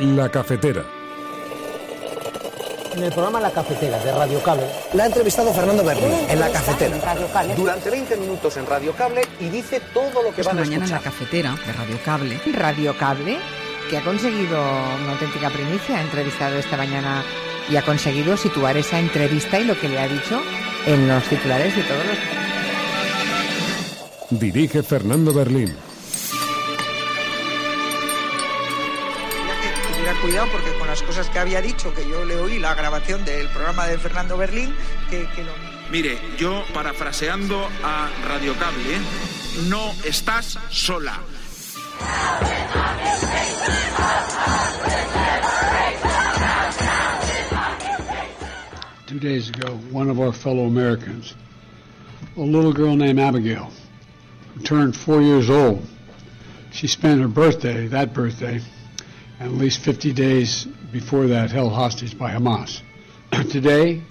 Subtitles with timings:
[0.00, 0.84] La Cafetera.
[2.94, 4.64] En el programa La Cafetera de Radio Cable.
[4.94, 6.96] La ha entrevistado Fernando Berlín en La Cafetera.
[7.56, 10.84] Durante 20 minutos en Radio Cable y dice todo lo que Esta van a mañana
[10.84, 12.40] en la cafetera de Radio Cable.
[12.52, 13.38] Radio Cable,
[13.90, 17.24] que ha conseguido una auténtica primicia, ha entrevistado esta mañana
[17.68, 20.40] y ha conseguido situar esa entrevista y lo que le ha dicho
[20.86, 22.18] en los titulares de todos los...
[24.30, 25.87] Dirige Fernando Berlín.
[30.20, 33.48] Cuidado porque con las cosas que había dicho, que yo le oí la grabación del
[33.48, 34.74] programa de Fernando Berlín,
[35.10, 35.52] que, que lo
[35.90, 39.00] Mire, yo parafraseando a Radio Cable, ¿eh?
[39.70, 41.18] no estás sola.
[49.06, 51.34] Two days ago, one of our fellow Americans,
[52.36, 53.70] a little girl named Abigail,
[54.54, 55.82] who turned four years old,
[56.70, 58.60] she spent her birthday, that birthday,
[59.38, 62.82] and at least 50 days before that, held hostage by Hamas.
[63.50, 64.02] Today,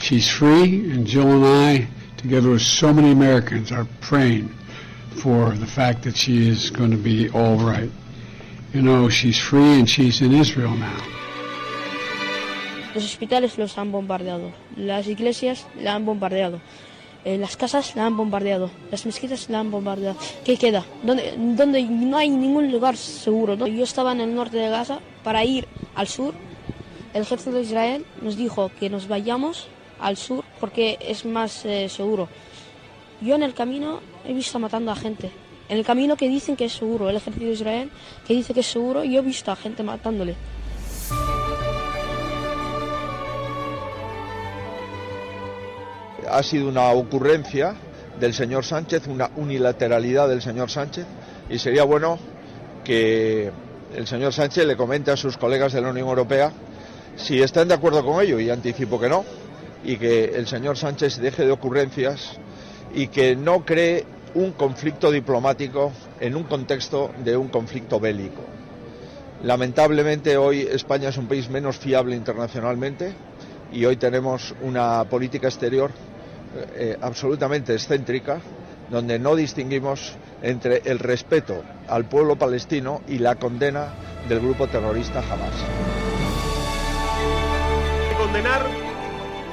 [0.00, 4.54] she's free, and Jill and I, together with so many Americans, are praying
[5.22, 7.90] for the fact that she is going to be all right.
[8.72, 10.96] You know, she's free and she's in Israel now.
[12.94, 16.60] Los hospitales los han bombardeado, las iglesias la han bombardeado,
[17.24, 20.16] eh, las casas la han bombardeado, las mezquitas la han bombardeado.
[20.44, 20.84] ¿Qué queda?
[21.02, 23.54] ¿Dónde, dónde no hay ningún lugar seguro?
[23.66, 26.34] Yo estaba en el norte de Gaza para ir al sur.
[27.12, 29.68] El ejército de Israel nos dijo que nos vayamos
[30.00, 32.28] al sur porque es más eh, seguro.
[33.20, 35.30] Yo en el camino he visto matando a gente.
[35.68, 37.90] En el camino que dicen que es seguro, el ejército de Israel
[38.26, 40.36] que dice que es seguro, yo he visto a gente matándole.
[46.30, 47.74] Ha sido una ocurrencia
[48.18, 51.06] del señor Sánchez, una unilateralidad del señor Sánchez,
[51.48, 52.18] y sería bueno
[52.84, 53.50] que
[53.94, 56.52] el señor Sánchez le comente a sus colegas de la Unión Europea
[57.16, 59.24] si están de acuerdo con ello, y anticipo que no,
[59.84, 62.38] y que el señor Sánchez deje de ocurrencias
[62.94, 68.42] y que no cree un conflicto diplomático en un contexto de un conflicto bélico.
[69.42, 73.14] Lamentablemente hoy España es un país menos fiable internacionalmente
[73.72, 75.90] y hoy tenemos una política exterior
[76.54, 78.40] eh, absolutamente excéntrica,
[78.90, 83.94] donde no distinguimos entre el respeto al pueblo palestino y la condena
[84.28, 85.54] del grupo terrorista Hamas.
[88.18, 88.66] Condenar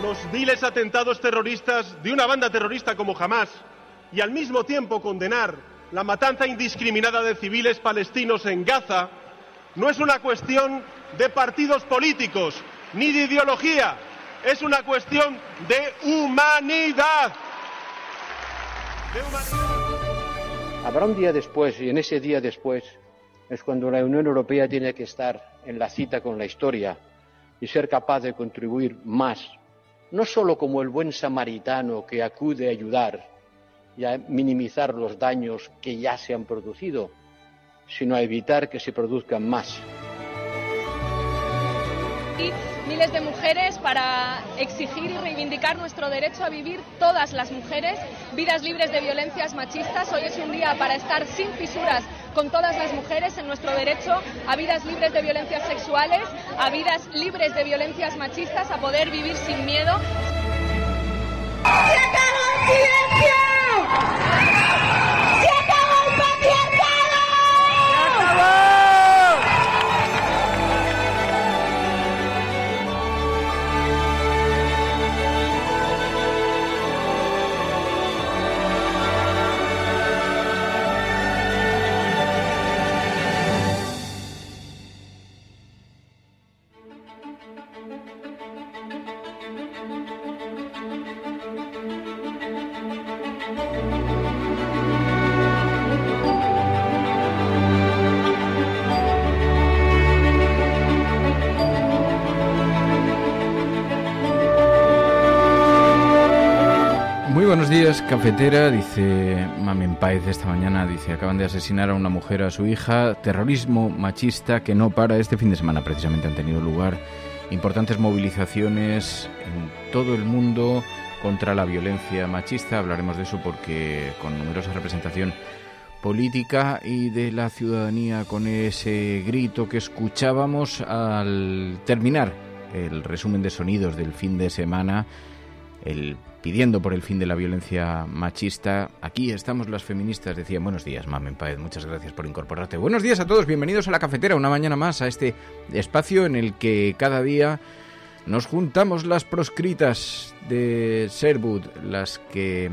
[0.02, 3.50] los viles atentados terroristas de una banda terrorista como Hamas
[4.12, 5.56] y al mismo tiempo condenar
[5.92, 9.10] la matanza indiscriminada de civiles palestinos en Gaza
[9.76, 10.84] no es una cuestión
[11.18, 12.56] de partidos políticos
[12.94, 13.96] ni de ideología,
[14.48, 15.38] es una cuestión
[15.68, 17.34] de humanidad.
[19.14, 20.86] De humanidad.
[20.86, 22.86] Habrá un día después y en ese día después
[23.50, 26.98] es cuando la Unión Europea tiene que estar en la cita con la historia
[27.60, 29.46] y ser capaz de contribuir más,
[30.12, 33.28] no solo como el buen samaritano que acude a ayudar
[33.98, 37.12] y a minimizar los daños que ya se han producido,
[37.90, 39.82] sino a evitar que se produzcan más.
[42.98, 48.00] De mujeres para exigir y reivindicar nuestro derecho a vivir todas las mujeres
[48.34, 50.12] vidas libres de violencias machistas.
[50.12, 52.04] Hoy es un día para estar sin fisuras
[52.34, 56.28] con todas las mujeres en nuestro derecho a vidas libres de violencias sexuales,
[56.58, 59.96] a vidas libres de violencias machistas, a poder vivir sin miedo.
[61.64, 64.57] ¡Se acabó el silencio!
[108.02, 112.66] Cafetera, dice Mamen Paez esta mañana, dice, acaban de asesinar a una mujer, a su
[112.66, 115.18] hija, terrorismo machista que no para.
[115.18, 117.00] Este fin de semana precisamente han tenido lugar
[117.50, 120.84] importantes movilizaciones en todo el mundo
[121.22, 122.80] contra la violencia machista.
[122.80, 125.34] Hablaremos de eso porque con numerosa representación
[126.02, 132.34] política y de la ciudadanía con ese grito que escuchábamos al terminar
[132.74, 135.06] el resumen de sonidos del fin de semana
[135.88, 138.90] el pidiendo por el fin de la violencia machista.
[139.02, 142.76] Aquí estamos las feministas, decían buenos días, Mamen Paez, muchas gracias por incorporarte.
[142.76, 145.34] Buenos días a todos, bienvenidos a la cafetera, una mañana más a este
[145.72, 147.62] espacio en el que cada día
[148.26, 152.70] nos juntamos las proscritas de Sherwood, las que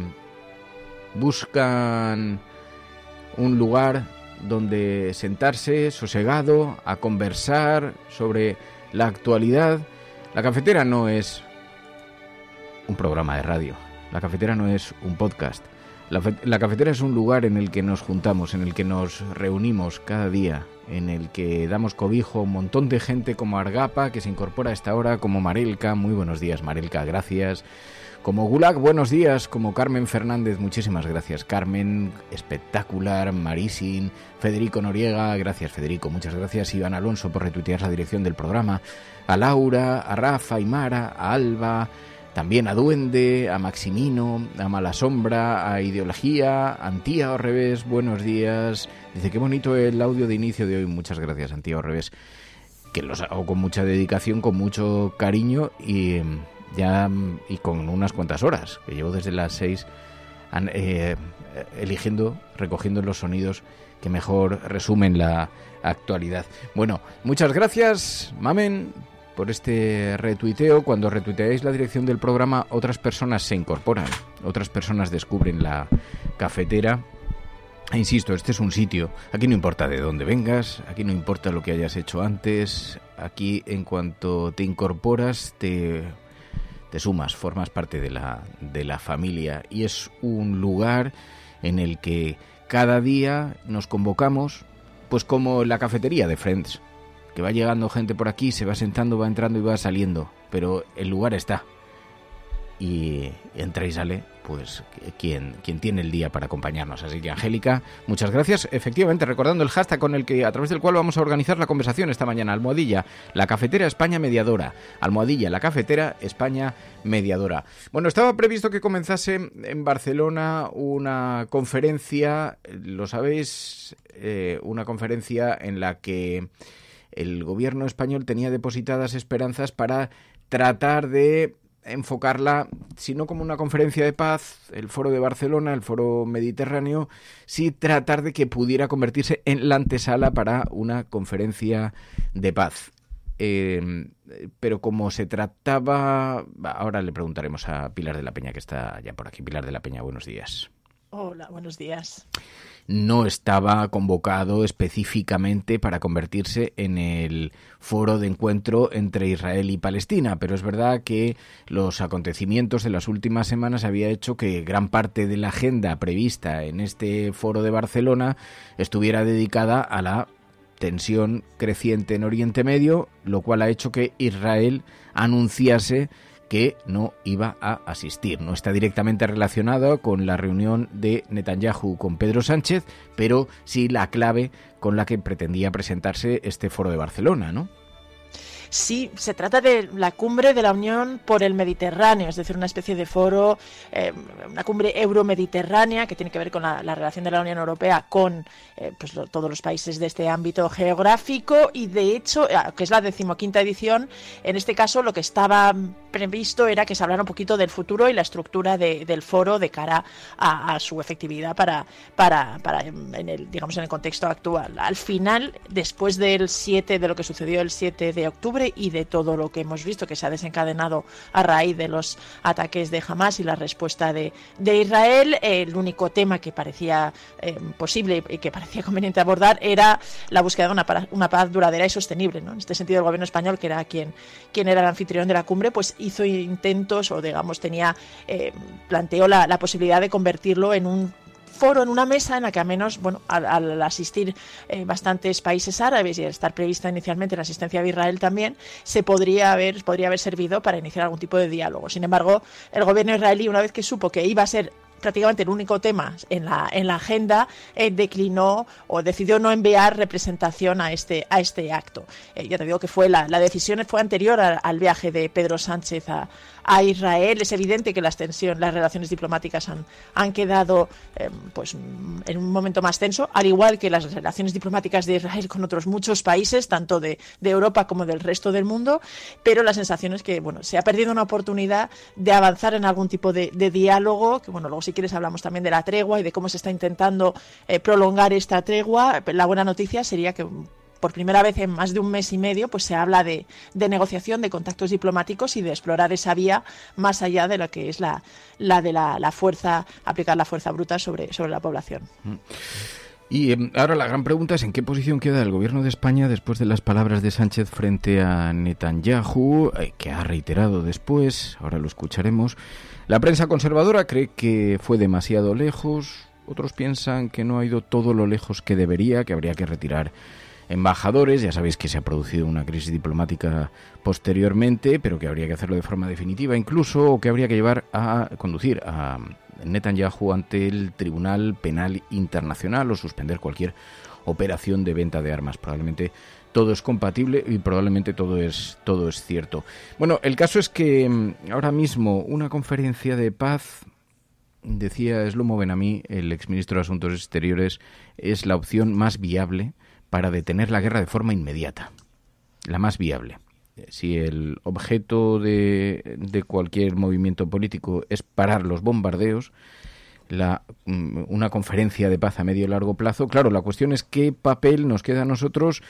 [1.15, 2.41] buscan
[3.37, 4.09] un lugar
[4.43, 8.57] donde sentarse sosegado a conversar sobre
[8.93, 9.79] la actualidad.
[10.35, 11.44] La cafetera no es
[12.89, 13.75] un programa de radio.
[14.13, 15.65] La cafetera no es un podcast.
[16.11, 20.01] La, cafetera es un lugar en el que nos juntamos, en el que nos reunimos
[20.01, 24.21] cada día, en el que damos cobijo a un montón de gente como Argapa, que
[24.21, 25.95] se incorpora a esta hora, como Marelka.
[25.95, 27.65] Muy buenos días, Marelka, gracias.
[28.23, 29.49] Como Gulag, buenos días.
[29.49, 31.45] Como Carmen Fernández, muchísimas gracias.
[31.45, 33.33] Carmen, espectacular.
[33.33, 34.11] Marisin,
[34.41, 36.75] Federico Noriega, gracias Federico, muchas gracias.
[36.75, 38.81] Iván Alonso por retuitear la dirección del programa.
[39.27, 41.89] A Laura, a Rafa, y Mara, a Alba,
[42.35, 48.89] también a Duende, a Maximino, a Mala Sombra, a Ideología, Antía o revés, buenos días.
[49.15, 50.87] Dice, qué bonito el audio de inicio de hoy.
[50.87, 52.11] Muchas gracias, Antía o revés.
[52.93, 56.17] Que los hago con mucha dedicación, con mucho cariño y
[56.77, 57.09] ya
[57.49, 59.87] y con unas cuantas horas, que llevo desde las seis
[60.73, 61.17] eh,
[61.79, 63.63] eligiendo, recogiendo los sonidos
[64.01, 65.51] que mejor resumen la
[65.83, 66.47] actualidad.
[66.75, 68.93] Bueno, muchas gracias, Mamen,
[69.35, 70.83] por este retuiteo.
[70.83, 74.07] Cuando retuiteáis la dirección del programa, otras personas se incorporan,
[74.45, 75.89] otras personas descubren la
[76.37, 77.05] cafetera.
[77.93, 79.11] E insisto, este es un sitio.
[79.33, 82.99] Aquí no importa de dónde vengas, aquí no importa lo que hayas hecho antes.
[83.19, 86.03] Aquí, en cuanto te incorporas, te,
[86.91, 89.63] te sumas, formas parte de la, de la familia.
[89.71, 91.13] Y es un lugar
[91.63, 92.37] en el que
[92.69, 94.65] cada día nos convocamos,
[95.09, 96.81] pues como la cafetería de Friends
[97.35, 100.85] que va llegando gente por aquí, se va sentando, va entrando y va saliendo, pero
[100.97, 101.65] el lugar está.
[102.79, 104.83] Y entra y sale, pues,
[105.17, 107.03] quien, quien tiene el día para acompañarnos.
[107.03, 108.69] Así que, Angélica, muchas gracias.
[108.73, 111.67] Efectivamente, recordando el hashtag con el que, a través del cual vamos a organizar la
[111.67, 114.75] conversación esta mañana, Almohadilla, la cafetera España mediadora.
[115.01, 117.65] Almohadilla, la cafetera España mediadora.
[117.93, 125.79] Bueno, estaba previsto que comenzase en Barcelona una conferencia, lo sabéis, eh, una conferencia en
[125.79, 126.49] la que
[127.17, 130.11] el gobierno español tenía depositadas esperanzas para
[130.49, 135.83] tratar de enfocarla, si no como una conferencia de paz, el foro de Barcelona, el
[135.83, 137.09] foro mediterráneo,
[137.47, 141.93] sí tratar de que pudiera convertirse en la antesala para una conferencia
[142.33, 142.91] de paz.
[143.39, 144.13] Em,
[144.61, 149.13] pero como se trataba, ahora le preguntaremos a Pilar de la Peña, que está ya
[149.13, 149.43] por aquí.
[149.43, 150.71] Pilar de la Peña, buenos días.
[151.11, 152.27] Hola, buenos días
[152.87, 160.37] no estaba convocado específicamente para convertirse en el foro de encuentro entre Israel y Palestina,
[160.37, 161.37] pero es verdad que
[161.67, 166.65] los acontecimientos de las últimas semanas había hecho que gran parte de la agenda prevista
[166.65, 168.37] en este foro de Barcelona
[168.77, 170.29] estuviera dedicada a la
[170.79, 174.83] tensión creciente en Oriente Medio, lo cual ha hecho que Israel
[175.15, 176.11] anunciase
[176.49, 178.41] que no iba a asistir.
[178.41, 182.85] No está directamente relacionado con la reunión de Netanyahu con Pedro Sánchez,
[183.17, 184.51] pero sí la clave
[184.81, 187.69] con la que pretendía presentarse este foro de Barcelona, ¿no?
[188.75, 192.67] Sí, se trata de la cumbre de la Unión por el Mediterráneo, es decir, una
[192.67, 193.57] especie de foro,
[193.93, 194.13] eh,
[194.51, 198.45] una cumbre euromediterránea que tiene que ver con la, relación de la Unión Europea con
[198.77, 202.91] eh, pues, todos los países de este ámbito geográfico y, de hecho, eh, que es
[202.91, 204.09] la decimoquinta edición,
[204.43, 205.73] en este caso lo que estaba
[206.11, 209.71] previsto era que se hablara un poquito del futuro y la estructura del foro de
[209.71, 210.05] cara
[210.37, 214.79] a, su efectividad para, para, para en el, digamos, en el contexto actual.
[214.81, 219.05] Al final, después del 7, de lo que sucedió el 7 de octubre, y de
[219.05, 223.03] todo lo que hemos visto que se ha desencadenado a raíz de los ataques de
[223.07, 224.33] Hamas y la respuesta de,
[224.65, 225.39] Israel.
[225.43, 230.67] El único tema que parecía eh, posible y que parecía conveniente abordar era la búsqueda
[230.69, 232.39] de una, una paz duradera y sostenible.
[232.41, 234.13] En este sentido, el gobierno español, que era quien,
[234.53, 237.95] quien era el anfitrión de la cumbre, pues hizo intentos o, digamos, tenía
[238.27, 238.53] eh,
[238.89, 241.24] planteó la, la posibilidad de convertirlo en un
[241.55, 244.35] foro, en una mesa en la que al menos, bueno, al, asistir
[244.69, 249.53] eh, bastantes países árabes y estar prevista inicialmente la asistencia de Israel también, se podría
[249.53, 251.89] haber, podría haber servido para iniciar algún tipo de diálogo.
[251.89, 252.43] Sin embargo,
[252.73, 254.73] el gobierno israelí, una vez que supo que iba a ser
[255.05, 259.99] prácticamente el único tema en la, en la agenda, eh, declinó o decidió no enviar
[259.99, 262.07] representación a este, a este acto.
[262.35, 265.59] Eh, ya te digo que fue la, la decisión fue anterior al viaje de Pedro
[265.59, 266.29] Sánchez a,
[266.65, 267.41] a Israel.
[267.41, 272.51] Es evidente que las tensiones, las relaciones diplomáticas han, han quedado eh, pues, en un
[272.51, 276.69] momento más tenso, al igual que las relaciones diplomáticas de Israel con otros muchos países,
[276.69, 279.01] tanto de, de Europa como del resto del mundo,
[279.43, 283.09] pero la sensación es que bueno, se ha perdido una oportunidad de avanzar en algún
[283.09, 286.33] tipo de, diálogo, que bueno, luego si quieres hablamos también de la tregua y de
[286.33, 287.35] cómo se está intentando
[287.69, 289.23] eh, prolongar esta tregua.
[289.27, 290.47] La buena noticia sería que
[291.05, 293.45] por primera vez en más de un mes y medio, pues se habla de,
[293.75, 296.65] negociación, de contactos diplomáticos y de explorar esa vía
[296.97, 298.23] más allá de lo que es la,
[298.57, 302.09] la de la, fuerza, aplicar la fuerza bruta sobre, sobre la población.
[303.29, 306.27] Y em, ahora la gran pregunta es en qué posición queda el gobierno de España
[306.27, 311.77] después de las palabras de Sánchez frente a Netanyahu, eh, que ha reiterado después, ahora
[311.77, 312.57] lo escucharemos.
[313.09, 318.15] La prensa conservadora cree que fue demasiado lejos, otros piensan que no ha ido todo
[318.15, 320.13] lo lejos que debería, que habría que retirar
[320.69, 321.43] embajadores.
[321.43, 323.71] Ya sabéis que se ha producido una crisis diplomática
[324.03, 327.85] posteriormente, pero que habría que hacerlo de forma definitiva incluso, o que habría que llevar
[327.93, 329.19] a conducir a
[329.65, 333.75] Netanyahu ante el Tribunal Penal Internacional o suspender cualquier
[334.25, 335.59] operación de venta de armas.
[335.59, 336.13] Probablemente
[336.53, 339.65] todo es compatible y probablemente todo es todo es cierto.
[339.99, 343.85] Bueno, el caso es que mm, ahora mismo una conferencia de paz
[344.63, 347.81] decía Slomo Benami, el exministro de Asuntos Exteriores,
[348.17, 349.75] es la opción más viable
[350.15, 351.91] para detener la guerra de forma inmediata,
[352.69, 353.39] la más viable.
[353.89, 359.51] Si el objeto de, de cualquier movimiento político es parar los bombardeos,
[360.29, 363.27] la, mm, una conferencia de paz a medio y largo plazo.
[363.27, 365.83] Claro, la cuestión es qué papel nos queda a nosotros.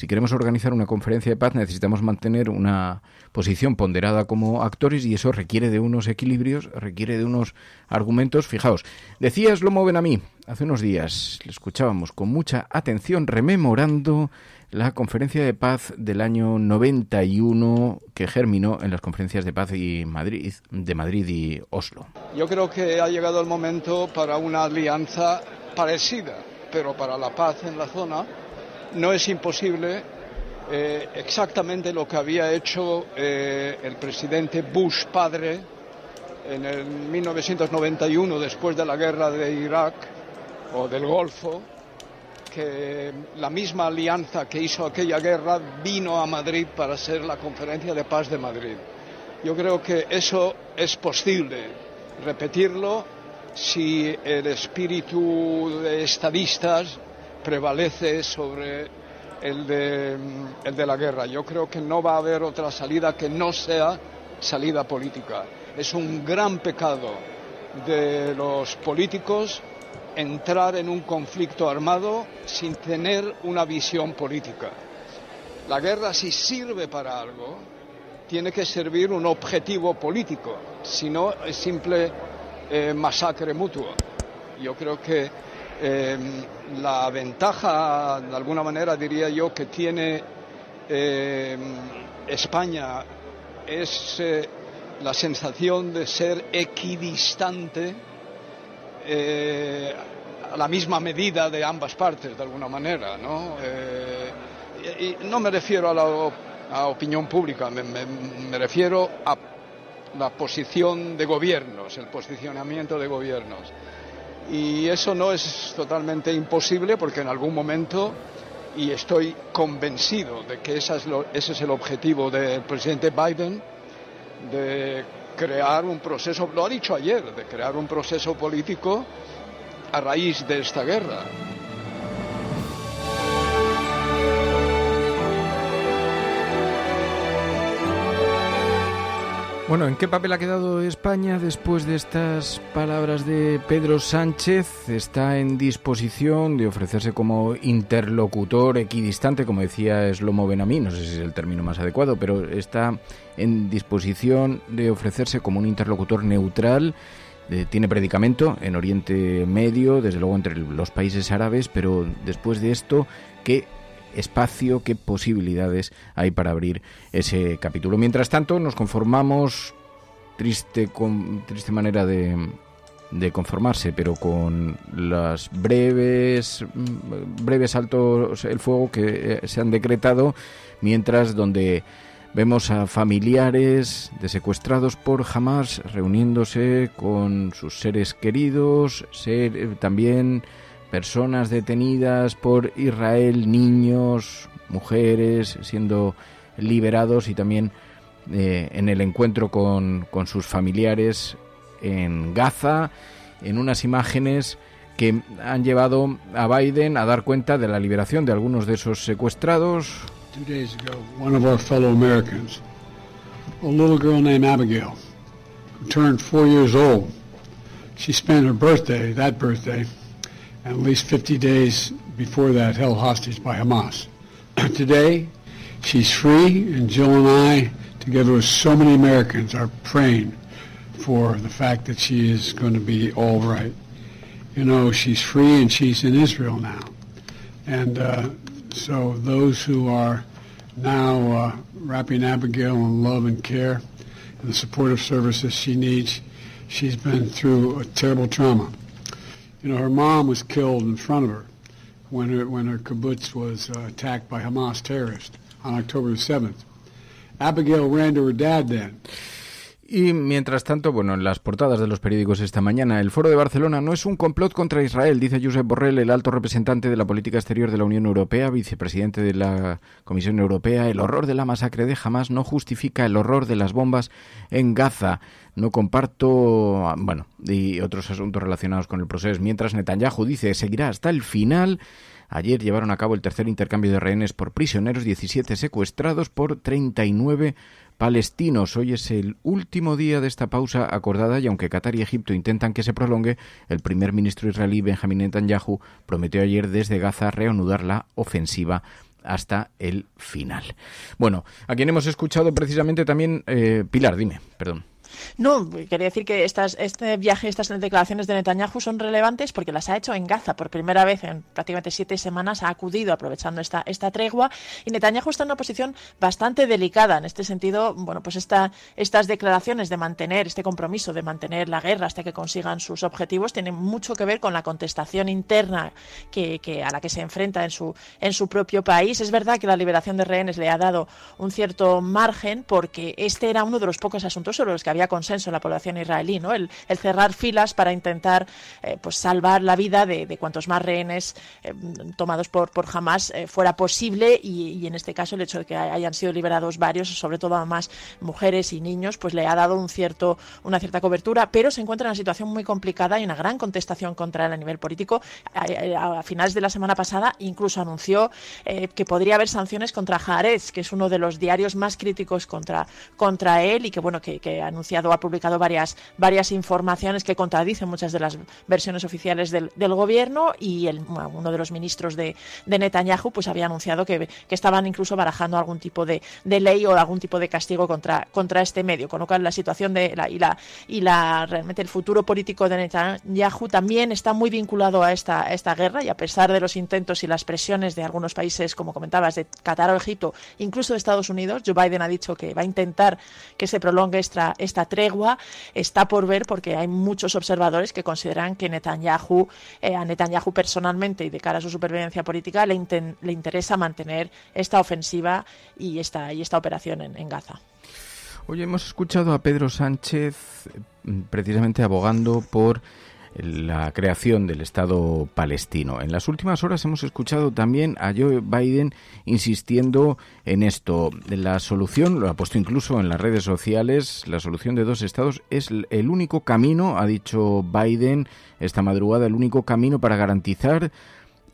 [0.00, 3.02] Si queremos organizar una conferencia de paz necesitamos mantener una
[3.32, 7.54] posición ponderada como actores y eso requiere de unos equilibrios, requiere de unos
[7.86, 8.46] argumentos.
[8.46, 8.82] Fijaos,
[9.18, 14.30] decía Slomo Benamí hace unos días, le escuchábamos con mucha atención rememorando
[14.70, 20.06] la conferencia de paz del año 91 que germinó en las conferencias de paz y
[20.06, 22.06] Madrid, de Madrid y Oslo.
[22.34, 25.42] Yo creo que ha llegado el momento para una alianza
[25.76, 26.38] parecida,
[26.72, 28.24] pero para la paz en la zona
[28.94, 30.02] no es imposible
[30.70, 35.60] eh, exactamente lo que había hecho eh, el presidente Bush padre
[36.48, 39.94] en el 1991 después de la guerra de Irak
[40.74, 41.60] o del Golfo
[42.52, 47.94] que la misma alianza que hizo aquella guerra vino a Madrid para hacer la conferencia
[47.94, 48.76] de paz de Madrid.
[49.44, 51.68] Yo creo que eso es posible,
[52.24, 53.04] repetirlo
[53.54, 56.98] si el espíritu de estadistas
[57.42, 58.86] prevalece sobre
[59.42, 60.16] el de,
[60.64, 61.26] el de la guerra.
[61.26, 63.98] Yo creo que no va a haber otra salida que no sea
[64.38, 65.44] salida política.
[65.76, 67.12] Es un gran pecado
[67.86, 69.62] de los políticos
[70.16, 74.70] entrar en un conflicto armado sin tener una visión política.
[75.68, 77.58] La guerra si sirve para algo,
[78.26, 82.10] tiene que servir un objetivo político, si no es simple
[82.70, 83.88] eh, masacre mutuo.
[84.60, 85.30] Yo creo que
[85.82, 86.44] Em,
[86.78, 90.22] la ventaja, de alguna manera diría yo, que tiene
[90.88, 91.60] em,
[92.26, 93.04] España
[93.66, 94.48] es eh,
[95.02, 97.94] la sensación de ser equidistante
[99.04, 99.94] eh,
[100.52, 103.16] a la misma medida de ambas partes, de alguna manera.
[103.16, 103.56] ¿no?
[103.62, 109.36] Eh, no me refiero a la opinión pública, me refiero a
[110.18, 113.72] la posición de gobiernos, el posicionamiento de gobiernos
[114.50, 118.12] y eso no es totalmente imposible porque en algún momento,
[118.76, 120.96] y estoy convencido de que ese
[121.32, 123.62] es el objetivo del presidente Biden,
[124.50, 125.04] de
[125.36, 129.04] crear un proceso, lo ha dicho ayer, de crear un proceso político
[129.92, 131.24] a raíz de esta guerra.
[139.70, 144.88] Bueno, ¿en qué papel ha quedado España después de estas palabras de Pedro Sánchez?
[144.88, 151.12] Está en disposición de ofrecerse como interlocutor equidistante, como decía Slomo Benamí, no sé si
[151.12, 152.98] es el término más adecuado, pero está
[153.36, 156.96] en disposición de ofrecerse como un interlocutor neutral.
[157.70, 163.06] tiene predicamento en Oriente Medio, desde luego entre los países árabes, pero después de esto,
[163.44, 163.66] ¿qué
[164.14, 167.98] espacio, qué posibilidades hay para abrir ese capítulo.
[167.98, 169.74] Mientras tanto, nos conformamos,
[170.36, 172.48] triste, con, triste manera de,
[173.10, 176.64] de conformarse, pero con las breves,
[177.42, 180.34] breves altos el fuego que eh, se han decretado,
[180.80, 181.82] mientras donde
[182.32, 190.44] Vemos a familiares de secuestrados por Hamas reuniéndose con sus seres queridos, ser, también
[190.90, 196.14] personas detenidas por Israel, niños, mujeres siendo
[196.56, 197.72] liberados y también
[198.32, 201.36] eh, en el encuentro con, con sus familiares
[201.82, 202.90] en Gaza,
[203.42, 204.58] en unas imágenes
[204.96, 209.04] que han llevado a Biden a dar cuenta de la liberación de algunos de esos
[209.04, 209.88] secuestrados.
[210.34, 212.60] Two days ago, one of our fellow Americans,
[213.62, 214.94] a little girl named Abigail,
[215.80, 217.10] who turned four years old,
[217.96, 219.84] she spent her birthday, that birthday,
[220.64, 224.06] and at least 50 days before that, held hostage by Hamas.
[224.56, 225.28] Today,
[225.82, 230.36] she's free, and Jill and I, together with so many Americans, are praying
[231.00, 233.72] for the fact that she is going to be all right.
[234.54, 236.80] You know, she's free and she's in Israel now.
[237.66, 238.30] And uh,
[238.72, 240.24] so those who are
[240.76, 243.80] now uh, wrapping Abigail in love and care
[244.40, 246.20] and the supportive services she needs,
[246.68, 248.72] she's been through a terrible trauma.
[249.62, 251.46] Her mom was killed in front of her
[252.08, 256.64] when her, when her kibbutz was uh, attacked by Hamas terrorists on October 7th.
[257.38, 259.00] Abigail ran to her dad then.
[259.92, 263.34] Y mientras tanto, bueno, en las portadas de los periódicos esta mañana, el Foro de
[263.34, 267.04] Barcelona no es un complot contra Israel, dice Josep Borrell, el alto representante de la
[267.04, 270.88] política exterior de la Unión Europea, vicepresidente de la Comisión Europea.
[270.88, 274.12] El horror de la masacre de Hamas no justifica el horror de las bombas
[274.50, 275.20] en Gaza.
[275.54, 279.40] No comparto, bueno, y otros asuntos relacionados con el proceso.
[279.40, 281.80] Mientras Netanyahu dice seguirá hasta el final.
[282.28, 287.56] Ayer llevaron a cabo el tercer intercambio de rehenes por prisioneros, 17 secuestrados por 39
[287.98, 288.76] palestinos.
[288.76, 292.72] Hoy es el último día de esta pausa acordada y aunque Qatar y Egipto intentan
[292.72, 293.36] que se prolongue,
[293.68, 298.82] el primer ministro israelí Benjamin Netanyahu prometió ayer desde Gaza reanudar la ofensiva
[299.22, 300.62] hasta el final.
[301.18, 304.84] Bueno, a quien hemos escuchado precisamente también, eh, Pilar, dime, perdón.
[305.36, 309.88] No, quería decir que estas, este viaje, estas declaraciones de Netanyahu son relevantes porque las
[309.88, 313.82] ha hecho en Gaza por primera vez en prácticamente siete semanas, ha acudido aprovechando esta,
[313.86, 314.50] esta tregua
[314.84, 317.18] y Netanyahu está en una posición bastante delicada.
[317.18, 321.80] En este sentido, bueno, pues esta, estas declaraciones de mantener este compromiso, de mantener la
[321.80, 325.92] guerra hasta que consigan sus objetivos, tienen mucho que ver con la contestación interna
[326.30, 329.20] que, que a la que se enfrenta en su, en su propio país.
[329.20, 331.08] Es verdad que la liberación de rehenes le ha dado
[331.38, 335.08] un cierto margen porque este era uno de los pocos asuntos sobre los que había
[335.10, 336.54] consenso en la población israelí, ¿no?
[336.54, 338.46] El, cerrar filas para intentar
[338.82, 341.74] eh, pues salvar la vida de, cuantos más rehenes eh,
[342.16, 345.76] tomados por, por Hamas eh, fuera posible y, en este caso el hecho de que
[345.76, 347.90] hayan sido liberados varios, sobre todo a más
[348.20, 352.06] mujeres y niños, pues le ha dado un cierto, una cierta cobertura, pero se encuentra
[352.06, 355.20] en una situación muy complicada y una gran contestación contra él a nivel político.
[355.54, 358.30] A, finales de la semana pasada incluso anunció
[358.94, 362.86] que podría haber sanciones contra Haaretz, que es uno de los diarios más críticos contra,
[363.16, 364.70] contra él y que bueno que, que ha
[365.12, 370.52] ha publicado varias, varias informaciones que contradicen muchas de las versiones oficiales del, del gobierno
[370.58, 372.36] y el, uno de los ministros de,
[372.66, 376.84] de Netanyahu pues había anunciado que, que, estaban incluso barajando algún tipo de, de, ley
[376.86, 380.14] o algún tipo de castigo contra, contra este medio, con lo cual la situación de
[380.14, 380.56] la, y, la,
[380.88, 385.54] y la realmente el futuro político de Netanyahu también está muy vinculado a esta, a
[385.54, 388.92] esta guerra y a pesar de los intentos y las presiones de algunos países, como
[388.92, 392.62] comentabas, de Qatar o Egipto, incluso de Estados Unidos, Joe Biden ha dicho que va
[392.62, 393.18] a intentar
[393.56, 395.38] que se prolongue esta, esta tregua
[395.72, 399.48] está por ver porque hay muchos observadores que consideran que Netanyahu,
[399.80, 402.78] eh, a Netanyahu personalmente y de cara a su supervivencia política le,
[403.22, 405.46] le interesa mantener esta ofensiva
[405.78, 407.58] y esta, y esta operación en, en Gaza.
[408.46, 410.68] Hoy hemos escuchado a Pedro Sánchez
[411.30, 412.82] precisamente abogando por
[413.34, 416.00] la creación del Estado palestino.
[416.00, 421.10] En las últimas horas hemos escuchado también a Joe Biden insistiendo en esto.
[421.28, 425.42] La solución, lo ha puesto incluso en las redes sociales, la solución de dos estados
[425.50, 430.90] es el único camino, ha dicho Biden esta madrugada, el único camino para garantizar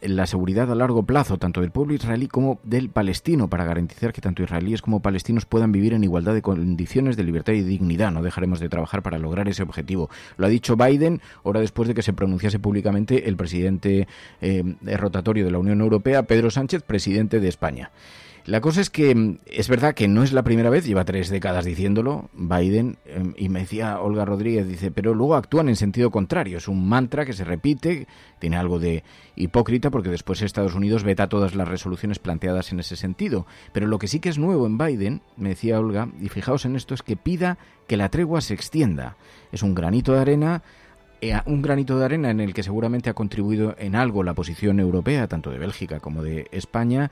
[0.01, 4.21] la seguridad a largo plazo, tanto del pueblo israelí como del palestino, para garantizar que
[4.21, 8.13] tanto israelíes como palestinos puedan vivir en igualdad de condiciones de libertad y dignidad.
[8.13, 10.11] No dejaremos de trabajar para lograr ese objetivo.
[10.37, 14.09] Lo ha dicho Biden, hora después de que se pronunciase públicamente el presidente
[14.41, 14.63] eh,
[14.97, 17.91] rotatorio de la Unión Europea, Pedro Sánchez, presidente de España.
[18.47, 21.65] La cosa es que es verdad que no es la primera vez, lleva tres décadas
[21.65, 26.59] diciéndolo Biden, eh, y me decía Olga Rodríguez, dice, pero luego actúan en sentido contrario,
[26.59, 28.07] es un mantra que se repite,
[28.39, 29.03] tiene algo de
[29.35, 33.47] hipócrita porque después Estados Unidos veta todas las resoluciones planteadas en ese sentido.
[33.73, 36.77] Pero lo que sí que es nuevo en Biden, me decía Olga, y fijaos en
[36.77, 39.17] esto, es que pida que la tregua se extienda.
[39.51, 40.63] Es un granito de arena
[41.47, 45.27] un granito de arena en el que seguramente ha contribuido en algo la posición europea,
[45.27, 47.11] tanto de Bélgica como de España,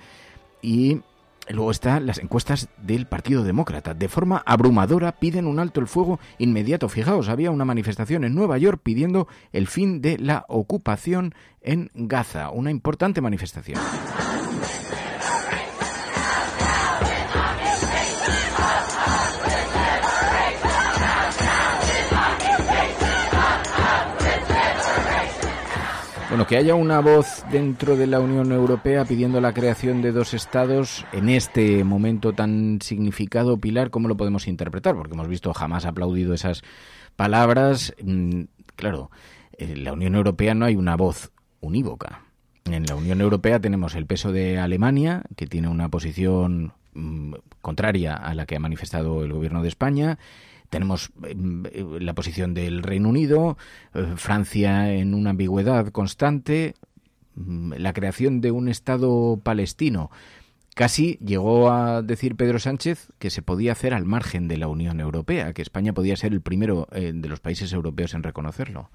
[0.63, 1.01] y
[1.49, 3.93] Luego están las encuestas del Partido Demócrata.
[3.93, 6.89] De forma abrumadora piden un alto el fuego inmediato.
[6.89, 12.51] Fijaos, había una manifestación en Nueva York pidiendo el fin de la ocupación en Gaza.
[12.51, 13.79] Una importante manifestación.
[26.35, 30.35] Bueno, que haya una voz dentro de la Unión Europea pidiendo la creación de dos
[30.35, 34.97] estados en este momento tan significado, Pilar, ¿cómo lo podemos interpretar?
[34.97, 36.65] Porque hemos visto jamás aplaudido esas
[37.15, 37.95] palabras.
[38.03, 39.13] Mm, claro,
[39.53, 42.25] en la Unión Europea no hay una voz unívoca.
[42.65, 48.17] En la Unión Europea tenemos el peso de Alemania, que tiene una posición mm, contraria
[48.17, 50.19] a la que ha manifestado el gobierno de España,
[50.75, 51.37] tenemos eh,
[52.01, 53.57] la posición del Reino Unido,
[53.95, 56.75] eh, Francia en una ambigüedad constante,
[57.37, 60.11] mm, la creación de un Estado palestino.
[60.75, 64.99] Casi llegó a decir Pedro Sánchez que se podía hacer al margen de la Unión
[64.99, 68.91] Europea, que España podía ser el primero eh, de los países europeos en reconocerlo.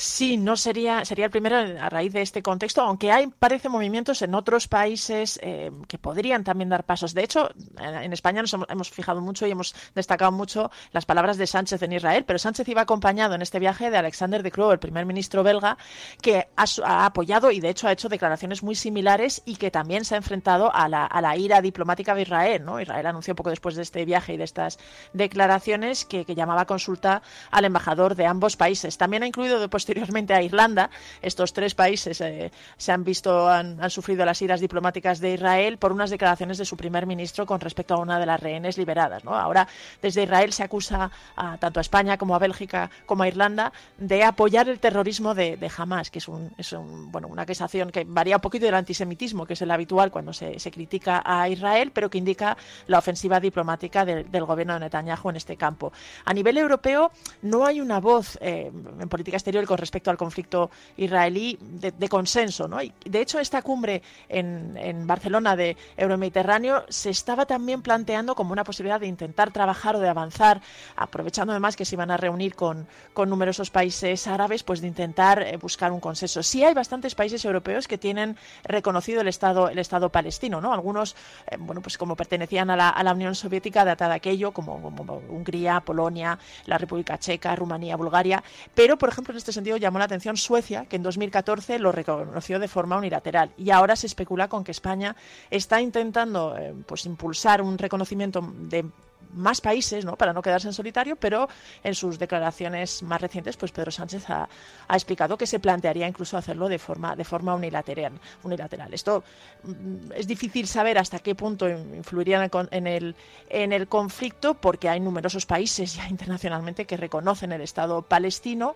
[0.00, 4.22] Sí, no sería, sería el primero a raíz de este contexto, aunque hay, parece, movimientos
[4.22, 7.14] en otros países eh, que podrían también dar pasos.
[7.14, 11.48] De hecho, en España nos hemos fijado mucho y hemos destacado mucho las palabras de
[11.48, 14.78] Sánchez en Israel, pero Sánchez iba acompañado en este viaje de Alexander de Croo, el
[14.78, 15.76] primer ministro belga,
[16.22, 20.14] que ha, apoyado y de hecho ha hecho declaraciones muy similares y que también se
[20.14, 22.64] ha enfrentado a la, ira diplomática de Israel.
[22.64, 22.80] ¿no?
[22.80, 24.78] Israel anunció poco después de este viaje y de estas
[25.12, 28.96] declaraciones que, llamaba a consulta al embajador de ambos países.
[28.96, 30.90] También ha incluido después posteriormente a Irlanda.
[31.22, 35.92] Estos tres países eh, se han visto, han, sufrido las iras diplomáticas de Israel por
[35.92, 39.24] unas declaraciones de su primer ministro con respecto a una de las rehenes liberadas.
[39.24, 39.34] ¿no?
[39.34, 39.66] Ahora,
[40.02, 44.24] desde Israel se acusa a, tanto a España como a Bélgica como a Irlanda de
[44.24, 48.04] apoyar el terrorismo de, de Hamas, que es, un, es un, bueno, una acusación que
[48.04, 51.92] varía un poquito del antisemitismo, que es el habitual cuando se, se critica a Israel,
[51.94, 55.92] pero que indica la ofensiva diplomática del gobierno de Netanyahu en este campo.
[56.26, 58.70] A nivel europeo, no hay una voz eh,
[59.00, 62.68] en política exterior respecto al conflicto israelí de, consenso.
[62.68, 62.82] ¿no?
[62.82, 68.64] Y de hecho, esta cumbre en, Barcelona de Euromediterráneo se estaba también planteando como una
[68.64, 70.60] posibilidad de intentar trabajar o de avanzar,
[70.96, 75.42] aprovechando además que se iban a reunir con, con numerosos países árabes, pues de intentar
[75.42, 76.42] eh, buscar un consenso.
[76.42, 80.72] Sí hay bastantes países europeos que tienen reconocido el Estado, el Estado palestino, ¿no?
[80.72, 81.16] Algunos,
[81.50, 84.80] eh, bueno, pues como pertenecían a la, a la Unión Soviética, data de aquello, como,
[84.82, 88.42] como Hungría, Polonia, la República Checa, Rumanía, Bulgaria,
[88.74, 92.58] pero, por ejemplo, en este sentido llamó la atención Suecia, que en 2014 lo reconoció
[92.58, 93.52] de forma unilateral.
[93.56, 95.16] Y ahora se especula con que España
[95.50, 98.86] está intentando eh, pues impulsar un reconocimiento de
[99.32, 100.16] más países, ¿no?
[100.16, 101.48] Para no quedarse en solitario, pero
[101.82, 104.48] en sus declaraciones más recientes, pues Pedro Sánchez ha,
[104.90, 108.12] explicado que se plantearía incluso hacerlo de forma, de forma unilateral,
[108.42, 108.92] unilateral.
[108.94, 109.22] Esto
[109.62, 113.16] mm, es difícil saber hasta qué punto influiría en el,
[113.48, 118.74] en el conflicto, porque hay numerosos países ya internacionalmente que reconocen el Estado palestino,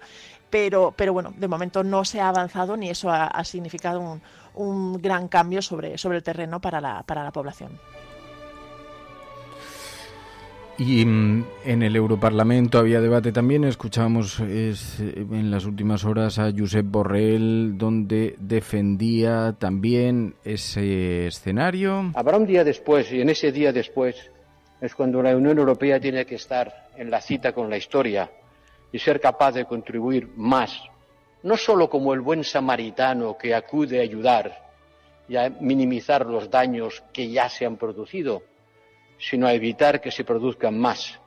[0.50, 4.22] pero, pero bueno, de momento no se ha avanzado ni eso ha, significado un,
[4.54, 7.78] un, gran cambio sobre, sobre el terreno para la, para la población.
[10.78, 13.64] Y mm, en el Europarlamento había debate también.
[13.64, 22.10] Escuchábamos en las últimas horas a Josep Borrell, donde defendía también ese escenario.
[22.14, 24.30] Habrá un día después, y en ese día después
[24.80, 28.30] es cuando la Unión Europea tiene que estar en la cita con la historia
[28.90, 30.82] y ser capaz de contribuir más,
[31.42, 34.70] no solo como el buen samaritano que acude a ayudar
[35.28, 38.42] y a minimizar los daños que ya se han producido,
[39.22, 41.18] sino a evitar que se produzcan más.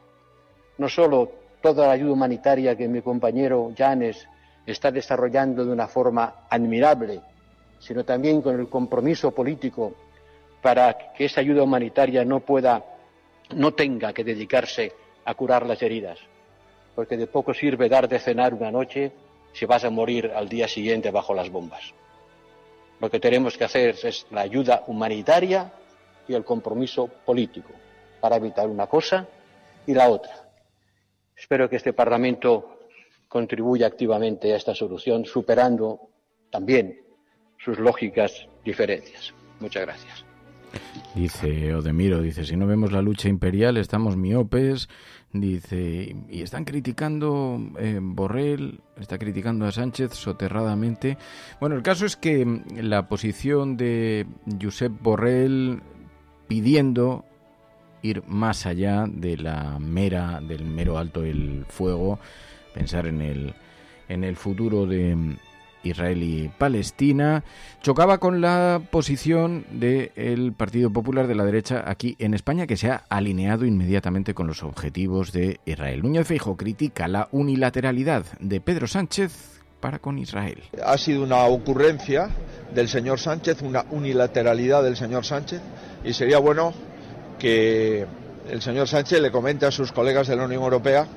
[0.78, 1.32] No solo
[1.62, 4.28] toda la ayuda humanitaria que mi compañero Janes
[4.66, 7.22] está desarrollando de una forma admirable,
[7.80, 9.94] sino también con el compromiso político
[10.62, 12.84] para que esa ayuda humanitaria no pueda,
[13.52, 14.92] no tenga que dedicarse
[15.24, 16.20] a curar las heridas,
[16.96, 19.12] porque de poco sirve dar de cenar una noche
[19.54, 21.94] si vas a morir al día siguiente bajo las bombas.
[23.00, 25.72] Lo que tenemos que hacer es la ayuda humanitaria
[26.28, 27.72] y el compromiso político
[28.26, 29.28] para evitar una cosa
[29.86, 30.50] y la otra.
[31.38, 32.80] Espero que este Parlamento
[33.28, 36.10] contribuya activamente a esta solución, superando
[36.50, 37.02] también
[37.64, 39.32] sus lógicas diferencias.
[39.60, 40.26] Muchas gracias.
[41.14, 44.90] Dice Odemiro, dice, si no vemos la lucha imperial estamos miopes,
[45.32, 51.20] dice, y están criticando eh, Borrell, está criticando a Sánchez soterradamente.
[51.60, 54.26] Bueno, el caso es que la posición de
[54.60, 55.84] Josep Borrell
[56.48, 57.24] pidiendo
[58.06, 62.20] ir más allá de la mera, del mero alto el fuego,
[62.74, 63.54] pensar en el,
[64.08, 65.38] en el futuro de
[65.84, 67.44] Israel y Palestina,
[67.82, 72.90] chocaba con la posición del Partido Popular de la derecha aquí en España, que se
[72.90, 76.02] ha alineado inmediatamente con los objetivos de Israel.
[76.02, 80.64] Núñez Feijo critica la unilateralidad de Pedro Sánchez para con Israel.
[80.84, 82.30] Ha sido una ocurrencia
[82.74, 85.62] del señor Sánchez, una unilateralidad del señor Sánchez,
[86.04, 86.74] y sería bueno
[87.40, 88.06] que
[88.50, 91.08] el señor Sánchez le comente a sus colegas de la Unión Europea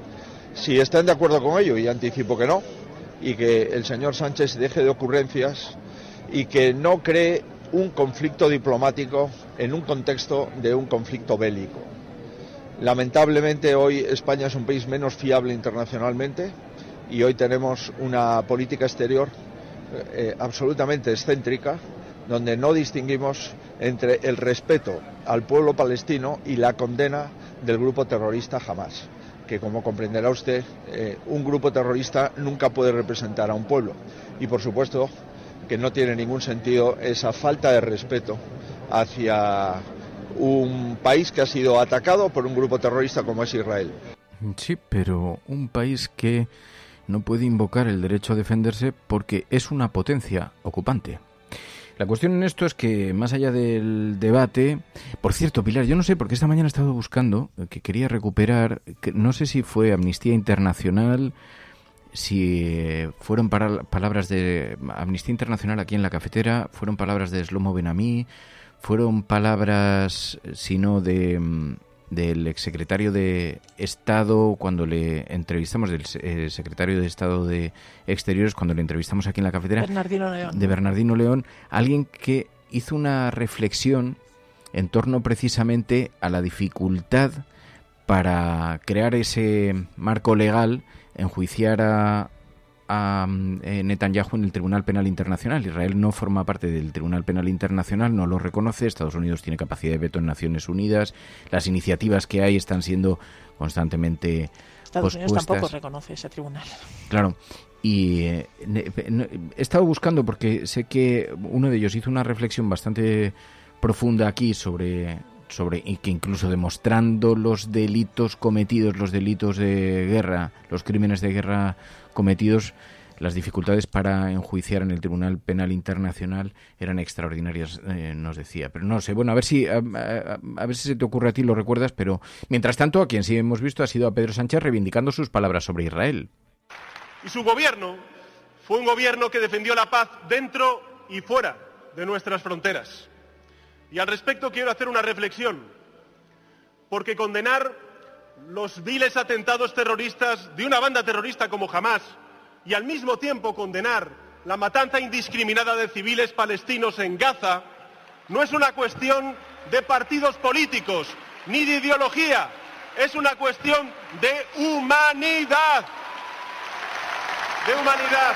[0.54, 2.62] si están de acuerdo con ello, y anticipo que no,
[3.20, 5.76] y que el señor Sánchez deje de ocurrencias
[6.33, 11.81] y que no cree un conflicto diplomático en un contexto de un conflicto bélico.
[12.81, 16.50] Lamentablemente hoy España es un país menos fiable internacionalmente
[17.11, 19.28] y hoy tenemos una política exterior
[20.12, 21.78] eh, absolutamente excéntrica
[22.28, 27.29] donde no distinguimos entre el respeto al pueblo palestino y la condena
[27.64, 29.09] del grupo terrorista Hamas
[29.49, 33.95] que como comprenderá usted, eh, un grupo terrorista nunca puede representar a un pueblo.
[34.38, 35.09] Y por supuesto
[35.69, 38.38] que no tiene ningún sentido esa falta de respeto
[38.91, 39.75] hacia
[40.38, 43.91] un país que ha sido atacado por un grupo terrorista como es Israel.
[44.57, 46.47] Sí, pero un país que
[47.09, 51.19] no puede invocar el derecho a defenderse porque es una potencia ocupante.
[51.98, 54.78] La cuestión en esto es que, más allá del debate,
[55.20, 58.06] por cierto, Pilar, yo no sé, porque esta mañana he estado buscando, eh, que quería
[58.06, 58.82] recuperar,
[59.14, 61.32] no sé si fue Amnistía Internacional,
[62.12, 67.74] si eh, fueron palabras de Amnistía Internacional aquí en la cafetera, fueron palabras de Slomo
[67.74, 68.28] Benamí,
[68.78, 71.76] fueron palabras, eh, si no, de mm,
[72.11, 77.73] del exsecretario de Estado cuando le entrevistamos, del eh, secretario de Estado de
[78.07, 79.83] Exteriores cuando le entrevistamos aquí en la cafetera.
[80.55, 84.16] De Bernardino León, alguien que hizo una reflexión
[84.73, 87.33] en torno precisamente a la dificultad
[88.07, 90.83] para crear ese marco legal,
[91.14, 92.31] enjuiciar a,
[92.88, 93.27] a
[93.62, 95.66] eh, Netanyahu en el Tribunal Penal Internacional.
[95.66, 98.87] Israel no forma parte del Tribunal Penal Internacional, no lo reconoce.
[98.87, 101.14] Estados Unidos tiene capacidad de veto en Naciones Unidas.
[101.51, 103.18] Las iniciativas que hay están siendo
[103.59, 104.51] constantemente
[104.83, 106.64] Estados Unidos tampoco reconoce ese tribunal.
[107.09, 107.37] Claro.
[107.83, 108.48] Y eh,
[109.57, 113.33] he estado buscando porque sé que uno de ellos hizo una reflexión bastante
[113.81, 120.53] profunda aquí sobre sobre y que incluso demostrando los delitos cometidos, los delitos de guerra,
[120.70, 121.77] los crímenes de guerra
[122.18, 122.74] cometidos,
[123.20, 128.70] las dificultades para enjuiciar en el Tribunal Penal Internacional eran extraordinarias, eh, nos decía.
[128.70, 131.44] Pero no sé, bueno, a ver si a, ver si se te ocurre a ti,
[131.44, 134.61] lo recuerdas, pero mientras tanto, a quien sí hemos visto ha sido a Pedro Sánchez
[134.61, 136.28] reivindicando sus palabras sobre Israel.
[137.22, 137.94] Y su gobierno
[138.66, 141.57] fue un gobierno que defendió la paz dentro y fuera
[141.94, 143.09] de nuestras fronteras.
[143.92, 145.62] Y al respecto quiero hacer una reflexión,
[146.90, 147.88] porque condenar
[148.48, 152.03] los viles atentados terroristas de una banda terrorista como Hamas
[152.64, 154.11] y al mismo tiempo condenar
[154.44, 157.62] la matanza indiscriminada de civiles palestinos en Gaza
[158.29, 159.37] no es una cuestión
[159.70, 161.09] de partidos políticos
[161.46, 162.51] ni de ideología,
[162.96, 165.85] es una cuestión de humanidad.
[167.66, 168.35] De humanidad.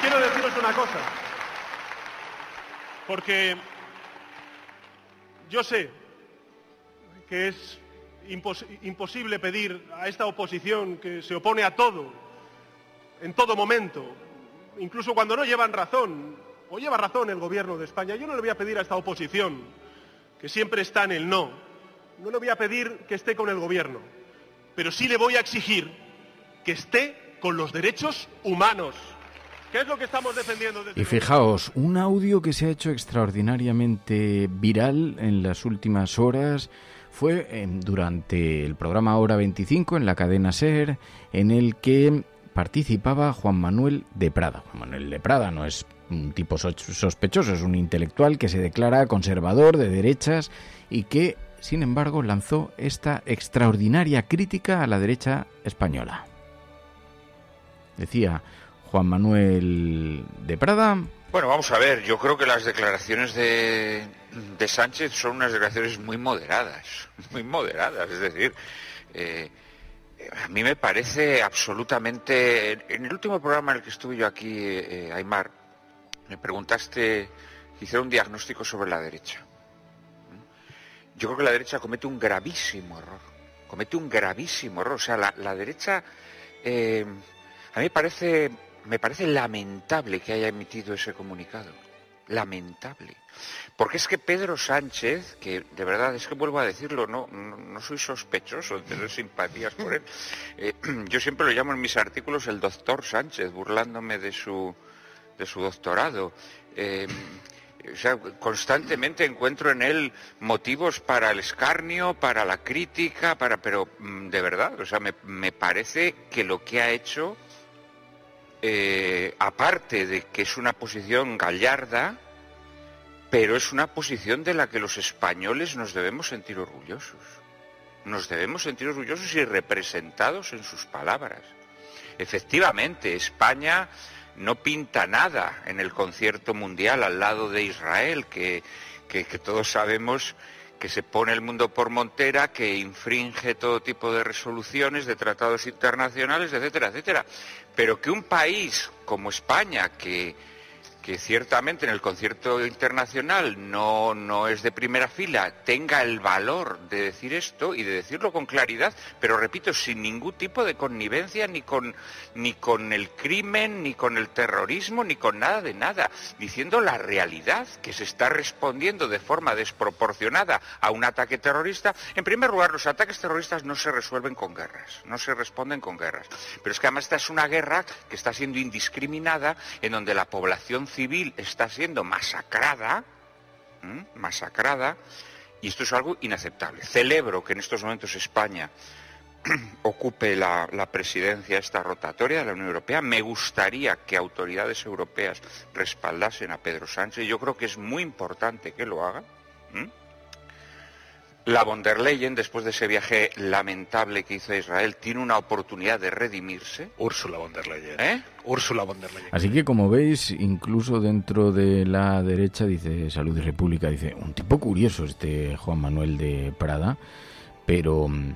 [0.00, 0.98] Quiero deciros una cosa,
[3.06, 3.56] porque
[5.48, 5.90] yo sé
[7.28, 7.78] que es
[8.82, 12.12] imposible pedir a esta oposición que se opone a todo,
[13.22, 14.04] en todo momento,
[14.78, 16.36] incluso cuando no llevan razón,
[16.68, 18.16] o lleva razón el gobierno de España.
[18.16, 19.62] Yo no le voy a pedir a esta oposición,
[20.40, 21.50] que siempre está en el no,
[22.18, 24.00] no le voy a pedir que esté con el gobierno,
[24.74, 25.90] pero sí le voy a exigir
[26.64, 28.94] que esté con los derechos humanos
[29.72, 30.82] es lo que estamos defendiendo?
[30.94, 36.70] y fijaos, un audio que se ha hecho extraordinariamente viral en las últimas horas
[37.10, 40.98] fue em, durante el programa Hora 25 en la cadena SER,
[41.32, 44.62] en el que participaba Juan Manuel de Prada.
[44.66, 49.06] Juan Manuel de Prada no es un tipo sospechoso, es un intelectual que se declara
[49.06, 50.50] conservador de derechas
[50.90, 56.26] y que, sin embargo, lanzó esta extraordinaria crítica a la derecha española.
[57.96, 58.42] Decía,
[58.96, 60.96] Juan Manuel de Prada.
[61.30, 64.08] Bueno, vamos a ver, yo creo que las declaraciones de,
[64.66, 68.54] Sánchez son unas declaraciones muy moderadas, muy moderadas, es decir,
[69.12, 69.50] eh,
[70.42, 72.72] a mí me parece absolutamente...
[72.88, 75.50] En el último programa en el que estuve yo aquí, eh, Aymar,
[76.30, 77.28] me preguntaste,
[77.78, 79.44] hiciera un diagnóstico sobre la derecha.
[81.16, 83.20] Yo creo que la derecha comete un gravísimo error,
[83.68, 84.94] comete un gravísimo error.
[84.94, 86.02] O sea, la, derecha,
[86.64, 87.04] eh,
[87.74, 88.50] a mí me parece
[88.86, 91.72] me parece lamentable que haya emitido ese comunicado.
[92.28, 93.16] lamentable.
[93.76, 97.80] Porque es que Pedro Sánchez, que de verdad es que vuelvo a decirlo, no, no,
[97.80, 100.02] soy sospechoso de tener simpatías por él.
[100.58, 100.74] Eh,
[101.08, 104.74] yo siempre lo llamo en mis artículos el doctor Sánchez, burlándome de su,
[105.38, 106.32] de su doctorado.
[106.74, 107.06] Eh,
[107.92, 113.88] o sea, constantemente encuentro en él motivos para el escarnio, para la crítica, para, pero
[113.98, 117.36] mm, de verdad, o sea, me, parece que lo que ha hecho,
[118.62, 122.18] eh, aparte de que es una posición gallarda,
[123.30, 127.20] pero es una posición de la que los españoles nos debemos sentir orgullosos.
[128.04, 131.42] Nos debemos sentir orgullosos y representados en sus palabras.
[132.18, 133.88] Efectivamente, España
[134.36, 138.62] no pinta nada en el concierto mundial al lado de Israel, que,
[139.42, 140.34] todos sabemos
[140.78, 145.66] que se pone el mundo por montera, que infringe todo tipo de resoluciones, de tratados
[145.66, 147.26] internacionales, etcétera, etcétera.
[147.74, 150.34] Pero que un país como España, que
[151.06, 156.80] que ciertamente en el concierto internacional no, no es de primera fila, tenga el valor
[156.88, 161.46] de decir esto y de decirlo con claridad, pero repito, sin ningún tipo de connivencia
[161.46, 161.94] ni con,
[162.34, 166.98] ni con el crimen, ni con el terrorismo, ni con nada de nada, diciendo la
[166.98, 171.94] realidad, que se está respondiendo de forma desproporcionada a un ataque terrorista.
[172.16, 175.96] En primer lugar, los ataques terroristas no se resuelven con guerras, no se responden con
[175.96, 176.26] guerras.
[176.64, 180.24] Pero es que además esta es una guerra que está siendo indiscriminada, en donde la
[180.24, 183.04] población civil está siendo masacrada,
[184.14, 184.96] masacrada,
[185.60, 186.82] y esto es algo inaceptable.
[186.82, 188.70] Celebro que en estos momentos España
[189.82, 193.02] ocupe la, presidencia esta rotatoria de la Unión Europea.
[193.02, 195.42] Me gustaría que autoridades europeas
[195.74, 197.26] respaldasen a Pedro Sánchez.
[197.26, 199.24] Yo creo que es muy importante que lo hagan.
[201.46, 205.38] La von der Leyen, después de ese viaje lamentable que hizo a Israel, tiene una
[205.38, 206.90] oportunidad de redimirse.
[206.98, 208.00] Úrsula von der Leyen.
[208.00, 208.20] ¿Eh?
[208.44, 209.28] Úrsula von der Leyen.
[209.30, 214.32] Así que, como veis, incluso dentro de la derecha, dice Salud y República, dice, un
[214.34, 216.98] tipo curioso este Juan Manuel de Prada,
[217.64, 218.34] pero mm,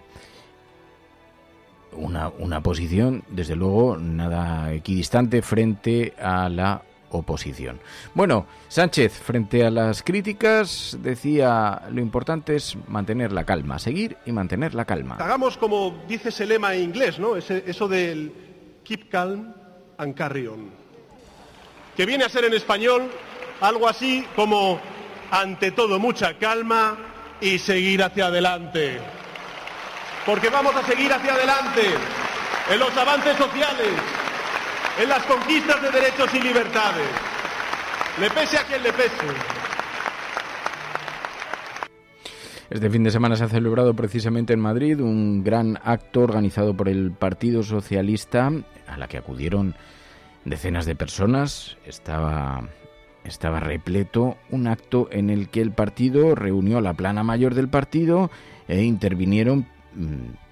[1.94, 7.80] una, una posición, desde luego, nada equidistante frente a la oposición.
[8.14, 14.32] Bueno, Sánchez, frente a las críticas, decía lo importante es mantener la calma, seguir y
[14.32, 15.16] mantener la calma.
[15.18, 17.36] Hagamos como dice ese lema en inglés, ¿no?
[17.36, 18.32] eso del
[18.84, 19.54] keep calm
[19.98, 20.70] and carry on.
[21.96, 23.10] Que viene a ser en español
[23.60, 24.80] algo así como
[25.30, 26.98] ante todo mucha calma
[27.40, 28.98] y seguir hacia adelante.
[30.26, 31.82] Porque vamos a seguir hacia adelante
[32.70, 33.88] en los avances sociales,
[35.00, 37.08] en las conquistas de derechos y libertades.
[38.20, 39.26] Le pese a quien le pese.
[42.68, 46.88] Este fin de semana se ha celebrado precisamente en Madrid un gran acto organizado por
[46.88, 48.52] el Partido Socialista
[48.86, 49.74] a la que acudieron
[50.44, 51.78] decenas de personas.
[51.86, 52.68] Estaba,
[53.24, 57.68] estaba repleto un acto en el que el partido reunió a la plana mayor del
[57.68, 58.30] partido
[58.68, 59.66] e intervinieron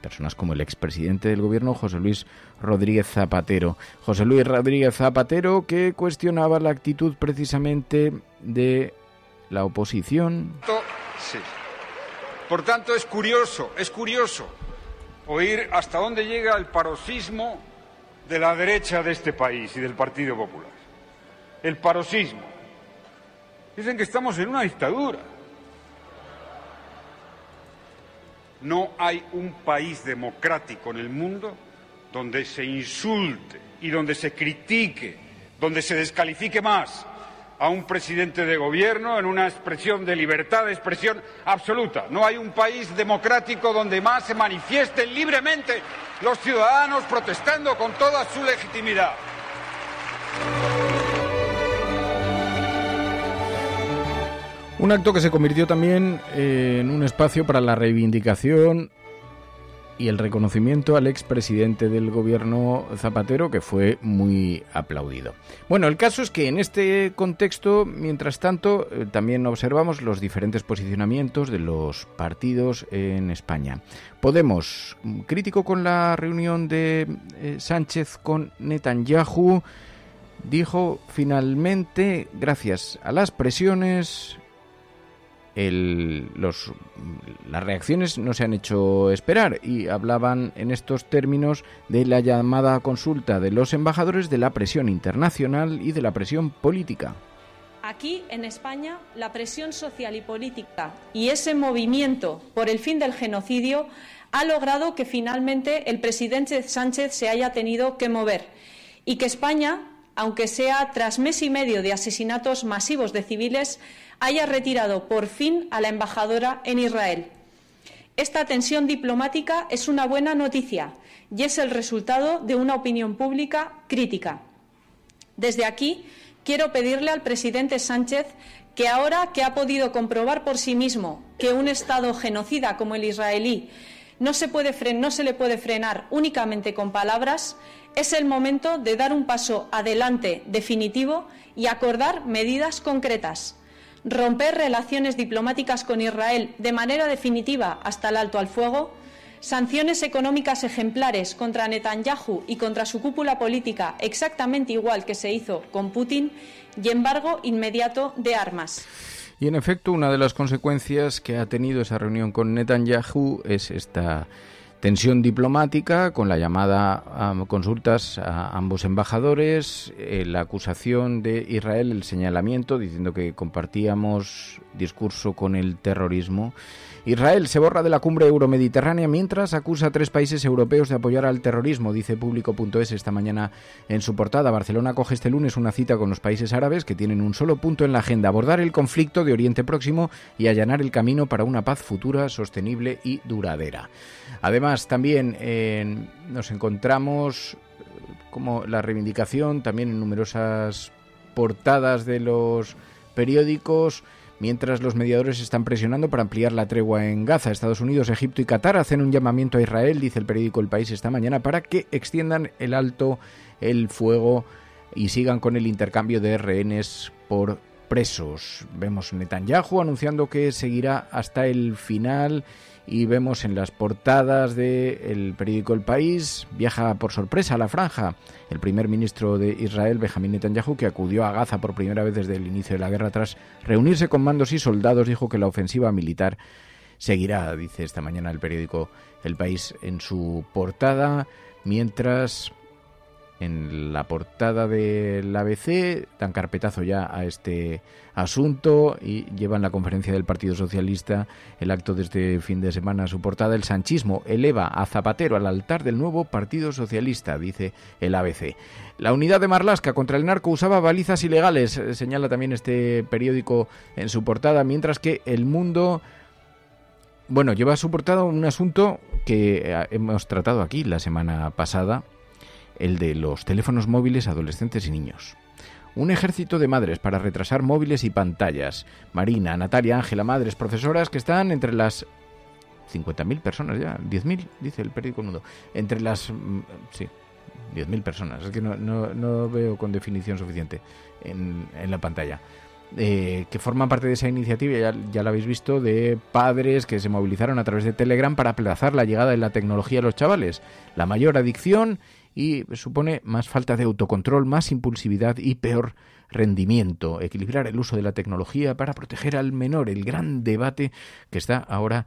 [0.01, 2.27] personas como el expresidente del gobierno, José Luis
[2.61, 3.77] Rodríguez Zapatero.
[4.03, 8.95] José Luis Rodríguez Zapatero que cuestionaba la actitud precisamente de
[9.51, 10.55] la oposición.
[12.49, 14.47] Por tanto, es curioso, es curioso
[15.29, 17.61] oír hasta dónde llega el paroxismo
[18.29, 20.71] de la derecha de este país y del Partido Popular.
[21.63, 22.43] El paroxismo.
[23.77, 25.19] Dicen que estamos en una dictadura.
[28.63, 31.57] No hay un país democrático en el mundo
[32.13, 35.17] donde se insulte y donde se critique,
[35.61, 37.07] donde se descalifique más
[37.59, 42.07] a un presidente de gobierno en una expresión de libertad de expresión absoluta.
[42.11, 45.83] No hay un país democrático donde más se manifiesten libremente
[46.23, 49.13] los ciudadanos protestando con toda su legitimidad.
[54.81, 58.91] Un acto que se convirtió también eh, en un espacio para la reivindicación
[59.99, 65.35] y el reconocimiento al expresidente del gobierno Zapatero, que fue muy aplaudido.
[65.69, 70.63] Bueno, el caso es que en este contexto, mientras tanto, eh, también observamos los diferentes
[70.63, 73.83] posicionamientos de los partidos en España.
[74.21, 77.09] Podemos, crítico con la reunión de
[77.41, 79.63] eh, Sánchez con Netanyahu,
[80.45, 84.39] dijo finalmente, gracias a las presiones,
[85.59, 86.73] los,
[87.51, 92.79] las reacciones no se han hecho esperar y hablaban en estos términos de la llamada
[92.81, 97.15] consulta de los embajadores de la presión internacional y de la presión política.
[97.83, 103.13] Aquí, en España, la presión social y política y ese movimiento por el fin del
[103.13, 103.87] genocidio
[104.31, 108.47] ha logrado que finalmente el presidente Sánchez se haya tenido que mover
[109.05, 109.81] y que España
[110.19, 113.79] aunque sea tras mes y medio de asesinatos masivos de civiles,
[114.19, 117.27] haya retirado por fin a la embajadora en Israel.
[118.17, 120.93] Esta tensión diplomática es una buena noticia
[121.35, 124.41] y es el resultado de una opinión pública crítica.
[125.37, 126.05] Desde aquí
[126.43, 128.27] quiero pedirle al presidente Sánchez
[128.75, 133.05] que ahora que ha podido comprobar por sí mismo que un Estado genocida como el
[133.05, 133.71] israelí
[134.21, 134.49] no se,
[135.23, 137.57] le puede frenar únicamente con palabras,
[137.97, 141.27] es el momento de dar un paso adelante definitivo
[141.57, 143.57] y acordar medidas concretas.
[144.05, 148.93] Romper relaciones diplomáticas con Israel de manera definitiva hasta el alto al fuego,
[149.41, 155.63] sanciones económicas ejemplares contra Netanyahu y contra su cúpula política exactamente igual que se hizo
[155.73, 156.33] con Putin
[156.83, 158.87] y embargo inmediato de armas.
[159.41, 163.71] Y en efecto, una de las consecuencias que ha tenido esa reunión con Netanyahu es
[163.71, 164.27] esta
[164.81, 171.91] Tensión diplomática con la llamada a consultas a ambos embajadores, eh, la acusación de Israel,
[171.91, 176.55] el señalamiento diciendo que compartíamos discurso con el terrorismo
[177.09, 181.25] Israel se borra de la cumbre euromediterránea mientras acusa a tres países europeos de apoyar
[181.25, 183.51] al terrorismo, dice público.es esta mañana
[183.89, 184.51] en su portada.
[184.51, 187.87] Barcelona coge este lunes una cita con los países árabes que tienen un solo punto
[187.87, 191.65] en la agenda, abordar el conflicto de Oriente Próximo y allanar el camino para una
[191.65, 193.89] paz futura, sostenible y duradera.
[194.43, 195.97] Además, también eh,
[196.29, 197.57] nos encontramos
[198.31, 200.93] como la reivindicación también en numerosas
[201.33, 202.77] portadas de los
[203.15, 204.05] periódicos
[204.41, 208.45] Mientras los mediadores están presionando para ampliar la tregua en Gaza, Estados Unidos, Egipto y
[208.45, 211.89] Qatar hacen un llamamiento a Israel, dice el periódico El País esta mañana, para que
[211.91, 213.19] extiendan el alto
[213.61, 214.45] el fuego
[214.95, 217.59] y sigan con el intercambio de rehenes por
[217.89, 218.67] presos.
[218.79, 222.45] Vemos Netanyahu anunciando que seguirá hasta el final
[222.89, 228.17] y vemos en las portadas del periódico El País, viaja por sorpresa a la franja
[228.51, 232.37] el primer ministro de Israel, Benjamin Netanyahu, que acudió a Gaza por primera vez desde
[232.37, 235.93] el inicio de la guerra tras reunirse con mandos y soldados, dijo que la ofensiva
[235.93, 236.39] militar
[236.97, 238.89] seguirá, dice esta mañana el periódico
[239.23, 241.27] El País en su portada,
[241.65, 242.53] mientras
[243.41, 247.83] en la portada del ABC dan carpetazo ya a este
[248.15, 251.29] asunto y llevan la conferencia del Partido Socialista
[251.61, 255.47] el acto de este fin de semana su portada el sanchismo eleva a Zapatero al
[255.47, 258.57] altar del nuevo Partido Socialista dice el ABC
[258.99, 264.09] la unidad de Marlasca contra el narco usaba balizas ilegales señala también este periódico en
[264.09, 266.03] su portada mientras que El Mundo
[267.29, 272.03] bueno, lleva su portada un asunto que hemos tratado aquí la semana pasada
[272.79, 275.37] el de los teléfonos móviles adolescentes y niños.
[275.95, 278.87] Un ejército de madres para retrasar móviles y pantallas.
[279.13, 282.07] Marina, Natalia, Ángela, madres, profesoras que están entre las
[282.93, 285.43] 50.000 personas ya, 10.000, dice el periódico Nudo.
[285.75, 286.31] Entre las...
[286.31, 286.61] Mm,
[286.91, 287.09] sí,
[287.75, 288.45] 10.000 personas.
[288.45, 290.81] Es que no, no, veo con definición suficiente
[291.25, 292.41] en, en la pantalla.
[292.97, 297.01] Eh, que forman parte de esa iniciativa, ya, ya lo habéis visto, de padres que
[297.01, 300.15] se movilizaron a través de Telegram para aplazar la llegada de la tecnología a los
[300.15, 300.63] chavales.
[300.97, 301.99] La mayor adicción
[302.39, 305.97] y supone más falta de autocontrol, más impulsividad y peor
[306.31, 307.21] rendimiento.
[307.21, 310.93] Equilibrar el uso de la tecnología para proteger al menor, el gran debate
[311.31, 312.07] que está ahora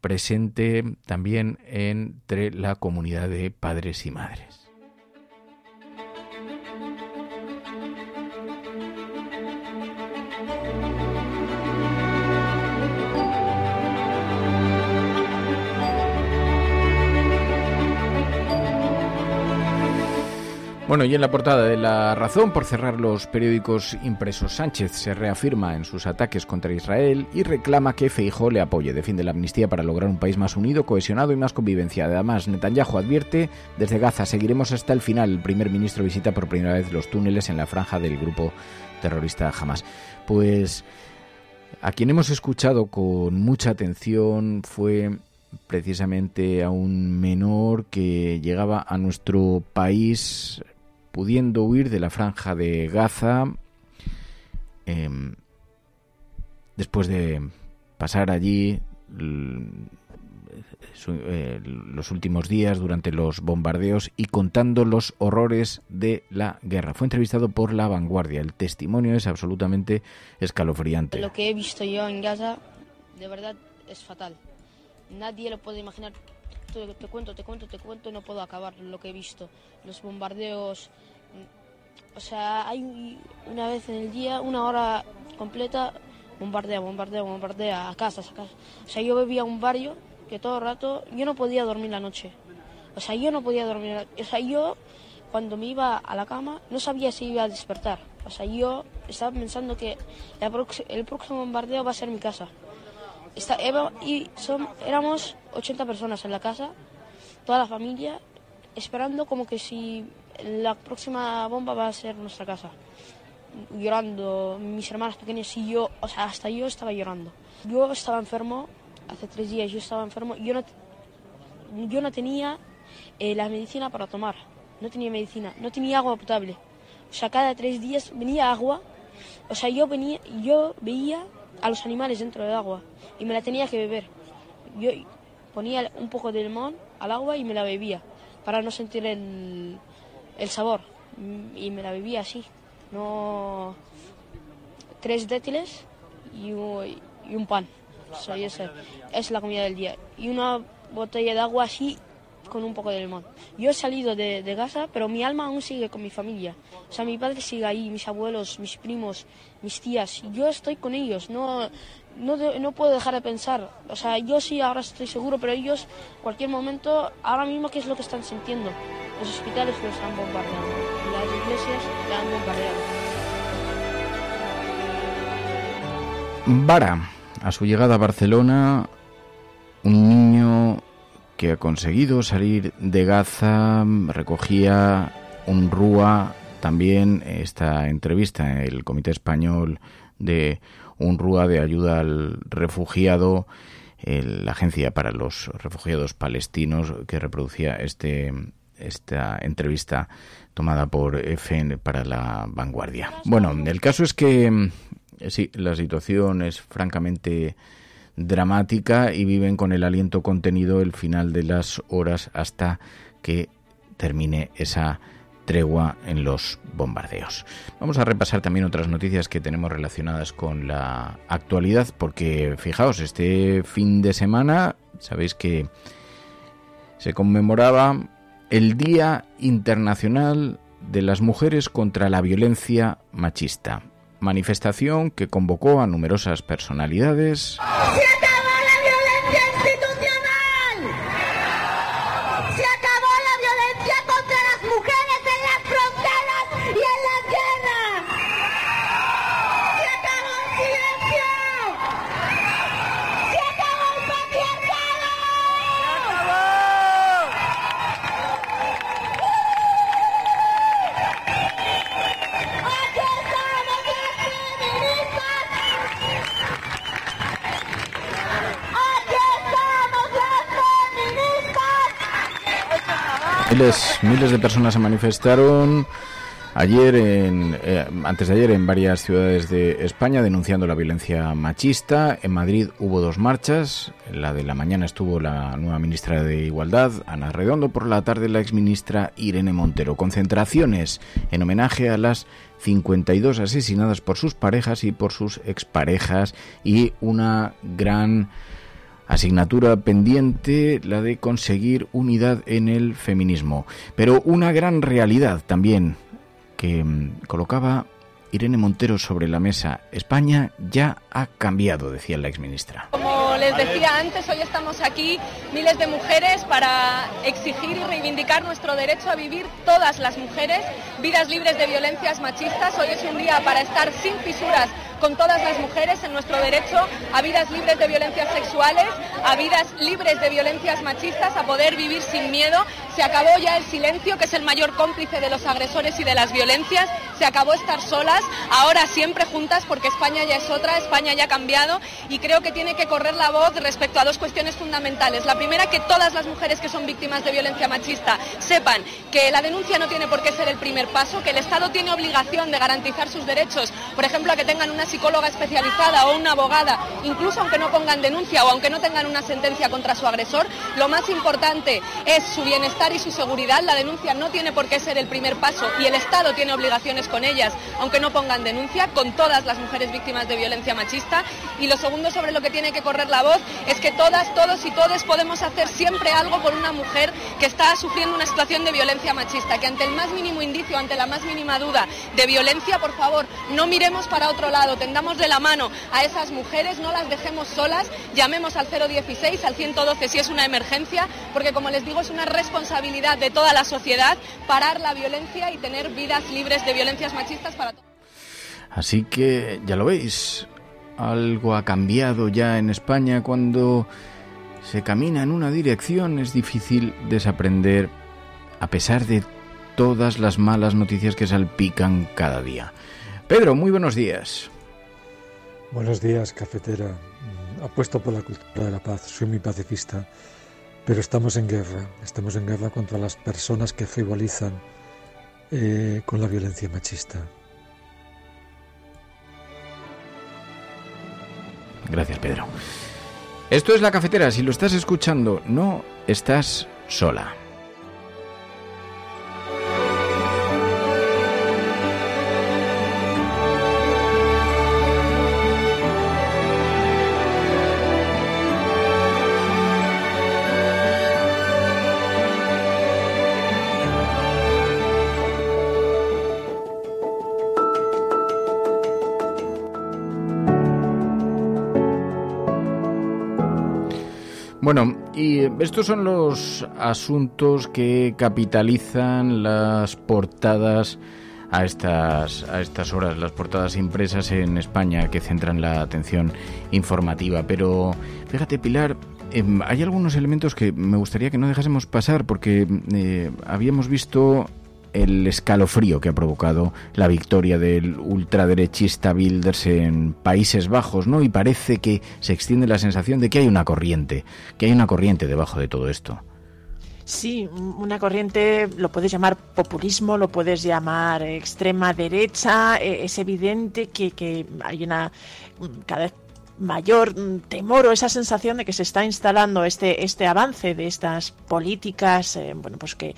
[0.00, 4.65] presente también entre la comunidad de padres y madres.
[20.88, 25.14] Bueno, y en la portada de La Razón, por cerrar los periódicos impresos, Sánchez se
[25.14, 28.92] reafirma en sus ataques contra Israel y reclama que Feijó le apoye.
[28.92, 32.04] Defiende la amnistía para lograr un país más unido, cohesionado y más convivencia.
[32.04, 35.30] Además, Netanyahu advierte, desde Gaza seguiremos hasta el final.
[35.30, 38.52] El primer ministro visita por primera vez los túneles en la franja del grupo
[39.02, 39.84] terrorista Hamas.
[40.24, 40.84] Pues
[41.82, 45.10] a quien hemos escuchado con mucha atención fue
[45.66, 50.62] precisamente a un menor que llegaba a nuestro país
[51.16, 53.46] pudiendo huir de la franja de Gaza
[54.84, 55.34] em,
[56.76, 57.40] después de
[57.96, 58.82] pasar allí
[61.08, 66.92] eh, los últimos días durante los bombardeos y contando los horrores de la guerra.
[66.92, 68.42] Fue entrevistado por La Vanguardia.
[68.42, 70.02] El testimonio es absolutamente
[70.38, 71.18] escalofriante.
[71.18, 72.58] Lo que he visto yo en Gaza,
[73.18, 73.56] de verdad,
[73.88, 74.36] es fatal.
[75.18, 76.12] Nadie lo puede imaginar
[76.98, 79.48] te, cuento, te cuento, te cuento, no puedo acabar lo que he visto.
[79.84, 80.90] Los bombardeos,
[82.14, 83.18] o sea, hay
[83.50, 85.04] una vez en el día, una hora
[85.38, 85.92] completa,
[86.38, 88.54] bombardea, bombardea, bombardea, a casas, a casas.
[88.84, 89.96] O sea, yo vivía un barrio
[90.28, 92.32] que todo el rato, yo no podía dormir la noche.
[92.94, 94.06] O sea, yo no podía dormir.
[94.18, 94.76] O sea, yo
[95.30, 97.98] cuando me iba a la cama no sabía si iba a despertar.
[98.24, 99.96] O sea, yo estaba pensando que
[100.88, 102.48] el próximo bombardeo va a ser mi casa.
[104.02, 106.70] Y son, éramos 80 personas en la casa,
[107.44, 108.18] toda la familia,
[108.74, 110.04] esperando como que si
[110.42, 112.70] la próxima bomba va a ser nuestra casa.
[113.70, 117.32] Llorando, mis hermanas pequeñas y yo, o sea, hasta yo estaba llorando.
[117.64, 118.68] Yo estaba enfermo,
[119.08, 120.64] hace tres días yo estaba enfermo, yo no,
[121.88, 122.58] yo no tenía
[123.18, 124.34] eh, la medicina para tomar,
[124.80, 126.56] no tenía medicina, no tenía agua potable.
[127.10, 128.82] O sea, cada tres días venía agua,
[129.48, 131.24] o sea, yo, venía, yo veía
[131.62, 132.82] a los animales dentro del agua
[133.18, 134.04] y me la tenía que beber.
[134.78, 134.90] Yo
[135.54, 138.02] ponía un poco de limón al agua y me la bebía
[138.44, 139.78] para no sentir el,
[140.38, 140.80] el sabor
[141.54, 142.44] y me la bebía así,
[142.92, 143.74] no
[145.00, 145.84] tres détiles
[146.34, 147.66] y, un pan.
[148.12, 149.96] O sea, es la comida del día.
[150.16, 150.60] Y una
[150.92, 151.98] botella de agua así
[152.48, 153.24] con un poco de limón.
[153.58, 156.54] Yo he salido de, de, casa, pero mi alma aún sigue con mi familia.
[156.88, 159.26] O sea, mi padre sigue ahí, mis abuelos, mis primos,
[159.62, 160.22] mis tías.
[160.32, 161.68] Yo estoy con ellos, no,
[162.18, 163.70] no, no puedo dejar de pensar.
[163.88, 165.86] O sea, yo sí ahora estoy seguro, pero ellos,
[166.22, 168.70] cualquier momento, ahora mismo, ¿qué es lo que están sintiendo?
[169.20, 170.76] Los hospitales los están bombardeando,
[171.12, 172.76] las iglesias la han bombardeado.
[176.46, 177.10] Vara,
[177.42, 178.88] a su llegada a Barcelona,
[179.82, 180.78] un niño
[181.36, 185.12] que ha conseguido salir de Gaza, recogía
[185.46, 189.78] un RUA, también esta entrevista, el Comité Español
[190.18, 190.60] de
[190.98, 193.46] un RUA de ayuda al refugiado,
[194.02, 198.32] la Agencia para los Refugiados Palestinos, que reproducía este,
[198.78, 200.08] esta entrevista
[200.54, 203.12] tomada por FN para la vanguardia.
[203.24, 204.70] Bueno, el caso es que
[205.28, 207.56] sí, la situación es francamente
[208.16, 212.80] dramática y viven con el aliento contenido el final de las horas hasta
[213.22, 213.48] que
[213.96, 215.00] termine esa
[215.44, 217.46] tregua en los bombardeos.
[217.78, 223.62] Vamos a repasar también otras noticias que tenemos relacionadas con la actualidad, porque fijaos, este
[223.62, 225.68] fin de semana sabéis que
[226.98, 228.08] se conmemoraba
[228.50, 230.58] el Día Internacional
[230.90, 233.82] de las Mujeres contra la Violencia Machista
[234.20, 237.58] manifestación que convocó a numerosas personalidades.
[273.56, 275.86] Miles, de personas se manifestaron
[276.52, 282.18] ayer, en, eh, antes de ayer, en varias ciudades de España denunciando la violencia machista.
[282.20, 283.92] En Madrid hubo dos marchas.
[284.12, 287.70] la de la mañana estuvo la nueva ministra de Igualdad, Ana Redondo.
[287.70, 289.96] Por la tarde, la exministra Irene Montero.
[289.96, 291.00] Concentraciones
[291.30, 292.26] en homenaje a las
[292.58, 298.28] 52 asesinadas por sus parejas y por sus exparejas y una gran
[299.08, 303.66] Asignatura pendiente la de conseguir unidad en el feminismo.
[303.94, 305.96] Pero una gran realidad también
[306.56, 307.86] que mm, colocaba
[308.36, 309.80] Irene Montero sobre la mesa.
[309.92, 312.88] España ya ha cambiado, decía la exministra.
[312.90, 315.18] Como les decía antes, hoy estamos aquí
[315.54, 320.60] miles de mujeres para exigir y reivindicar nuestro derecho a vivir todas las mujeres
[321.00, 322.78] vidas libres de violencias machistas.
[322.78, 324.68] Hoy es un día para estar sin fisuras
[325.00, 326.78] con todas las mujeres en nuestro derecho
[327.12, 328.86] a vidas libres de violencias sexuales,
[329.24, 332.64] a vidas libres de violencias machistas, a poder vivir sin miedo.
[332.94, 336.14] Se acabó ya el silencio, que es el mayor cómplice de los agresores y de
[336.14, 336.88] las violencias.
[337.18, 341.28] Se acabó estar solas, ahora siempre juntas, porque España ya es otra, España ya ha
[341.28, 345.24] cambiado y creo que tiene que correr la voz respecto a dos cuestiones fundamentales.
[345.24, 349.42] La primera, que todas las mujeres que son víctimas de violencia machista sepan que la
[349.42, 352.58] denuncia no tiene por qué ser el primer paso, que el Estado tiene obligación de
[352.58, 357.40] garantizar sus derechos, por ejemplo, a que tengan una psicóloga especializada o una abogada, incluso
[357.40, 360.46] aunque no pongan denuncia o aunque no tengan una sentencia contra su agresor,
[360.76, 363.62] lo más importante es su bienestar y su seguridad.
[363.62, 367.08] La denuncia no tiene por qué ser el primer paso y el Estado tiene obligaciones
[367.08, 371.24] con ellas, aunque no pongan denuncia, con todas las mujeres víctimas de violencia machista.
[371.58, 374.34] Y lo segundo sobre lo que tiene que correr la la voz es que todas,
[374.34, 378.62] todos y todes podemos hacer siempre algo por una mujer que está sufriendo una situación
[378.62, 382.26] de violencia machista, que ante el más mínimo indicio, ante la más mínima duda de
[382.26, 386.78] violencia, por favor, no miremos para otro lado, tendamos de la mano a esas mujeres,
[386.78, 391.70] no las dejemos solas, llamemos al 016, al 112 si es una emergencia, porque como
[391.70, 396.28] les digo es una responsabilidad de toda la sociedad parar la violencia y tener vidas
[396.28, 397.95] libres de violencias machistas para todos.
[398.76, 400.46] Así que ya lo veis,
[400.98, 403.86] algo ha cambiado ya en España cuando
[404.70, 407.88] se camina en una dirección, es difícil desaprender
[408.60, 409.24] a pesar de
[409.76, 412.74] todas las malas noticias que salpican cada día.
[413.26, 414.50] Pedro, muy buenos días.
[415.72, 416.88] Buenos días, cafetera.
[416.88, 420.06] Mm, apuesto por la cultura de la paz, soy muy pacifista,
[420.84, 421.88] pero estamos en guerra.
[422.04, 424.52] Estamos en guerra contra las personas que frivolizan
[425.50, 427.20] eh, con la violencia machista.
[431.90, 432.46] Gracias, Pedro.
[433.50, 434.30] Esto es la cafetera.
[434.30, 437.34] Si lo estás escuchando, no estás sola.
[465.58, 470.98] Estos son los asuntos que capitalizan las portadas
[471.50, 476.32] a estas, a estas horas, las portadas impresas en España que centran la atención
[476.72, 477.44] informativa.
[477.46, 477.92] Pero
[478.28, 478.96] fíjate, Pilar,
[479.30, 484.50] em, hay algunos elementos que me gustaría que no dejásemos pasar porque eh, habíamos visto
[485.02, 491.22] el escalofrío que ha provocado la victoria del ultraderechista Wilders en Países Bajos, ¿no?
[491.22, 494.24] Y parece que se extiende la sensación de que hay una corriente,
[494.58, 496.20] que hay una corriente debajo de todo esto.
[497.04, 502.78] Sí, una corriente, lo puedes llamar populismo, lo puedes llamar extrema derecha.
[502.78, 505.12] Eh, es evidente que, que hay una
[505.86, 506.10] cada
[506.58, 510.86] mayor mm, temor o esa sensación de que se está instalando este, este avance de
[510.86, 513.14] estas políticas, eh, bueno, pues que,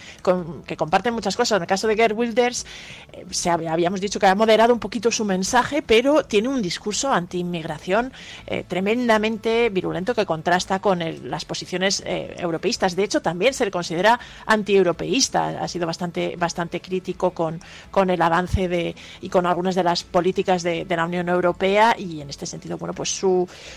[0.67, 1.57] que comparten muchas cosas.
[1.57, 2.67] En el caso de Gerd Wilders,
[3.13, 7.13] eh, se habíamos dicho que ha moderado un poquito su mensaje, pero tiene un discurso
[7.13, 8.13] anti-inmigración
[8.47, 12.97] eh, tremendamente virulento que contrasta con las posiciones europeístas.
[12.97, 15.63] De hecho, también se le considera anti-europeísta.
[15.63, 17.61] Ha sido bastante, bastante crítico con,
[17.91, 21.95] con el avance de, y con algunas de las políticas de, de la Unión Europea
[21.99, 23.28] y en este sentido, bueno, pues su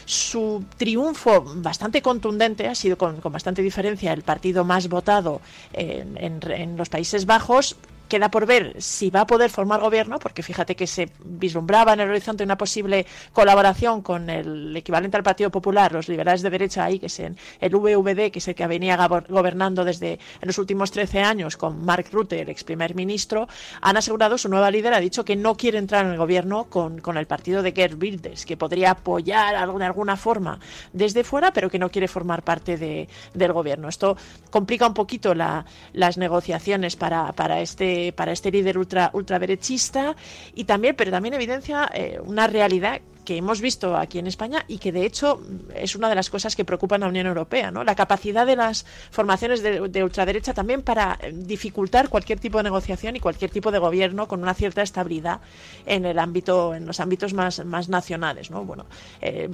[0.06, 5.42] su, triunfo bastante contundente, ha sido con, bastante diferencia el partido más votado
[5.74, 7.76] en los Países Bajos,
[8.12, 12.02] Queda por ver si va a poder formar gobierno, porque fíjate que se vislumbraba en
[12.02, 16.84] el horizonte una posible colaboración con el equivalente al Partido Popular, los liberales de derecha
[16.84, 18.98] ahí, que es el VVD, que es el que venía
[19.30, 23.48] gobernando desde en los últimos 13 años con Mark Rutte, el ex primer ministro,
[23.80, 27.00] han asegurado, su nueva líder ha dicho que no quiere entrar en el gobierno con,
[27.00, 30.60] con el partido de Gerd Wilders, que podría apoyar de alguna forma
[30.92, 33.88] desde fuera, pero que no quiere formar parte de, del gobierno.
[33.88, 34.18] Esto
[34.50, 40.16] complica un poquito la, las negociaciones para, para este para este líder ultra ultraderechista
[40.56, 44.80] y también, pero también evidencia eh, una realidad que hemos visto aquí en España y
[44.80, 45.42] que de hecho
[45.76, 47.84] es una de las cosas que preocupan a la Unión Europea, ¿no?
[47.84, 53.16] La capacidad de las formaciones de, ultraderecha también para eh, dificultar cualquier tipo de negociación
[53.16, 55.40] y cualquier tipo de gobierno con una cierta estabilidad
[55.86, 58.66] en el ámbito, en los ámbitos más, más nacionales, ¿no?
[58.66, 58.86] Bueno,
[59.22, 59.50] eh,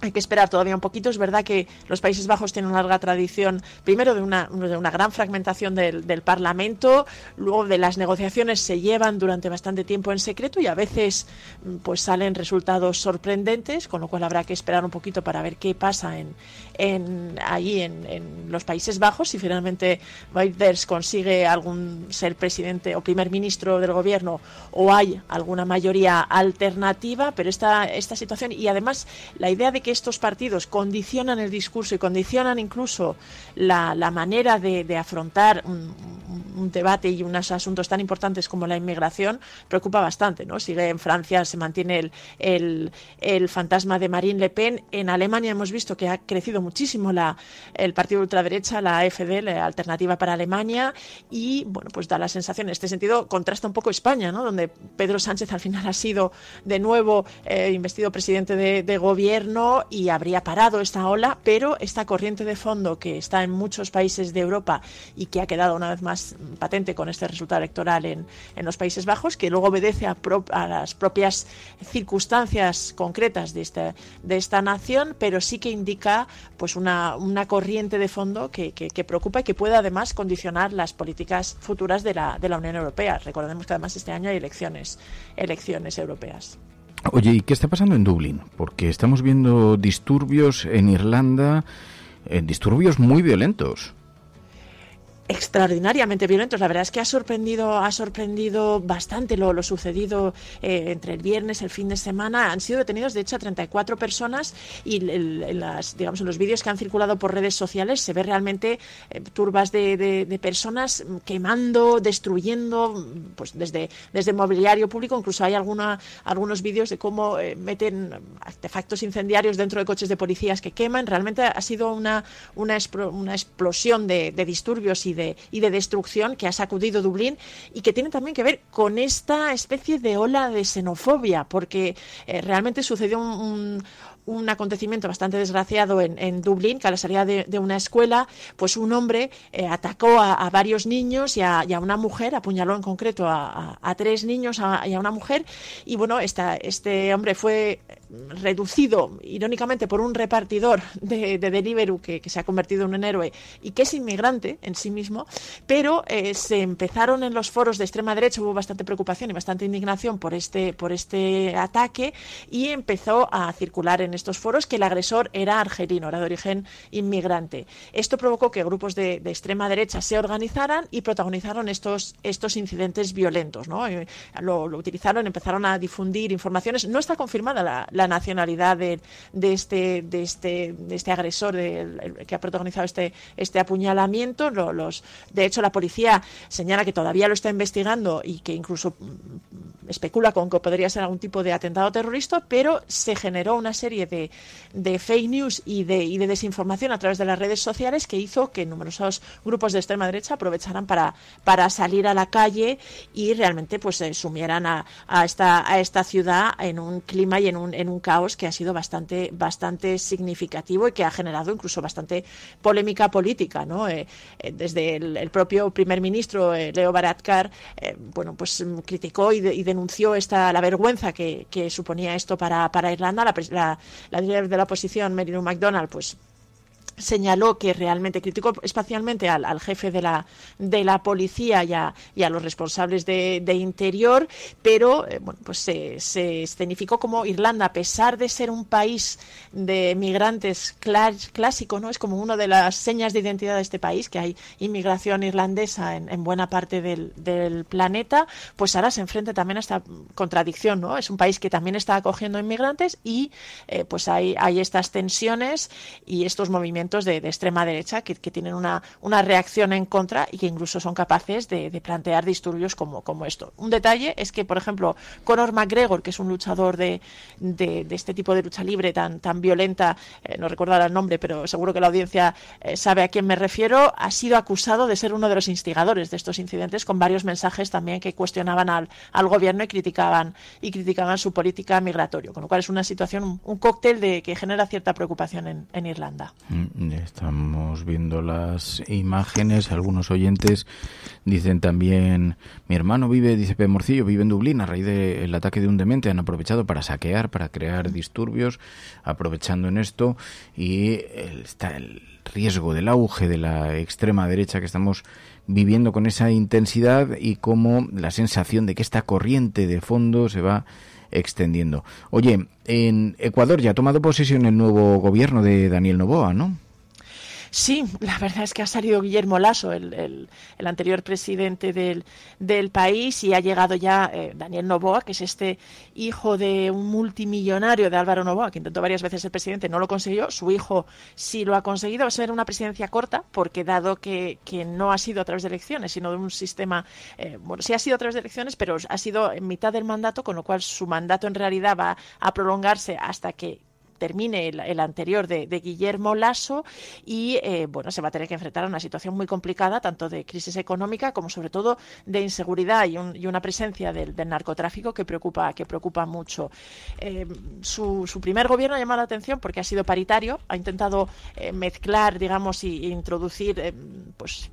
[0.00, 1.10] hay que esperar todavía un poquito.
[1.10, 4.90] Es verdad que los Países Bajos tienen una larga tradición, primero de una, de una
[4.90, 10.18] gran fragmentación del, del, Parlamento, luego de las negociaciones se llevan durante bastante tiempo en
[10.18, 11.26] secreto y a veces
[11.64, 15.56] mm, pues salen resultados sorprendentes, con lo cual habrá que esperar un poquito para ver
[15.56, 16.34] qué pasa en,
[16.74, 20.00] en allí en, en, los Países Bajos, si finalmente
[20.34, 24.40] Weiders consigue algún ser presidente o primer ministro del gobierno
[24.72, 29.06] o hay alguna mayoría alternativa, pero esta, esta situación y además
[29.38, 33.16] la idea de que estos partidos condicionan el discurso y condicionan incluso
[33.54, 40.00] la, manera de, afrontar un, debate y unos asuntos tan importantes como la inmigración preocupa
[40.00, 40.44] bastante.
[40.44, 40.60] ¿no?
[40.60, 44.82] Sigue en Francia, se mantiene el, el, fantasma de Marine Le Pen.
[44.92, 47.36] En Alemania hemos visto que ha crecido muchísimo la,
[47.74, 50.94] el partido ultraderecha, la AfD, la Alternativa para Alemania,
[51.30, 54.44] y bueno, pues da la sensación, en este sentido, contrasta un poco España, ¿no?
[54.44, 56.32] donde Pedro Sánchez al final ha sido
[56.64, 62.04] de nuevo eh, investido presidente de, de gobierno y habría parado esta ola, pero esta
[62.04, 64.82] corriente de fondo que está en muchos países de Europa
[65.16, 68.26] y que ha quedado una vez más patente con este resultado electoral en,
[68.56, 70.16] en los Países Bajos, que luego obedece a,
[70.50, 71.46] a, las propias
[71.84, 76.26] circunstancias concretas de esta, de esta nación, pero sí que indica
[76.56, 80.92] pues una, una corriente de fondo que, que, preocupa y que puede además condicionar las
[80.92, 83.18] políticas futuras de la, de la Unión Europea.
[83.18, 84.98] Recordemos que además este año hay elecciones,
[85.36, 86.58] elecciones europeas.
[87.12, 88.40] Oye, ¿y qué está pasando en Dublín?
[88.56, 91.64] Porque estamos viendo disturbios en Irlanda,
[92.26, 93.94] eh, disturbios muy violentos
[95.30, 96.58] extraordinariamente violentos.
[96.58, 101.22] La verdad es que ha sorprendido, ha sorprendido bastante lo, lo sucedido eh, entre el
[101.22, 102.50] viernes, el fin de semana.
[102.50, 104.54] Han sido detenidos, de hecho, a 34 personas
[104.84, 108.24] y en, las, digamos, en los vídeos que han circulado por redes sociales se ve
[108.24, 113.06] realmente eh, turbas de, de, de, personas quemando, destruyendo,
[113.36, 115.16] pues desde, desde mobiliario público.
[115.16, 120.16] Incluso hay alguna, algunos vídeos de cómo eh, meten artefactos incendiarios dentro de coches de
[120.16, 121.06] policías que queman.
[121.06, 122.24] Realmente ha sido una,
[122.56, 122.76] una,
[123.12, 125.19] una explosión de, de disturbios y de
[125.50, 127.36] y de destrucción que ha sacudido Dublín
[127.74, 131.96] y que tiene también que ver con esta especie de ola de xenofobia, porque
[132.26, 133.82] eh, realmente sucedió un,
[134.26, 138.28] un acontecimiento bastante desgraciado en, en, Dublín, que a la salida de, de una escuela,
[138.56, 142.74] pues un hombre eh, atacó a, a, varios niños y a, a, una mujer, apuñaló
[142.76, 145.44] en concreto a, a tres niños y a una mujer,
[145.84, 147.80] y bueno, este hombre fue
[148.28, 153.32] reducido irónicamente por un repartidor de, de Deliveroo que, se ha convertido en un héroe
[153.62, 155.26] y que es inmigrante en sí mismo,
[155.66, 159.64] pero eh, se empezaron en los foros de extrema derecha, hubo bastante preocupación y bastante
[159.64, 162.12] indignación por este, por este ataque
[162.50, 166.66] y empezó a circular en estos foros que el agresor era argelino, era de origen
[166.90, 167.66] inmigrante.
[167.92, 173.68] Esto provocó que grupos de, extrema derecha se organizaran y protagonizaron estos, estos incidentes violentos.
[173.68, 173.84] ¿no?
[174.40, 176.88] Lo, lo, utilizaron, empezaron a difundir informaciones.
[176.88, 179.00] No está confirmada la nacionalidad de,
[179.32, 184.50] de, este, de, este, de este agresor de, que ha protagonizado este, este apuñalamiento.
[184.50, 188.94] Lo, los, de hecho, la policía señala que todavía lo está investigando y que incluso
[189.88, 194.06] especula con que podría ser algún tipo de atentado terrorista, pero se generó una serie
[194.06, 194.30] de,
[194.72, 198.16] de fake news y de, y de, desinformación a través de las redes sociales que
[198.16, 202.78] hizo que numerosos grupos de extrema derecha aprovecharan para, para salir a la calle
[203.12, 207.56] y realmente pues sumieran a, a, esta, a esta ciudad en un clima y en
[207.56, 211.82] un, en un caos que ha sido bastante, bastante significativo y que ha generado incluso
[211.82, 212.24] bastante
[212.62, 213.64] polémica política.
[213.64, 213.88] ¿no?
[213.88, 214.06] Eh,
[214.38, 217.50] eh, desde el, propio primer ministro, eh, Leo Varadkar,
[218.14, 223.24] bueno, pues criticó y, de, y, denunció esta, la vergüenza que, suponía esto para, Irlanda.
[223.50, 223.78] La,
[224.20, 226.16] líder de la oposición, Mary McDonald, pues
[227.00, 230.26] señaló que realmente criticó espacialmente al, jefe de la,
[230.58, 234.28] de la policía y a, y a los responsables de, de interior,
[234.62, 239.18] pero eh, bueno, pues se, se, escenificó como Irlanda, a pesar de ser un país
[239.52, 241.90] de migrantes clásico, ¿no?
[241.90, 245.96] es como una de las señas de identidad de este país, que hay inmigración irlandesa
[245.96, 248.26] en, en buena parte del, del, planeta,
[248.56, 249.82] pues ahora se enfrenta también a esta
[250.14, 250.96] contradicción, ¿no?
[250.96, 253.30] Es un país que también está acogiendo inmigrantes y
[253.68, 255.70] eh, pues hay, hay estas tensiones
[256.06, 260.46] y estos movimientos de, extrema derecha que, tienen una, una, reacción en contra y que
[260.46, 263.52] incluso son capaces de, plantear disturbios como, como, esto.
[263.56, 267.00] Un detalle es que, por ejemplo, Conor McGregor, que es un luchador de,
[267.38, 271.46] de este tipo de lucha libre tan, tan violenta, eh, no recuerdo el nombre, pero
[271.46, 275.12] seguro que la audiencia eh, sabe a quién me refiero, ha sido acusado de ser
[275.12, 279.28] uno de los instigadores de estos incidentes con varios mensajes también que cuestionaban al, al
[279.28, 283.58] gobierno y criticaban, y criticaban su política migratoria, con lo cual es una situación, un,
[283.58, 286.32] cóctel de, que genera cierta preocupación en, en Irlanda.
[286.78, 289.72] Estamos viendo las imágenes.
[289.72, 290.66] Algunos oyentes
[291.24, 292.36] dicen también:
[292.68, 293.66] Mi hermano vive, dice P.
[293.66, 294.60] Morcillo, vive en Dublín.
[294.60, 298.60] A raíz del ataque de un demente han aprovechado para saquear, para crear disturbios,
[299.02, 300.16] aprovechando en esto.
[300.56, 301.00] Y
[301.42, 302.02] está el
[302.32, 305.02] riesgo del auge de la extrema derecha que estamos
[305.46, 310.40] viviendo con esa intensidad y como la sensación de que esta corriente de fondo se
[310.40, 310.64] va
[311.10, 311.84] extendiendo.
[312.10, 316.56] Oye, en Ecuador ya ha tomado posesión el nuevo gobierno de Daniel Novoa, ¿no?
[317.50, 322.04] Sí, la verdad es que ha salido Guillermo Lasso, el, el, anterior presidente del,
[322.38, 325.58] del, país, y ha llegado ya eh, Daniel Novoa, que es este
[325.94, 329.88] hijo de un multimillonario de Álvaro Novoa, que intentó varias veces ser presidente, no lo
[329.88, 330.30] consiguió.
[330.30, 330.86] Su hijo
[331.16, 332.04] sí lo ha conseguido.
[332.04, 335.42] Va a ser una presidencia corta, porque dado que, que no ha sido a través
[335.42, 336.84] de elecciones, sino de un sistema,
[337.18, 339.84] eh, bueno, sí ha sido a través de elecciones, pero ha sido en mitad del
[339.84, 343.60] mandato, con lo cual su mandato en realidad va a prolongarse hasta que
[344.00, 346.64] termine el, anterior de, Guillermo Lasso
[347.04, 350.08] y eh, bueno se va a tener que enfrentar a una situación muy complicada tanto
[350.08, 351.76] de crisis económica como sobre todo
[352.06, 356.50] de inseguridad y, un, y una presencia del, narcotráfico que preocupa que preocupa mucho
[356.98, 357.26] eh,
[357.60, 362.18] su, primer gobierno ha llamado la atención porque ha sido paritario ha intentado eh, mezclar
[362.18, 363.74] digamos y, e introducir
[364.16, 364.50] pues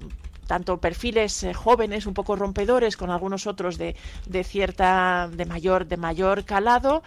[0.47, 3.95] tanto perfiles jóvenes, un poco rompedores, con algunos otros de,
[4.25, 7.03] de cierta, de mayor, de mayor calado.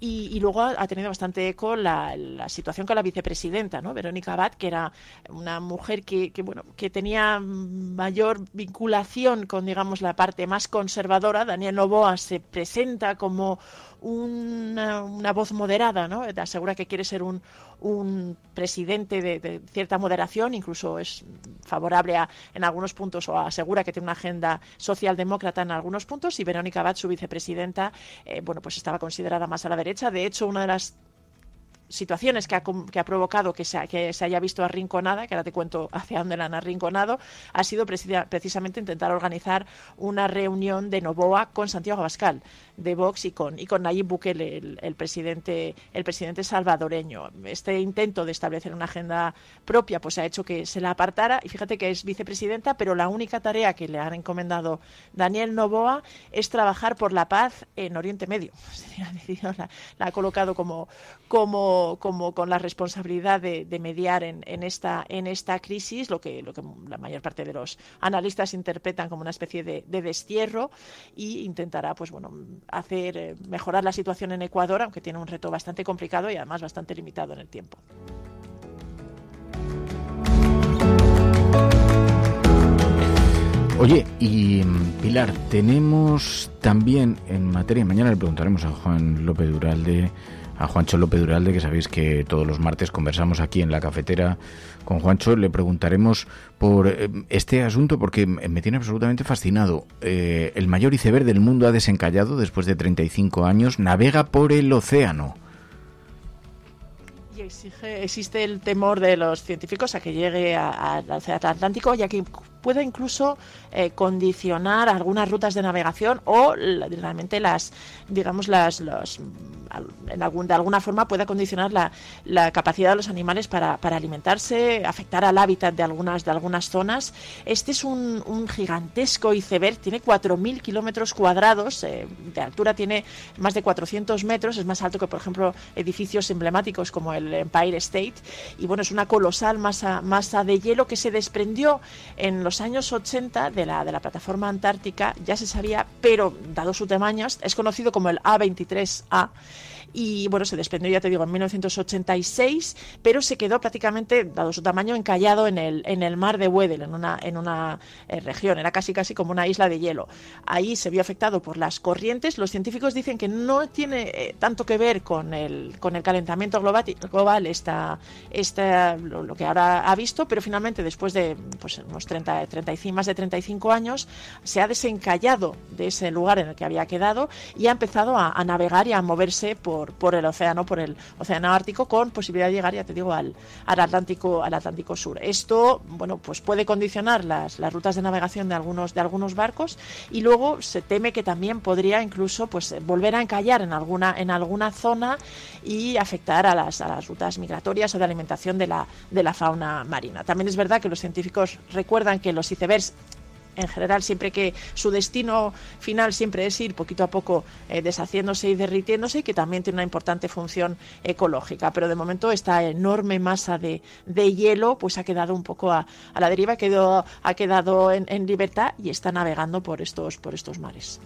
[0.00, 2.14] Y, luego ha, tenido bastante eco la,
[2.48, 3.94] situación con la vicepresidenta, ¿no?
[3.94, 4.92] Verónica Abad, que era
[5.28, 11.44] una mujer que, que, bueno, que tenía mayor vinculación con, digamos, la parte más conservadora.
[11.44, 13.58] Daniel Novoa se presenta como
[14.00, 16.22] una, una voz moderada, ¿no?
[16.36, 17.42] Asegura que quiere ser un,
[17.80, 21.24] un presidente de, cierta moderación, incluso es
[21.64, 26.38] favorable a, en algunos puntos o asegura que tiene una agenda socialdemócrata en algunos puntos
[26.40, 27.92] y Verónica Abad, su vicepresidenta,
[28.24, 30.10] eh, bueno, pues estaba considerada más a la derecha.
[30.10, 30.94] De hecho, una de las
[31.88, 35.44] situaciones que ha, que ha provocado que se, que se, haya visto arrinconada, que ahora
[35.44, 37.18] te cuento hacia dónde la han arrinconado,
[37.52, 42.42] ha sido precisamente intentar organizar una reunión de Novoa con Santiago Abascal
[42.78, 47.30] de Vox y con, y con Nayib Bukele, el, presidente, el presidente salvadoreño.
[47.44, 51.48] Este intento de establecer una agenda propia pues ha hecho que se la apartara y
[51.48, 54.80] fíjate que es vicepresidenta, pero la única tarea que le han encomendado
[55.12, 58.52] Daniel Novoa es trabajar por la paz en Oriente Medio.
[59.42, 59.68] La,
[59.98, 60.88] la ha colocado como,
[61.28, 66.42] como, como con la responsabilidad de, mediar en, en, esta, en esta crisis, lo que,
[66.42, 70.70] lo que la mayor parte de los analistas interpretan como una especie de, de destierro
[71.14, 72.32] y intentará pues bueno
[72.70, 76.62] hacer eh, mejorar la situación en Ecuador, aunque tiene un reto bastante complicado y además
[76.62, 77.78] bastante limitado en el tiempo.
[83.78, 90.10] Oye, y mm, Pilar, tenemos también en materia, mañana le preguntaremos a Juan López Duralde,
[90.58, 94.36] a Juancho López Duralde, que sabéis que todos los martes conversamos aquí en la cafetera
[94.88, 96.26] con Juancho, le preguntaremos
[96.56, 99.86] por eh, este asunto porque me tiene absolutamente fascinado.
[100.00, 104.72] Eh, el mayor iceberg del mundo ha desencallado después de 35 años, navega por el
[104.72, 105.34] océano.
[107.36, 112.24] Y existe el temor de los científicos a que llegue al Atlántico, ya que
[112.60, 113.38] pueda incluso
[113.72, 117.72] eh, condicionar algunas rutas de navegación o realmente las,
[118.08, 119.20] digamos, las, los,
[120.08, 121.92] en algún, de alguna forma pueda condicionar la,
[122.24, 126.70] la capacidad de los animales para, para, alimentarse, afectar al hábitat de algunas, de algunas
[126.70, 127.12] zonas.
[127.44, 133.04] Este es un, un gigantesco iceberg, tiene 4.000 kilómetros cuadrados, eh, de altura tiene
[133.38, 137.76] más de 400 metros, es más alto que, por ejemplo, edificios emblemáticos como el Empire
[137.76, 138.14] State,
[138.58, 141.80] y bueno, es una colosal masa, masa de hielo que se desprendió
[142.16, 146.72] en los años 80 de la, de la plataforma antártica, ya se sabía, pero dado
[146.72, 149.28] su tamaño, es conocido como el A23A
[149.92, 154.62] y bueno, se desprendió, ya te digo, en 1986, pero se quedó prácticamente, dado su
[154.62, 158.58] tamaño, encallado en el, en el mar de Weddell, en una, en una eh, región,
[158.58, 160.08] era casi casi como una isla de hielo.
[160.46, 162.38] Ahí se vio afectado por las corrientes.
[162.38, 166.60] Los científicos dicen que no tiene eh, tanto que ver con el, con el calentamiento
[166.60, 167.98] global, global esta,
[168.96, 173.14] lo, que ahora ha visto, pero finalmente después de pues, unos 30, 35, más de
[173.14, 174.08] 35 años,
[174.44, 178.32] se ha desencallado de ese lugar en el que había quedado y ha empezado a,
[178.32, 182.48] a navegar y a moverse por por, el océano, por el océano Ártico, con posibilidad
[182.48, 183.34] de llegar, ya te digo, al,
[183.66, 185.18] al Atlántico, al Atlántico Sur.
[185.22, 189.78] Esto, bueno, pues puede condicionar las, las rutas de navegación de algunos, de algunos barcos
[190.10, 194.30] y luego se teme que también podría incluso pues volver a encallar en alguna, en
[194.30, 195.18] alguna zona
[195.64, 199.34] y afectar a las, a las rutas migratorias o de alimentación de la, de la
[199.34, 200.24] fauna marina.
[200.24, 202.94] También es verdad que los científicos recuerdan que los icebergs
[203.58, 208.48] en general, siempre que su destino final siempre es ir poquito a poco eh, deshaciéndose
[208.48, 211.72] y derritiéndose, y que también tiene una importante función ecológica.
[211.72, 215.86] Pero de momento esta enorme masa de, hielo pues ha quedado un poco a,
[216.18, 220.58] la deriva, quedó, ha quedado en, en libertad y está navegando por estos, por estos
[220.58, 221.00] mares.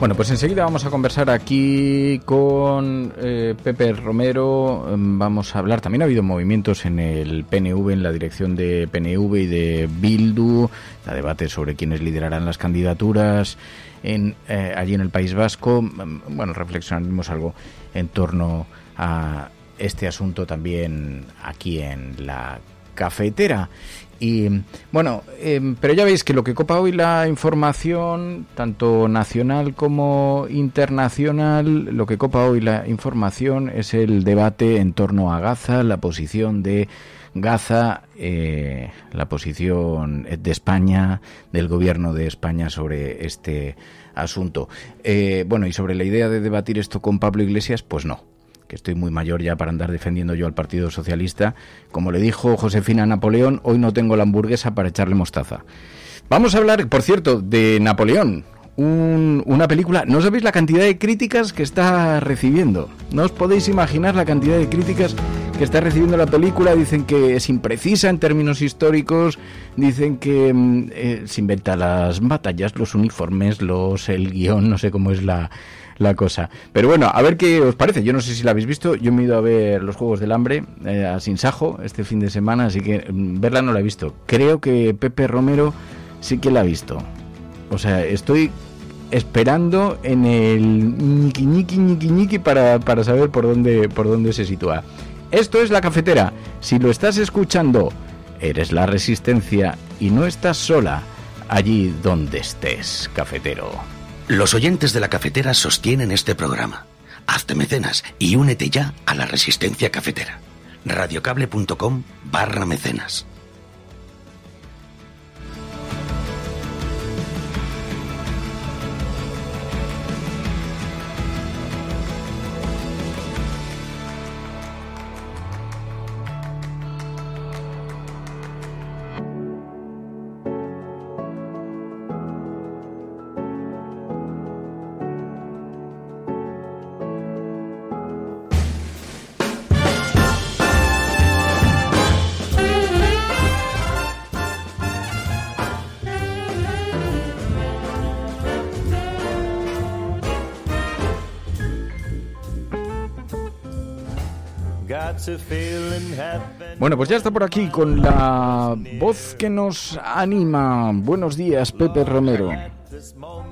[0.00, 4.88] Bueno, pues enseguida vamos a conversar aquí con eh, Pepe Romero.
[4.90, 5.82] Em, vamos a hablar.
[5.82, 10.70] También ha habido movimientos en el PNV, en la dirección de PNV y de Bildu.
[11.04, 13.58] La debate sobre quiénes liderarán las candidaturas
[14.02, 15.80] en, eh, allí en el País Vasco.
[15.80, 17.52] Em, bueno, reflexionaremos algo
[17.92, 22.58] en torno a este asunto también aquí en la
[22.94, 23.68] cafetera.
[24.20, 24.48] Y
[24.92, 30.46] bueno, em, pero ya veis que lo que copa hoy la información, tanto nacional como
[30.50, 35.96] internacional, lo que copa hoy la información es el debate en torno a Gaza, la
[35.96, 36.86] posición de
[37.34, 43.76] Gaza, eh, la posición de España, del gobierno de España sobre este
[44.14, 44.68] asunto.
[45.02, 48.22] Eh, bueno, y sobre la idea de debatir esto con Pablo Iglesias, pues no
[48.70, 51.56] que estoy muy mayor ya para andar defendiendo yo al Partido Socialista.
[51.90, 55.64] Como le dijo Josefina Napoleón, hoy no tengo la hamburguesa para echarle mostaza.
[56.28, 58.44] Vamos a hablar, por cierto, de Napoleón.
[58.76, 62.88] una película, no sabéis la cantidad de críticas que está recibiendo.
[63.10, 65.16] No os podéis imaginar la cantidad de críticas
[65.58, 66.76] que está recibiendo la película.
[66.76, 69.40] Dicen que es imprecisa en términos históricos.
[69.74, 74.92] Dicen que mm, eh, se inventa las batallas, los uniformes, los el guion, no sé
[74.92, 75.50] cómo es la,
[76.00, 76.50] la cosa.
[76.72, 78.02] Pero bueno, a ver qué os parece.
[78.02, 78.96] Yo no sé si la habéis visto.
[78.96, 82.18] Yo me he ido a ver los Juegos del Hambre eh, a Sinsajo este fin
[82.18, 84.14] de semana, así que mm, verla no la he visto.
[84.26, 85.72] Creo que Pepe Romero
[86.20, 86.98] sí que la ha visto.
[87.70, 88.50] O sea, estoy
[89.10, 94.46] esperando en el ñiqui ñiqui ñiqui ñiqui para, para saber por dónde, por dónde se
[94.46, 94.82] sitúa.
[95.30, 96.32] Esto es la cafetera.
[96.60, 97.92] Si lo estás escuchando,
[98.40, 101.02] eres la resistencia y no estás sola
[101.48, 103.99] allí donde estés, cafetero.
[104.30, 106.86] Los oyentes de la cafetera sostienen este programa.
[107.26, 110.38] Hazte mecenas y únete ya a la resistencia cafetera.
[110.84, 113.26] radiocable.com barra mecenas.
[156.80, 160.90] Bueno, pues ya está por aquí con la voz que nos anima.
[160.94, 162.50] Buenos días, Pepe Romero.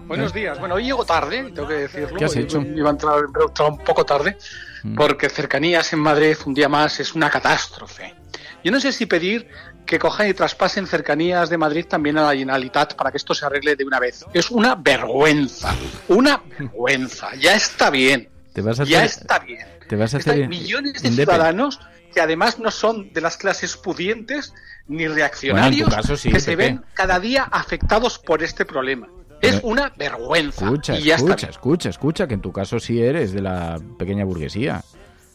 [0.06, 0.58] Buenos días.
[0.58, 2.16] Bueno, hoy llego tarde, tengo que decirlo.
[2.16, 2.62] ¿Qué has hecho?
[2.62, 4.38] Iba a entrar, un poco tarde,
[4.82, 4.94] mm.
[4.94, 8.14] porque cercanías en Madrid un día más es una catástrofe.
[8.64, 9.46] Yo no sé si pedir
[9.84, 13.44] que cojan y traspasen cercanías de Madrid también a la Generalitat para que esto se
[13.44, 14.24] arregle de una vez.
[14.32, 15.74] Es una vergüenza,
[16.08, 17.34] una vergüenza.
[17.38, 18.30] Ya está bien.
[18.54, 19.66] ¿Te vas a ya está bien.
[19.86, 21.78] Te vas a hacer millones de ciudadanos
[22.12, 24.54] que además no son de las clases pudientes
[24.86, 25.88] ni reaccionarios
[26.22, 29.08] que se ven cada día afectados por este problema.
[29.40, 30.64] es una vergüenza.
[30.64, 34.82] Escucha, escucha, escucha, escucha, que en tu caso sí eres de la pequeña burguesía.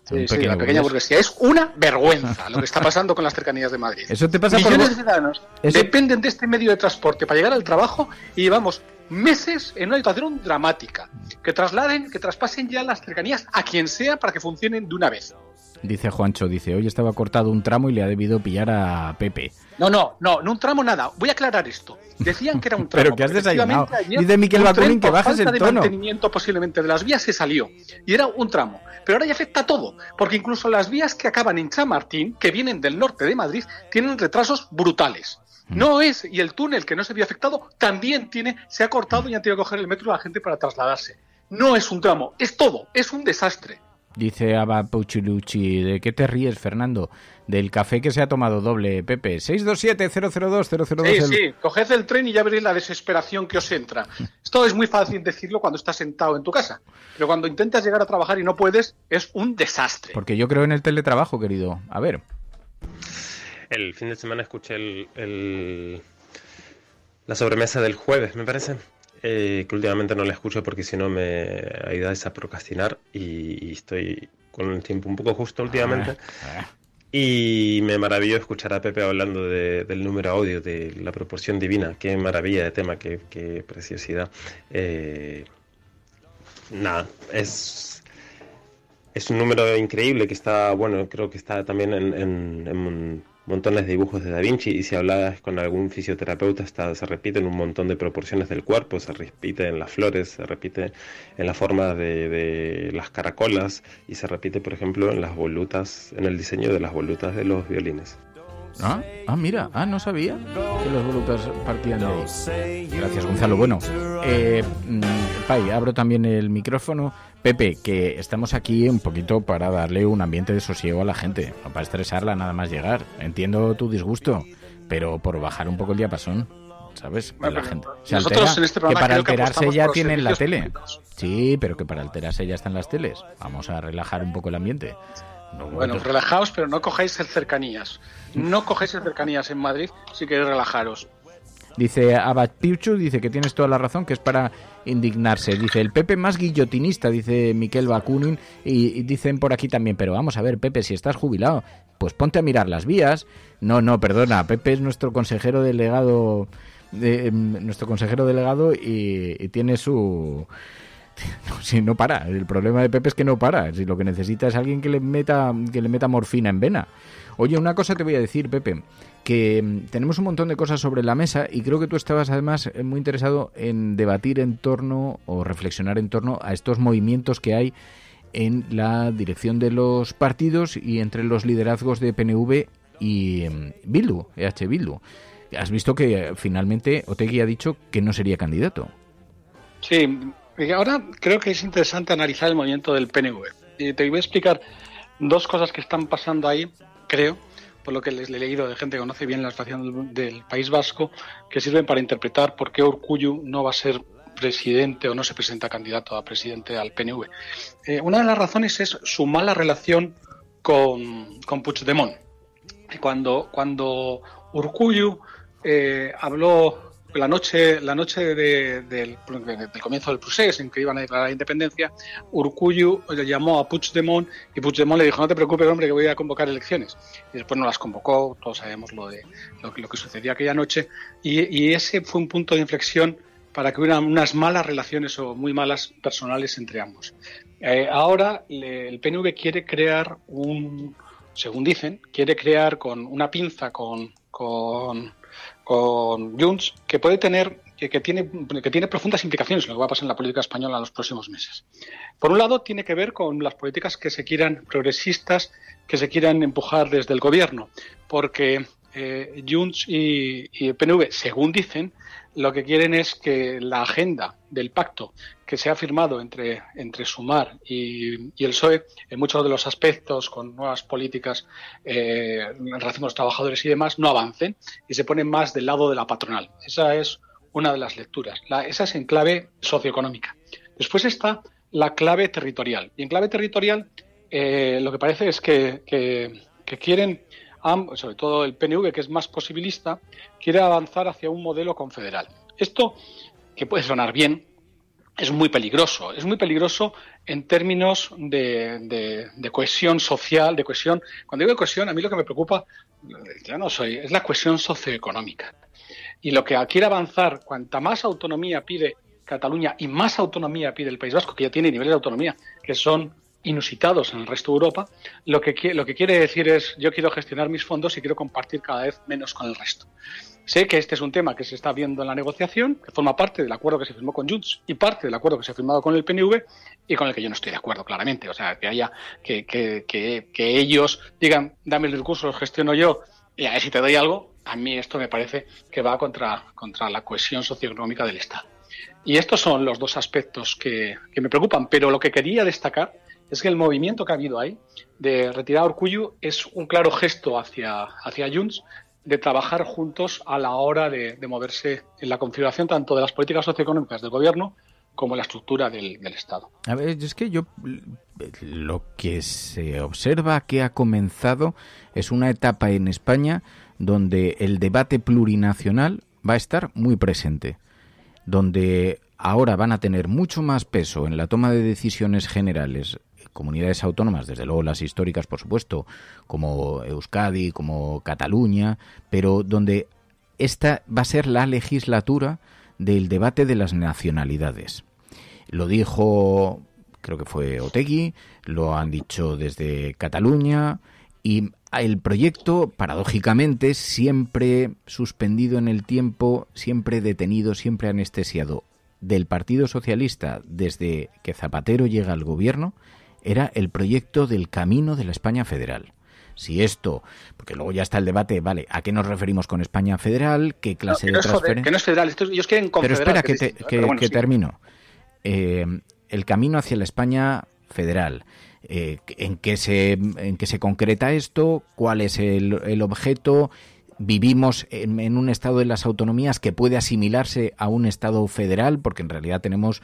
[0.04, 1.18] Sí, sí, la pequeña burguesía.
[1.18, 4.06] Es una vergüenza lo que está pasando con las cercanías de Madrid.
[4.10, 7.64] Eso te pasa Millones de ciudadanos dependen de este medio de transporte para llegar al
[7.64, 11.10] trabajo y llevamos meses en una situación dramática.
[11.42, 15.10] Que trasladen, que traspasen ya las cercanías a quien sea para que funcionen de una
[15.10, 15.34] vez.
[15.84, 19.52] Dice Juancho, dice, hoy estaba cortado un tramo y le ha debido pillar a Pepe.
[19.78, 21.12] No, no, no, no un tramo nada.
[21.18, 22.00] Voy a aclarar esto.
[22.20, 23.04] Decían que era un tramo.
[23.04, 23.90] pero que has desayunado.
[24.08, 25.66] Dice Miquel Bacurín que bajas el tono.
[25.66, 27.70] de mantenimiento posiblemente de las vías se salió.
[28.06, 28.82] Y era un tramo.
[29.06, 29.98] Pero ahora ya afecta todo.
[30.18, 34.18] Porque incluso las vías que acaban en Chamartín, que vienen del norte de Madrid, tienen
[34.18, 35.40] retrasos brutales.
[35.68, 35.78] Mm.
[35.78, 39.28] No es, y el túnel que no se vio afectado también tiene, se ha cortado
[39.28, 41.18] y han tenido que coger el metro a la gente para trasladarse.
[41.50, 43.80] No es un tramo, es todo, es un desastre.
[44.16, 47.10] Dice Abba Puchulucci, ¿de qué te ríes, Fernando?
[47.48, 49.38] Del café que se ha tomado doble, Pepe.
[49.38, 51.26] 627-002-002.
[51.26, 54.06] Sí, sí, coged el tren y ya veréis la desesperación que os entra.
[54.44, 56.82] Esto es muy fácil decirlo cuando estás sentado en tu casa,
[57.16, 60.14] pero cuando intentas llegar a trabajar y no puedes, es un desastre.
[60.14, 61.82] Porque yo creo en el teletrabajo, querido.
[61.90, 62.22] A ver.
[63.70, 66.02] El fin de semana escuché el,
[67.26, 68.78] la sobremesa del jueves, me parece.
[69.26, 71.48] Eh, que últimamente no la escucho porque si no me
[71.88, 76.18] ayuda a procrastinar y, estoy con el tiempo un poco justo últimamente.
[76.44, 76.70] Ah, ah.
[77.10, 81.96] Y me maravilló escuchar a Pepe hablando del número audio, de la proporción divina.
[81.98, 84.30] Qué maravilla de tema, qué, preciosidad.
[84.72, 85.46] Eh,
[86.72, 88.04] nada, es,
[89.14, 92.14] es un número increíble que está, bueno, creo que está también en,
[92.68, 97.06] en montones de dibujos de Da Vinci y si hablas con algún fisioterapeuta está, se
[97.06, 100.94] repiten un montón de proporciones del cuerpo, se repite en las flores, se repite
[101.38, 106.26] en la forma de, las caracolas y se repite, por ejemplo, en las volutas, en
[106.26, 108.18] el diseño de las volutas de los violines.
[108.82, 112.88] Ah, ah, mira, ah, no sabía que las volutas partían de ahí.
[112.88, 113.56] Gracias, Gonzalo.
[113.56, 113.78] Bueno,
[114.24, 115.02] eh, mm,
[115.48, 117.14] Pai, abro también el micrófono.
[117.44, 121.54] Pepe, que estamos aquí un poquito para darle un ambiente de sosiego a la gente,
[121.64, 123.04] no para estresarla nada más llegar.
[123.20, 124.46] Entiendo tu disgusto,
[124.88, 126.48] pero por bajar un poco el diapasón.
[126.96, 127.34] ¿Sabes?
[127.34, 130.36] Que la gente se nosotros altera, en este que para que alterarse ya tienen la
[130.36, 130.60] tele.
[130.60, 131.02] públicos.
[131.18, 133.20] Sí, pero que para alterarse ya están las teles.
[133.40, 134.96] Vamos a relajar un poco el ambiente.
[135.58, 138.00] No, Bueno, no- relajaos, pero no cojáis el cercanías.
[138.36, 141.08] No cojáis el cercanías en Madrid si queréis relajaros.
[141.78, 144.52] Dice Abad Piuchu, dice que tienes toda la razón, que es para
[144.86, 145.56] indignarse.
[145.56, 150.38] Dice el Pepe más guillotinista, dice Miquel Bakunin, y, dicen por aquí también, pero vamos
[150.38, 151.64] a ver, Pepe, si estás jubilado,
[151.98, 153.26] pues ponte a mirar las vías.
[153.60, 156.48] No, no, perdona, Pepe es nuestro consejero delegado,
[156.92, 160.48] de, em, nuestro consejero delegado y tiene su...
[161.62, 163.74] Si no para, el problema de Pepe es que no para.
[163.74, 166.88] Si lo que necesita es alguien que le meta, que le meta morfina en vena.
[167.38, 168.84] Oye, una cosa te voy a decir, Pepe,
[169.24, 172.30] que mm, tenemos un montón de cosas sobre la mesa y creo que tú estabas
[172.30, 177.40] además eh, muy interesado en debatir en torno o reflexionar en torno a estos movimientos
[177.40, 177.74] que hay
[178.34, 182.68] en la dirección de los partidos y entre los liderazgos de PNV
[183.00, 185.00] y mm, Bildu, EH Bildu.
[185.58, 188.90] Has visto que eh, finalmente Otegui ha dicho que no sería candidato.
[189.82, 190.20] Sí,
[190.74, 193.44] ahora creo que es interesante analizar el movimiento del PNV.
[193.78, 194.62] Y te voy a explicar
[195.20, 196.72] dos cosas que están pasando ahí,
[197.08, 197.38] creo,
[197.84, 200.70] por lo que les he leído de gente que conoce bien la situación del, País
[200.70, 201.12] Vasco,
[201.50, 204.02] que sirven para interpretar por qué Urcuyu no va a ser
[204.40, 207.28] presidente o no se presenta candidato a presidente al PNV.
[207.86, 210.16] Eh, una de las razones es su mala relación
[210.62, 212.16] con, con Puigdemont.
[213.00, 214.22] Cuando, cuando
[214.54, 215.20] Urcuyu
[215.64, 216.83] eh, habló
[217.16, 221.28] la noche, la noche de- del, del comienzo del procés en que iban a declarar
[221.28, 221.92] la independencia,
[222.32, 226.08] Urcuyu le llamó a Puigdemont y Puigdemont le dijo no te preocupes hombre que voy
[226.08, 226.98] a convocar elecciones
[227.34, 229.22] y después no las convocó, todos sabemos lo de
[229.62, 230.88] lo, lo que sucedió aquella noche
[231.22, 233.18] y, y ese fue un punto de inflexión
[233.54, 237.14] para que hubiera unas malas relaciones o muy malas personales entre ambos.
[237.60, 240.96] Eh, ahora le- el PNV quiere crear un,
[241.36, 245.14] según dicen, quiere crear con una pinza con, con,
[245.64, 248.30] con Junts que puede tener que, tiene,
[248.62, 250.82] que tiene profundas implicaciones en lo que va a pasar en la política española en
[250.82, 251.66] los próximos meses.
[252.20, 255.52] Por un lado, tiene que ver con las políticas que se quieran progresistas,
[255.88, 257.70] que se quieran empujar desde el gobierno,
[258.08, 261.92] porque eh, Junts y, y PNV, según dicen,
[262.36, 265.14] lo que quieren es que la agenda del pacto
[265.54, 270.28] que se ha firmado entre, entre Sumar y, el PSOE, en muchos de los aspectos,
[270.32, 271.46] con nuevas políticas
[271.86, 274.56] eh, en relación con los trabajadores y demás, no avancen
[274.90, 276.50] y se ponen más del lado de la patronal.
[276.66, 277.20] Esa es
[277.52, 278.42] una de las lecturas.
[278.68, 280.36] Esa es en clave socioeconómica.
[280.76, 282.92] Después está la clave territorial.
[282.98, 283.92] Y en clave territorial,
[284.32, 286.42] eh, lo que parece es que, que-
[286.80, 287.22] quieren,
[287.94, 290.00] sobre todo el PNV, que es más posibilista,
[290.42, 292.28] quiere avanzar hacia un modelo confederal.
[292.58, 292.96] Esto,
[293.56, 294.48] que puede sonar bien,
[295.18, 296.14] es muy peligroso.
[296.14, 296.94] Es muy peligroso
[297.26, 298.80] en términos de,
[299.36, 301.02] de- cohesión social, de cohesión.
[301.26, 302.66] Cuando digo cohesión, a mí lo que me preocupa,
[303.46, 305.54] yo no soy, es la cohesión socioeconómica.
[306.22, 308.96] Y lo que quiere avanzar, cuanta más autonomía pide
[309.26, 312.74] Cataluña y más autonomía pide el País Vasco, que ya tiene niveles de autonomía que
[312.76, 313.14] son
[313.44, 314.86] inusitados en el resto de Europa,
[315.26, 318.62] lo que, lo que quiere decir es yo quiero gestionar mis fondos y quiero compartir
[318.62, 319.86] cada vez menos con el resto.
[320.46, 323.16] Sé que este es un tema que se está viendo en la negociación, que forma
[323.16, 325.56] parte del acuerdo que se firmó con Junts y parte del acuerdo que se ha
[325.56, 326.42] firmado con el PNV
[326.88, 328.28] y con el que yo no estoy de acuerdo, claramente.
[328.28, 328.92] O sea, que haya
[329.24, 333.02] que, que, que, que ellos digan, dame el recurso, lo gestiono yo
[333.38, 336.44] y a ver si te doy algo, a mí esto me parece que va contra,
[336.54, 338.46] contra la cohesión socioeconómica del Estado.
[339.06, 342.94] Y estos son los dos aspectos que, que me preocupan, pero lo que quería destacar
[343.30, 344.58] es que el movimiento que ha habido ahí
[345.00, 348.64] de retirar a Urcuyu es un claro gesto hacia, hacia Junts
[349.06, 353.12] de trabajar juntos a la hora de, de moverse en la configuración tanto de las
[353.12, 354.56] políticas socioeconómicas del gobierno
[354.96, 356.50] como la estructura del, del Estado.
[356.68, 357.46] A ver, es que yo
[358.42, 361.56] lo que se observa que ha comenzado
[361.96, 363.44] es una etapa en España
[363.80, 367.58] donde el debate plurinacional va a estar muy presente,
[368.26, 373.00] donde ahora van a tener mucho más peso en la toma de decisiones generales
[373.34, 375.86] comunidades autónomas, desde luego las históricas, por supuesto,
[376.28, 378.78] como Euskadi, como Cataluña,
[379.10, 379.88] pero donde
[380.38, 382.40] esta va a ser la legislatura
[382.78, 384.84] del debate de las nacionalidades.
[385.50, 386.62] Lo dijo,
[387.02, 388.14] creo que fue Otegui,
[388.46, 390.80] lo han dicho desde Cataluña
[391.22, 398.64] y el proyecto, paradójicamente, siempre suspendido en el tiempo, siempre detenido, siempre anestesiado
[399.02, 402.74] del Partido Socialista desde que Zapatero llega al gobierno,
[403.24, 405.94] era el proyecto del camino de la España federal.
[406.36, 407.04] Si esto,
[407.38, 410.56] porque luego ya está el debate, vale, ¿a qué nos referimos con España federal?
[410.60, 411.64] ¿Qué clase no, que de no transferencia?
[411.64, 413.88] que no es federal, esto- ellos quieren Pero espera, que, es te- distinto, que- Pero
[413.88, 414.12] bueno, que sí.
[414.14, 414.60] termino.
[415.24, 415.66] eh,
[416.10, 418.26] el camino hacia la España federal.
[418.64, 423.52] Eh, en, qué se, en qué se concreta esto, cuál es el, el objeto.
[424.00, 428.80] Vivimos en, en, un estado de las autonomías que puede asimilarse a un estado federal,
[428.80, 429.82] porque en realidad tenemos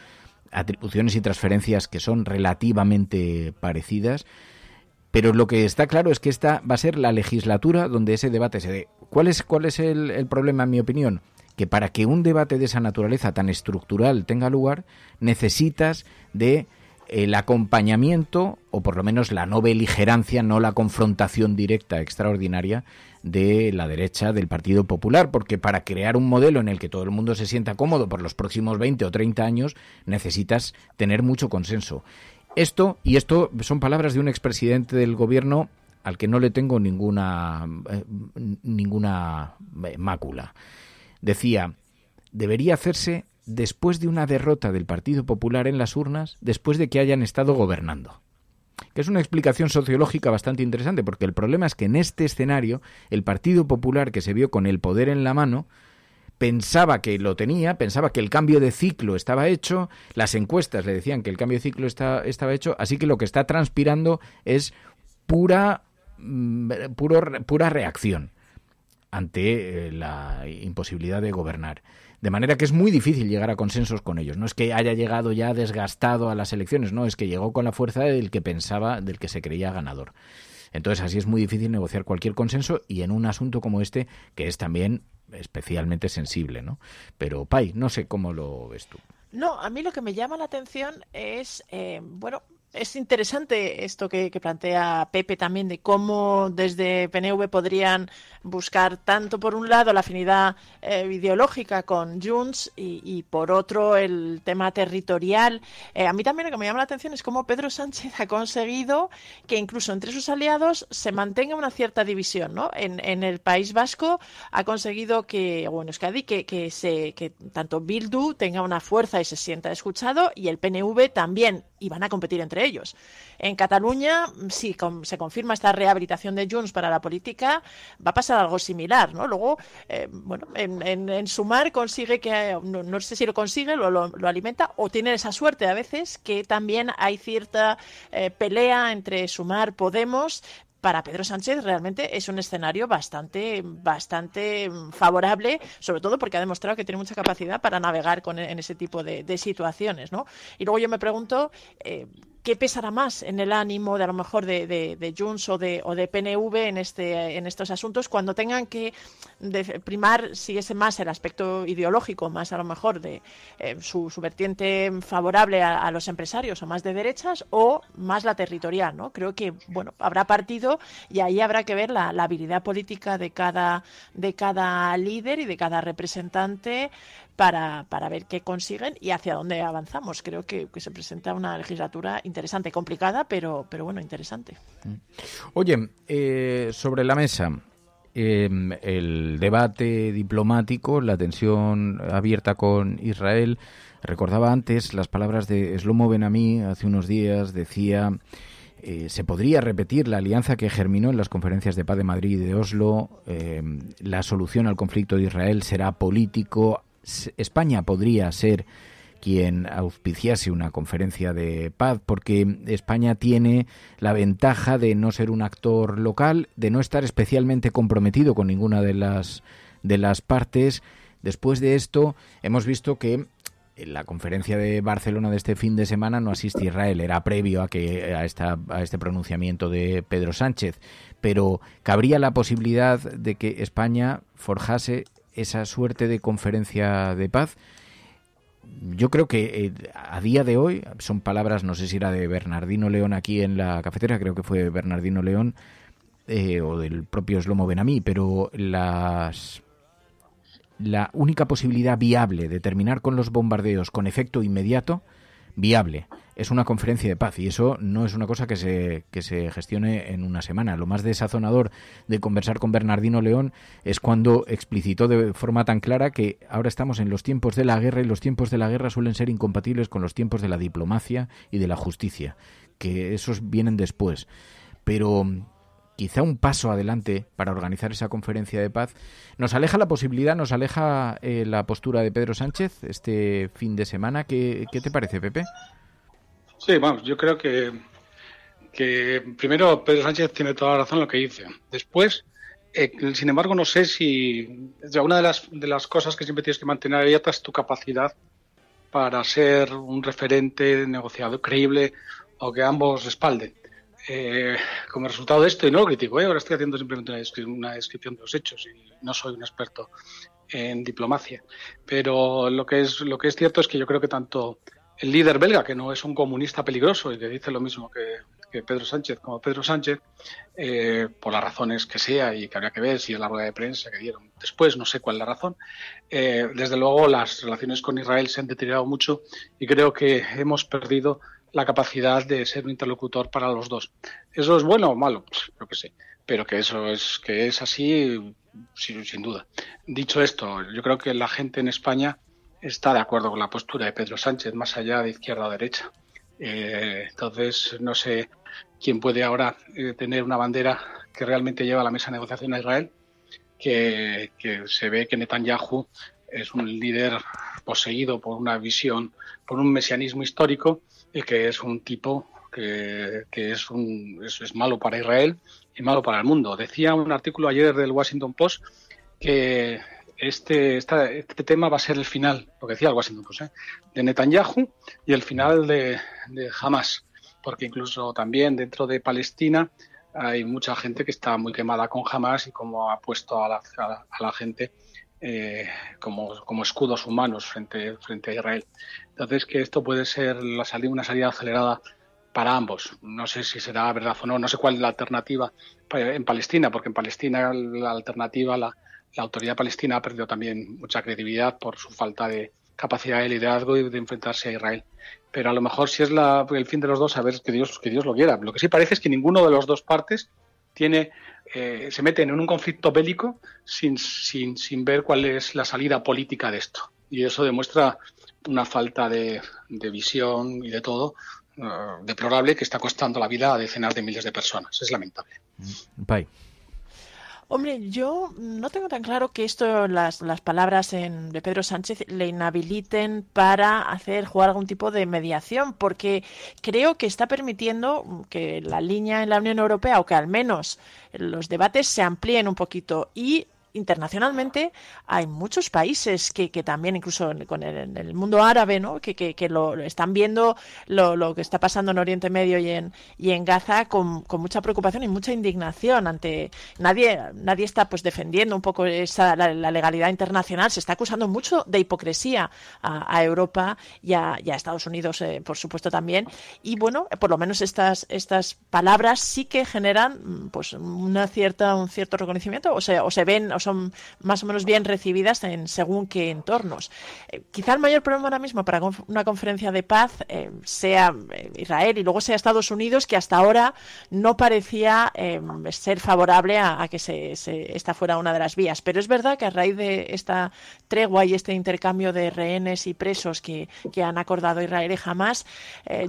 [0.52, 4.26] atribuciones y transferencias que son relativamente parecidas.
[5.12, 8.30] Pero lo que está claro es que esta va a ser la legislatura donde ese
[8.30, 8.88] debate se dé.
[9.10, 11.22] ¿Cuál es, cuál es el, el problema, en mi opinión?
[11.56, 14.86] Que para que un debate de esa naturaleza tan estructural tenga lugar,
[15.20, 16.68] necesitas de
[17.10, 22.86] el acompañamiento, o por lo menos la no beligerancia, no la confrontación directa extraordinaria
[23.24, 27.04] de la derecha del Partido Popular, porque para crear un modelo en el que todo
[27.04, 29.76] el mundo se sienta cómodo por los próximos 20 o 30 años,
[30.06, 32.04] necesitas tener mucho consenso.
[32.56, 35.70] Esto, y esto son palabras de un expresidente del gobierno
[36.04, 38.04] al que no le tengo ninguna, eh,
[38.64, 39.56] ninguna
[39.86, 40.54] eh, mácula.
[41.22, 41.74] Decía,
[42.32, 47.00] debería hacerse después de una derrota del Partido Popular en las urnas, después de que
[47.00, 48.22] hayan estado gobernando.
[48.94, 52.82] Que es una explicación sociológica bastante interesante, porque el problema es que en este escenario
[53.10, 55.68] el Partido Popular que se vio con el poder en la mano,
[56.40, 60.94] pensaba que lo tenía, pensaba que el cambio de ciclo estaba hecho, las encuestas le
[60.94, 64.20] decían que el cambio de ciclo está, estaba hecho, así que lo que está transpirando
[64.46, 64.74] es
[65.28, 65.84] pura,
[66.18, 68.32] mm, puro, pura reacción
[69.12, 71.82] ante eh, la imposibilidad de gobernar.
[72.22, 74.38] De manera que es muy difícil llegar a consensos con ellos.
[74.38, 77.66] No es que haya llegado ya desgastado a las elecciones, no, es que llegó con
[77.66, 80.14] la fuerza del que pensaba, del que se creía ganador.
[80.72, 84.48] Entonces así es muy difícil negociar cualquier consenso y en un asunto como este, que
[84.48, 86.80] es también especialmente sensible, ¿no?
[87.18, 88.98] Pero, Pai, no sé cómo lo ves tú.
[89.32, 92.42] No, a mí lo que me llama la atención es, eh, bueno,
[92.74, 98.10] es interesante esto que, plantea Pepe también de cómo desde PNV podrían
[98.44, 104.42] buscar tanto por un lado la afinidad eh, ideológica con Junts y, por otro el
[104.44, 105.62] tema territorial.
[105.94, 108.28] Eh, a mí también lo que me llama la atención es cómo Pedro Sánchez ha
[108.28, 109.10] conseguido
[109.48, 112.54] que incluso entre sus aliados se mantenga una cierta división.
[112.54, 112.72] ¿no?
[112.74, 114.20] En, el País Vasco
[114.52, 119.26] ha conseguido que, bueno, Euskadi, que, que, se, que tanto Bildu tenga una fuerza y
[119.26, 122.96] se sienta escuchado y el PNV también y van a competir entre ellos.
[123.38, 127.64] En Cataluña, si se confirma esta rehabilitación de Junts para la política,
[128.06, 129.28] va a pasar algo similar, ¿no?
[129.28, 129.58] Luego,
[129.88, 135.14] eh, bueno, en, Sumar consigue que, no, sé si lo consigue, lo, alimenta, o tiene
[135.14, 137.78] esa suerte a veces que también hay cierta
[138.12, 140.44] eh, pelea entre Sumar, Podemos,
[140.82, 146.76] para Pedro Sánchez realmente es un escenario bastante, bastante favorable, sobre todo porque ha demostrado
[146.76, 150.26] que tiene mucha capacidad para navegar con, en ese tipo de, situaciones, ¿no?
[150.58, 152.08] Y luego yo me pregunto eh,
[152.50, 155.82] ¿qué pesará más en el ánimo de a lo mejor de, de, Junts o de,
[155.86, 158.92] o de PNV en, este, en estos asuntos cuando tengan que
[159.84, 163.22] primar si ese más el aspecto ideológico, más a lo mejor de
[163.60, 168.98] eh, su, vertiente favorable a, los empresarios o más de derechas o más la territorial,
[168.98, 169.12] ¿no?
[169.12, 173.30] Creo que, bueno, habrá partido y ahí habrá que ver la, la habilidad política de
[173.30, 173.84] cada,
[174.16, 176.90] de cada líder y de cada representante
[177.40, 180.22] para, para ver qué consiguen y hacia dónde avanzamos.
[180.22, 184.58] Creo que, se presenta una legislatura interesante, complicada, pero, pero bueno, interesante.
[184.84, 184.96] Mm.
[185.54, 187.50] Oye, eh, sobre la mesa,
[188.14, 193.58] em, el debate diplomático, la tensión abierta con Israel.
[194.04, 198.12] Recordaba antes las palabras de Slomo Benamí hace unos días, decía...
[198.82, 202.40] Eh, se podría repetir la alianza que germinó en las conferencias de paz de Madrid
[202.40, 203.10] y de Oslo.
[203.28, 206.82] Em, la solución al conflicto de Israel será político,
[207.38, 208.66] España podría ser
[209.20, 213.68] quien auspiciase una conferencia de paz, porque España tiene
[214.00, 218.82] la ventaja de no ser un actor local, de no estar especialmente comprometido con ninguna
[218.82, 219.44] de las
[219.84, 220.84] de las partes.
[221.22, 223.26] Después de esto, hemos visto que
[223.76, 227.62] en la conferencia de Barcelona de este fin de semana no asiste Israel, era previo
[227.62, 230.80] a que a, esta, a este pronunciamiento de Pedro Sánchez,
[231.22, 235.06] pero cabría la posibilidad de que España forjase
[235.42, 237.58] esa suerte de conferencia de paz.
[238.96, 242.28] Yo creo que eh, a día de hoy, son palabras, no sé si era de
[242.28, 245.56] Bernardino León aquí en la cafetera, creo que fue Bernardino León,
[246.28, 249.64] eh, o del propio Slomo Benamí, pero las,
[250.78, 255.02] la única posibilidad viable de terminar con los bombardeos con efecto inmediato,
[255.56, 256.08] viable,
[256.40, 259.52] es una conferencia de paz y eso no es una cosa que se, que se
[259.52, 260.78] gestione en una semana.
[260.78, 261.70] Lo más desazonador
[262.08, 263.52] de conversar con Bernardino León
[263.84, 267.78] es cuando explicitó de forma tan clara que ahora estamos en los tiempos de la
[267.80, 270.58] guerra y los tiempos de la guerra suelen ser incompatibles con los tiempos de la
[270.58, 272.38] diplomacia y de la justicia,
[272.78, 274.28] que esos vienen después.
[274.86, 275.26] Pero
[275.98, 278.94] quizá un paso adelante para organizar esa conferencia de paz.
[279.38, 283.84] ¿Nos aleja la posibilidad, nos aleja eh, la postura de Pedro Sánchez este fin de
[283.84, 284.24] semana?
[284.24, 285.44] ¿Qué, qué te parece, Pepe?
[286.60, 287.72] Sí, vamos, yo creo que,
[288.72, 291.46] que primero Pedro Sánchez tiene toda la razón en lo que dice.
[291.72, 292.26] Después,
[292.74, 294.72] eh, sin embargo, no sé si
[295.02, 298.14] una de las, de las cosas que siempre tienes que mantener abierta es tu capacidad
[298.92, 301.94] para ser un referente negociador creíble
[302.40, 303.54] o que ambos respalden.
[304.08, 304.56] Eh,
[304.92, 306.26] como resultado de esto, y no lo critico, ¿eh?
[306.26, 307.12] ahora estoy haciendo simplemente
[307.46, 309.90] una, descripción de los hechos y no soy un experto
[310.50, 311.44] en diplomacia,
[311.86, 314.60] pero lo que es lo que es cierto es que yo creo que tanto
[315.00, 318.18] el líder belga, que no es un comunista peligroso y que dice lo mismo que,
[318.64, 320.00] Pedro Sánchez como Pedro Sánchez,
[320.58, 323.46] eh, por las razones que sea y que habría que ver si es la rueda
[323.46, 325.56] de prensa que dieron después, no sé cuál es la razón.
[326.10, 329.22] Eh, desde luego las relaciones con Israel se han deteriorado mucho
[329.60, 331.22] y creo que hemos perdido
[331.54, 333.92] la capacidad de ser un interlocutor para los dos.
[334.34, 335.24] ¿Eso es bueno o malo?
[335.26, 335.94] Pues, que sí,
[336.26, 338.34] pero que eso es, que es así,
[338.74, 339.46] sin, sin duda.
[339.86, 342.18] Dicho esto, yo creo que la gente en España
[342.62, 345.92] está de acuerdo con la postura de Pedro Sánchez, más allá de izquierda o derecha.
[346.40, 348.30] Eh, entonces, no sé
[348.82, 350.80] quién puede ahora eh, tener una bandera
[351.14, 352.92] que realmente lleva a la mesa de negociación a Israel,
[353.58, 354.32] que,
[354.66, 355.88] se ve que Netanyahu
[356.32, 357.18] es un líder
[357.66, 359.14] poseído por una visión,
[359.46, 360.82] por un mesianismo histórico,
[361.12, 365.38] y que es un tipo que, es, un, es, malo para Israel
[365.76, 366.56] y malo para el mundo.
[366.56, 368.64] Decía un artículo ayer del Washington Post
[369.20, 369.82] que
[370.20, 373.52] este, este tema va a ser el final, lo que decía el Washington Post, ¿eh?
[373.94, 374.70] de Netanyahu
[375.06, 377.06] y el final de, de Hamas,
[377.42, 379.72] porque incluso también dentro de Palestina
[380.14, 383.62] hay mucha gente que está muy quemada con Hamas y como ha puesto a la,
[384.10, 384.74] a gente
[385.22, 385.68] eh,
[386.00, 388.66] como, como, escudos humanos frente, frente a Israel.
[389.10, 391.82] Entonces, que esto puede ser la salida, una salida acelerada
[392.34, 392.98] para ambos.
[393.02, 395.52] No sé si será verdad o no, no sé cuál es la alternativa
[395.92, 398.76] en Palestina, porque en Palestina la alternativa, la,
[399.16, 403.78] la autoridad palestina ha perdido también mucha credibilidad por su falta de capacidad de liderazgo
[403.78, 404.84] y de enfrentarse a Israel.
[405.32, 407.52] Pero a lo mejor si es la, el fin de los dos, a ver que
[407.52, 408.38] Dios, que Dios lo quiera.
[408.42, 410.30] Lo que sí parece es que ninguno de las dos partes
[410.74, 411.12] tiene,
[411.54, 416.02] eh, se meten en un conflicto bélico sin, sin, sin ver cuál es la salida
[416.04, 416.92] política de esto.
[417.10, 417.98] Y eso demuestra
[418.48, 421.16] una falta de, de visión y de todo
[421.58, 421.62] eh,
[422.04, 424.82] deplorable que está costando la vida a decenas de miles de personas.
[424.82, 425.36] Es lamentable.
[425.98, 426.28] Bye.
[427.52, 432.04] Hombre, yo no tengo tan claro que esto, las, las palabras en, de Pedro Sánchez
[432.08, 436.24] le inhabiliten para hacer jugar algún tipo de mediación, porque
[436.62, 440.78] creo que está permitiendo que la línea en la Unión Europea, o que al menos
[441.12, 444.72] los debates se amplíen un poquito y internacionalmente
[445.06, 449.00] hay muchos países que, que también, incluso con el, el, mundo árabe, ¿no?
[449.00, 450.56] que, que, lo están viendo
[450.88, 454.42] lo, lo, que está pasando en Oriente Medio y en, y en Gaza con, con,
[454.42, 459.72] mucha preocupación y mucha indignación ante nadie nadie está pues defendiendo un poco esa la,
[459.72, 462.50] legalidad internacional se está acusando mucho de hipocresía
[462.82, 466.28] a, Europa y a, y a, Estados Unidos eh, por supuesto también
[466.64, 471.90] y bueno por lo menos estas estas palabras sí que generan pues una cierta un
[471.90, 476.08] cierto reconocimiento o se o se ven son más o menos bien recibidas en según
[476.08, 476.92] qué entornos.
[477.30, 481.52] Eh, quizá el mayor problema ahora mismo para una conferencia de paz eh, sea eh,
[481.58, 483.74] Israel y luego sea Estados Unidos, que hasta ahora
[484.10, 485.42] no parecía eh,
[485.72, 488.82] ser favorable a, que se, se, esta fuera una de las vías.
[488.82, 490.52] Pero es verdad que a raíz de esta
[490.88, 495.46] tregua y este intercambio de rehenes y presos que, que han acordado Israel y Hamas,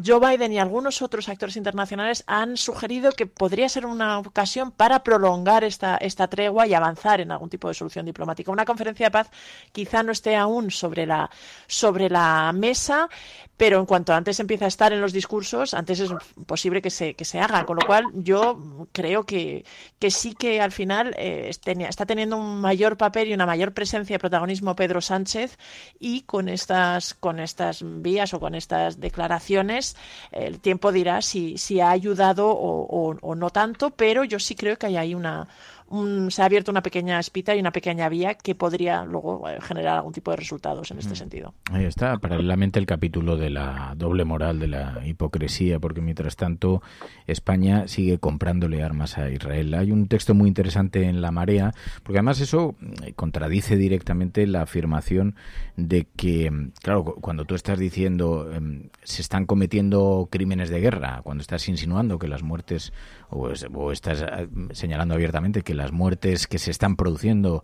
[0.05, 5.03] Joe Biden y algunos otros actores internacionales han sugerido que podría ser una ocasión para
[5.03, 8.51] prolongar esta, esta tregua y avanzar en algún tipo de solución diplomática.
[8.51, 9.31] Una conferencia de paz
[9.73, 11.31] quizá no esté aún sobre la,
[11.67, 13.09] sobre la mesa,
[13.57, 16.11] pero en cuanto antes empieza a estar en los discursos, antes es
[16.47, 17.65] posible que se, que se haga.
[17.67, 19.65] Con lo cual, yo creo que,
[19.99, 24.15] que sí que al final eh, está teniendo un mayor papel y una mayor presencia
[24.15, 25.59] de protagonismo Pedro Sánchez
[25.99, 29.97] y con estas, con estas vías o con estas declaraciones,
[30.33, 34.79] el tiempo dirá si, si ha ayudado o, o no tanto, pero yo sí creo
[34.79, 35.49] que hay ahí una
[35.91, 39.61] un, se ha abierto una pequeña espita y una pequeña vía que podría luego eh,
[39.61, 41.17] generar algún tipo de resultados en este mm.
[41.17, 41.55] sentido.
[41.71, 46.83] Ahí está, paralelamente el capítulo de la doble moral, de la hipocresía, porque mientras tanto
[47.27, 49.75] España sigue comprándole armas a Israel.
[49.75, 54.63] Hay un texto muy interesante en La Marea, porque además eso eh, contradice directamente la
[54.63, 55.35] afirmación
[55.77, 61.21] de que, mm, claro, cuando tú estás diciendo em, se están cometiendo crímenes de guerra,
[61.25, 62.93] cuando estás insinuando que las muertes
[63.31, 67.63] o, o estás eh, señalando abiertamente que las muertes que se están produciendo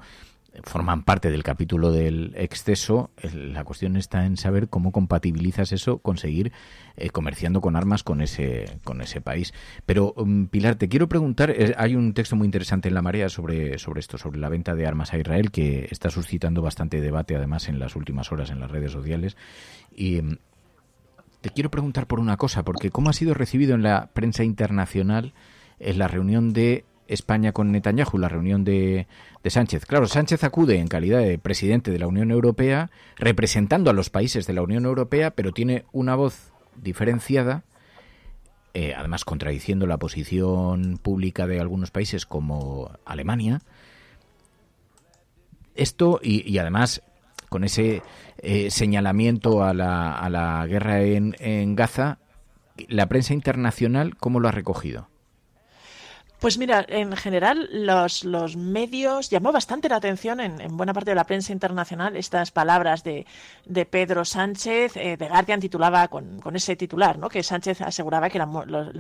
[0.65, 6.53] forman parte del capítulo del exceso, la cuestión está en saber cómo compatibilizas eso, conseguir
[6.97, 9.53] eh, comerciando con armas con ese, con ese país.
[9.85, 13.29] Pero, um, Pilar, te quiero preguntar, eh, hay un texto muy interesante en La Marea
[13.29, 17.37] sobre, sobre esto, sobre la venta de armas a Israel, que está suscitando bastante debate
[17.37, 19.37] además en las últimas horas en las redes sociales.
[19.95, 20.37] Y um,
[21.41, 25.35] te quiero preguntar por una cosa, porque ¿cómo ha sido recibido en la prensa internacional
[25.79, 29.07] en la reunión de España con Netanyahu, la reunión de,
[29.47, 29.87] Sánchez.
[29.87, 34.45] Claro, Sánchez acude en calidad de presidente de la Unión Europea, representando a los países
[34.49, 37.63] de la Unión Europea, pero tiene una voz diferenciada,
[38.75, 43.63] eh, además contradiciendo la posición pública de algunos países como Alemania.
[45.77, 47.03] Esto, y, además
[47.49, 48.03] con ese
[48.39, 52.19] eh, señalamiento a la, a la guerra en, en Gaza,
[52.89, 55.09] la prensa internacional, ¿cómo lo ha recogido?
[56.39, 61.15] Pues mira, en general los, los medios llamó bastante la atención en, buena parte de
[61.15, 63.25] la prensa internacional estas palabras de,
[63.65, 64.97] de Pedro Sánchez.
[64.97, 67.31] Eh, The Guardian titulaba con, con, ese titular, ¿no?
[67.31, 68.45] que Sánchez aseguraba que el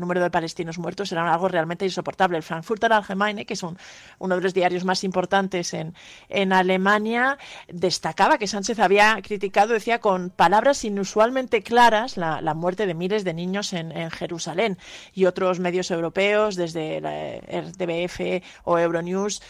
[0.01, 2.39] número de palestinos muertos era algo realmente insoportable.
[2.39, 3.77] El Frankfurter Allgemeine, que es un,
[4.19, 5.95] uno de los diarios más importantes en,
[6.31, 7.37] en Alemania,
[7.69, 13.25] destacaba que Sánchez había criticado, decía, con palabras inusualmente claras la, la muerte de miles
[13.25, 14.79] de niños en, en Jerusalén.
[15.13, 19.43] Y otros medios europeos, desde la RTBF o Euronews,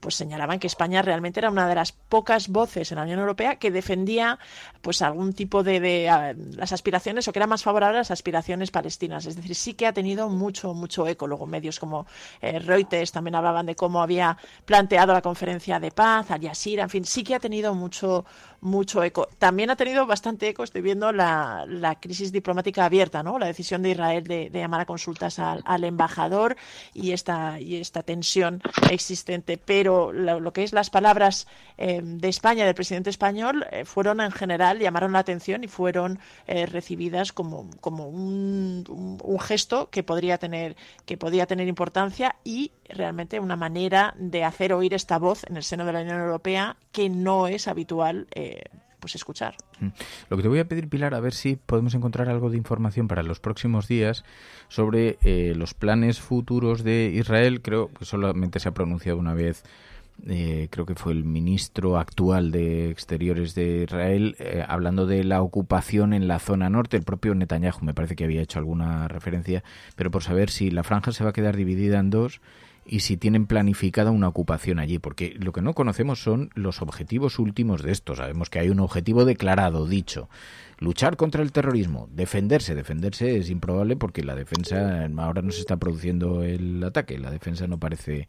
[0.00, 3.56] pues señalaban que España realmente era una de las pocas voces en la Unión Europea
[3.56, 4.38] que defendía
[4.80, 9.26] pues algún tipo de, las aspiraciones o que era más favorable a las aspiraciones palestinas.
[9.26, 11.26] Es decir, sí que ha tenido mucho, mucho eco.
[11.26, 12.06] Luego medios como
[12.40, 16.90] eh, Reuters también hablaban de cómo había planteado la conferencia de paz, Al Jazeera, en
[16.90, 18.24] fin, sí que ha tenido mucho,
[18.60, 19.28] mucho eco.
[19.38, 23.38] También ha tenido bastante eco, estoy viendo la, la crisis diplomática abierta, ¿no?
[23.38, 26.56] La decisión de Israel de, llamar a consultas al, al, embajador
[26.94, 29.58] y esta, y esta tensión existente.
[29.58, 31.46] Pero lo, que es las palabras
[31.78, 36.18] eh, de España, del presidente español, eh, fueron en general, llamaron la atención y fueron
[36.46, 38.84] eh, recibidas como, como un,
[39.40, 44.94] gesto que podría tener, que podría tener importancia y realmente una manera de hacer oír
[44.94, 48.26] esta voz en el seno de la Unión Europea que no es habitual
[49.06, 49.54] pues escuchar.
[49.80, 49.88] Mm.
[50.30, 53.08] Lo que te voy a pedir, Pilar, a ver si podemos encontrar algo de información
[53.08, 54.24] para los próximos días
[54.68, 57.62] sobre eh, los planes futuros de Israel.
[57.62, 59.62] Creo que solamente se ha pronunciado una vez.
[60.26, 65.42] Eh, creo que fue el ministro actual de Exteriores de Israel, eh, hablando de la
[65.42, 66.96] ocupación en la zona norte.
[66.96, 69.62] El propio Netanyahu me parece que había hecho alguna referencia,
[69.94, 72.40] pero por saber si la franja se va a quedar dividida en dos
[72.88, 77.38] y si tienen planificada una ocupación allí, porque lo que no conocemos son los objetivos
[77.38, 78.14] últimos de esto.
[78.14, 80.28] Sabemos que hay un objetivo declarado, dicho,
[80.78, 82.74] luchar contra el terrorismo, defenderse.
[82.74, 87.66] Defenderse es improbable porque la defensa ahora no se está produciendo el ataque, la defensa
[87.66, 88.28] no parece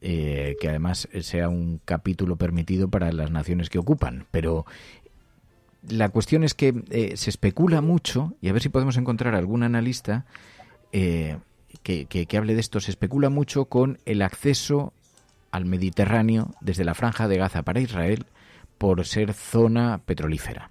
[0.00, 4.66] eh, que además sea un capítulo permitido para las naciones que ocupan, pero
[5.88, 9.62] la cuestión es que eh, se especula mucho, y a ver si podemos encontrar algún
[9.62, 10.26] analista,
[10.92, 11.38] eh,
[11.82, 12.80] que, hable de esto.
[12.80, 14.92] Se especula mucho con el acceso
[15.50, 18.26] al Mediterráneo desde la franja de Gaza para Israel
[18.78, 20.70] por ser zona petrolífera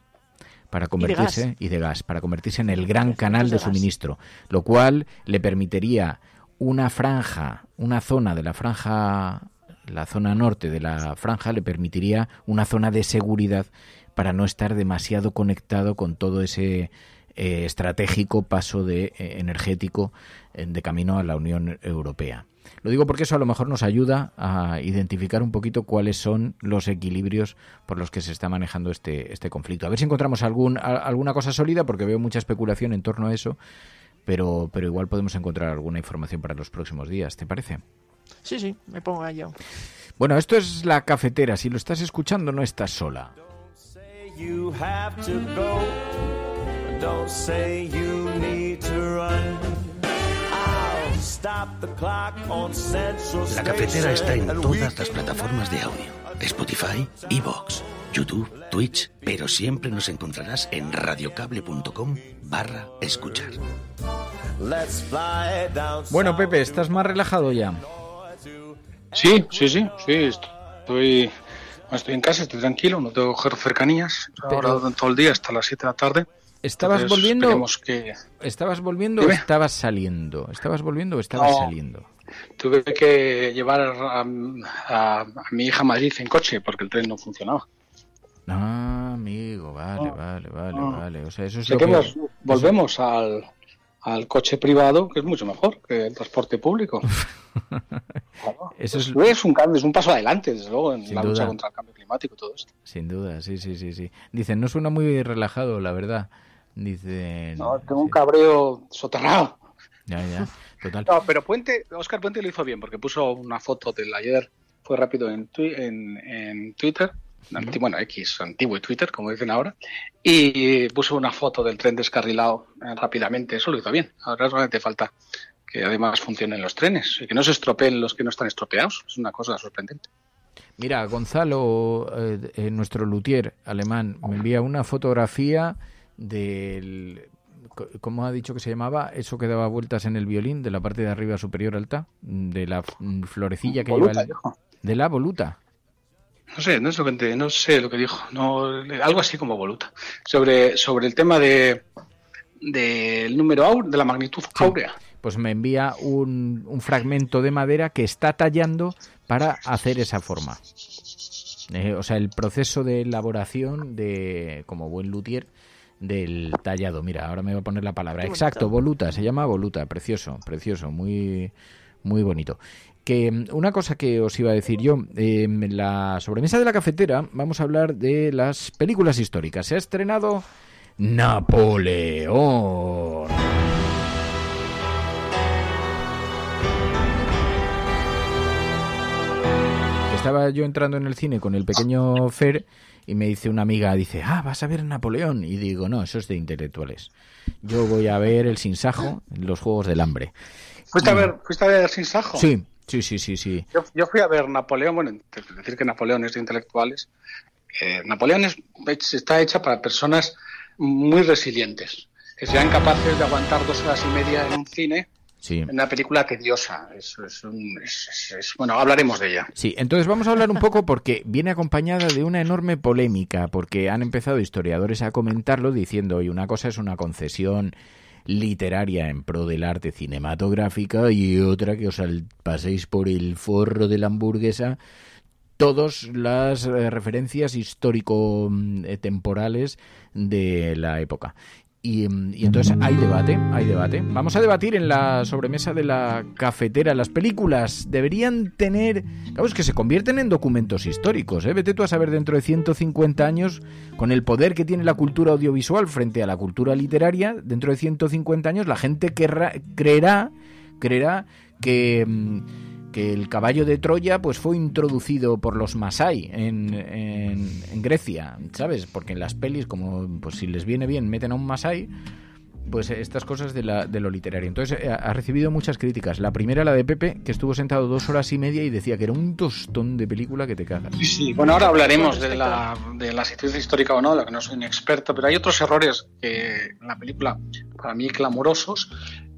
[0.69, 4.19] para convertirse y de, gas para convertirse en el gran canal de suministro,
[4.49, 6.19] lo cual le permitiría
[6.60, 9.49] una franja, una zona de la franja
[9.88, 13.68] la zona norte de la franja le permitiría una zona de seguridad
[14.15, 16.90] para no estar demasiado conectado con todo ese
[17.36, 20.14] eh, estratégico paso de eh, energético
[20.53, 22.45] de camino a la Unión Europea.
[22.82, 26.56] Lo digo porque eso a lo mejor nos ayuda a identificar un poquito cuáles son
[26.62, 29.86] los equilibrios por los que se está manejando este, este conflicto.
[29.86, 33.34] A ver si encontramos algún, alguna cosa sólida, porque veo mucha especulación en torno a
[33.34, 33.57] eso,
[34.24, 37.36] pero, pero igual podemos encontrar alguna información para los próximos días.
[37.38, 37.80] ¿Te parece?
[38.41, 39.52] Sí, sí, me pongo a ello.
[40.18, 41.57] Bueno, esto es la cafetera.
[41.57, 43.34] Si lo estás escuchando, no estás sola.
[53.56, 56.06] La cafetera está en todas las plataformas de audio.
[56.40, 63.52] Spotify, Evox, YouTube, Twitch, pero siempre nos encontrarás en radiocable.com barra escuchar.
[66.10, 67.73] Bueno, Pepe, ¿estás más relajado ya?
[69.14, 71.30] Sí, sí, sí, sí, estoy,
[71.91, 75.86] estoy en casa, estoy tranquilo, no tengo cercanías, ahora todo el día hasta las 7
[75.86, 76.26] de la tarde.
[76.61, 77.65] ¿Estabas volviendo?
[78.41, 80.49] ¿Estabas volviendo o estabas saliendo?
[80.52, 82.03] ¿Estabas volviendo o estabas saliendo?
[82.57, 87.68] Tuve que llevar a, mi hija a Madrid en coche porque el tren no funcionaba.
[88.48, 91.23] Ah, amigo, vale, vale, vale, vale.
[91.26, 92.14] O sea, eso es lo que...
[92.44, 93.44] Volvemos al,
[94.02, 97.02] al coche privado, que es mucho mejor que el transporte público.
[98.77, 101.44] Eso es, es un cambio, es un paso adelante, desde luego, en Sin la lucha
[101.44, 101.48] duda.
[101.48, 102.73] contra el cambio climático y todo esto.
[102.84, 104.11] Sin duda, sí, sí, sí, sí.
[104.32, 106.30] Dicen, no suena muy relajado, la verdad.
[106.76, 107.58] Dicen...
[107.58, 109.58] No, tengo un cabreo soterrado.
[110.06, 110.48] Ya, ya,
[110.82, 111.06] total.
[111.08, 114.52] No, pero Puente, Oscar Puente lo hizo bien porque puso una foto del ayer,
[114.84, 117.12] fue rápido en, twi- en, en Twitter,
[117.54, 119.74] anti- bueno, X, antiguo y Twitter, como dicen ahora,
[120.22, 123.56] y puso una foto del tren descarrilado eh, rápidamente.
[123.56, 124.12] Eso lo hizo bien.
[124.24, 125.12] Ahora solamente falta
[125.66, 129.04] que además funcionen los trenes y que no se estropeen los que no están estropeados.
[129.08, 130.10] Es una cosa sorprendente.
[130.78, 135.78] Mira, Gonzalo, eh, eh, nuestro luthier alemán, me envía una fotografía
[136.18, 137.30] del...
[138.00, 139.10] ¿Cómo ha dicho que se llamaba?
[139.14, 142.68] Eso que daba vueltas en el violín, de la parte de arriba superior alta, de
[142.68, 144.58] la mm, florecilla que Voluta, lleva el- dijo.
[144.82, 145.60] De la voluta.
[146.56, 148.66] No sé, no, es lo que, no sé lo que dijo, no,
[149.04, 149.92] algo así como voluta.
[150.26, 151.84] Sobre, sobre el tema de
[152.62, 154.94] del número áureo, de la magnitud áurea.
[155.22, 158.96] Pues me envía un, un fragmento de madera que está tallando
[159.28, 160.58] para hacer esa forma.
[161.74, 165.48] Eh, o sea, el proceso de elaboración de, como buen luthier,
[166.00, 167.04] del tallado.
[167.04, 168.24] Mira, ahora me va a poner la palabra.
[168.24, 171.52] Qué Exacto, voluta, se llama voluta, precioso, precioso, muy,
[172.04, 172.60] muy bonito.
[173.04, 176.66] Que mm, una cosa que os iba a decir yo, eh, en la sobremesa de
[176.66, 179.68] la cafetera vamos a hablar de las películas históricas.
[179.68, 180.44] Se ha estrenado
[180.98, 182.36] Napoleón.
[190.16, 192.66] Estaba yo entrando en el cine con el pequeño Fer
[193.06, 195.44] y me dice una amiga, dice, ah, vas a ver Napoleón.
[195.44, 197.11] Y digo, no, eso es de intelectuales.
[197.61, 200.34] Yo voy a ver el sinsajo, los Juegos del Hambre.
[200.86, 202.38] ¿Fuiste a ver, fuiste a ver Sin Sajo?
[202.38, 203.65] Sí, sí, sí, sí, sí.
[203.73, 205.11] Yo, yo fui a ver Napoleón, bueno,
[205.57, 207.10] decir que Napoleón es de intelectuales.
[207.82, 208.56] eh, Napoleón es,
[209.14, 210.36] está hecha para personas
[210.77, 212.07] muy resilientes,
[212.38, 215.07] que sean capaces de aguantar dos horas y media en un cine,
[215.46, 215.64] Sí.
[215.70, 216.90] una película tediosa.
[216.98, 219.48] Es, es un- es- bueno, hablaremos de ella.
[219.54, 223.92] Sí, entonces vamos a hablar un poco porque viene acompañada de una enorme polémica, porque
[223.92, 227.76] han empezado historiadores a comentarlo diciendo, oye, una cosa es una concesión
[228.26, 232.02] literaria en pro del arte cinematográfica y otra que os
[232.42, 234.80] paséis por el forro de la hamburguesa
[235.58, 239.78] todas las eh, referencias histórico-temporales
[240.14, 241.36] de la época.
[241.86, 244.02] Y, mm, y entonces hay debate, hay debate.
[244.03, 246.95] Vamos a debatir en la sobremesa de la cafetera.
[246.95, 249.03] Las películas deberían tener...
[249.34, 251.45] Claro, es que se convierten en documentos históricos.
[251.45, 251.53] ¿eh?
[251.53, 253.62] Vete tú a saber dentro de 150 años,
[253.98, 257.78] con el poder que tiene la cultura audiovisual frente a la cultura literaria, dentro de
[257.78, 260.32] 150 años la gente creerá,
[260.80, 261.26] creerá
[261.62, 262.03] que...
[262.07, 262.65] mm,
[262.96, 268.38] que el caballo de Troya pues fue introducido por los Masai en, en, en Grecia,
[268.54, 268.86] ¿sabes?
[268.86, 271.90] Porque en las pelis, como pues si les viene bien, meten a un Masai,
[272.72, 274.48] pues estas cosas de, la, de lo literario.
[274.48, 276.22] Entonces eh, ha recibido muchas críticas.
[276.22, 279.04] La primera, la de Pepe, que estuvo sentado dos horas y media y decía que
[279.04, 280.96] era un tostón de película que te cagas.
[280.98, 281.34] Sí, sí.
[281.34, 284.40] Bueno, ahora hablaremos de la, de la situación histórica o no, de lo que no
[284.40, 287.38] soy un experto, pero hay otros errores que en la película,
[287.76, 288.90] para mí, clamorosos.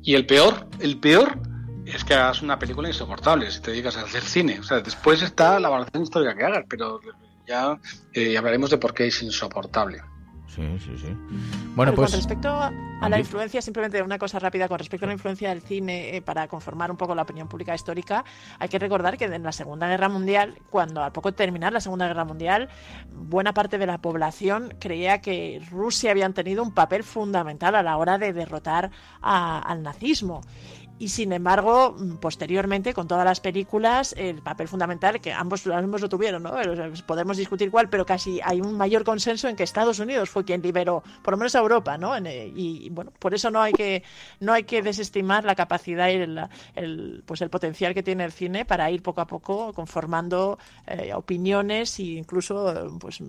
[0.04, 1.57] Y el peor, el peor
[1.96, 4.60] es que hagas una película insoportable si te dedicas a hacer cine.
[4.60, 7.00] O sea, después está la valoración histórica que hagas, pero
[7.48, 7.78] ya
[8.14, 10.02] eh, hablaremos de por qué es insoportable.
[10.48, 11.08] Sí, sí, sí.
[11.76, 12.12] Bueno, Pero pues...
[12.12, 15.62] Con respecto a la influencia, simplemente una cosa rápida, con respecto a la influencia del
[15.62, 18.26] cine eh, para conformar un poco la opinión pública histórica,
[18.58, 21.80] hay que recordar que en la Segunda Guerra Mundial, cuando al poco de terminar la
[21.80, 22.70] Segunda Guerra Mundial,
[23.14, 27.98] buena parte de la población creía que Rusia habían tenido un papel fundamental a la
[27.98, 28.90] hora de derrotar
[29.22, 30.42] a- al nazismo.
[31.00, 36.02] Y sin embargo, mm, posteriormente, con todas las películas, el papel fundamental, que ambos, ambos
[36.02, 36.54] lo tuvieron, ¿no?
[37.06, 40.62] Podemos discutir cuál, pero casi hay un mayor consenso en que Estados Unidos fue quien
[40.62, 42.16] liberó, por lo menos a Europa, ¿no?
[42.18, 44.04] Eh, y, bueno, por eso no hay que,
[44.40, 46.42] no hay que desestimar la capacidad y el,
[46.76, 50.58] el, pues el potencial que tiene el cine para ir poco a poco conformando
[50.88, 53.22] eh, opiniones e incluso pues,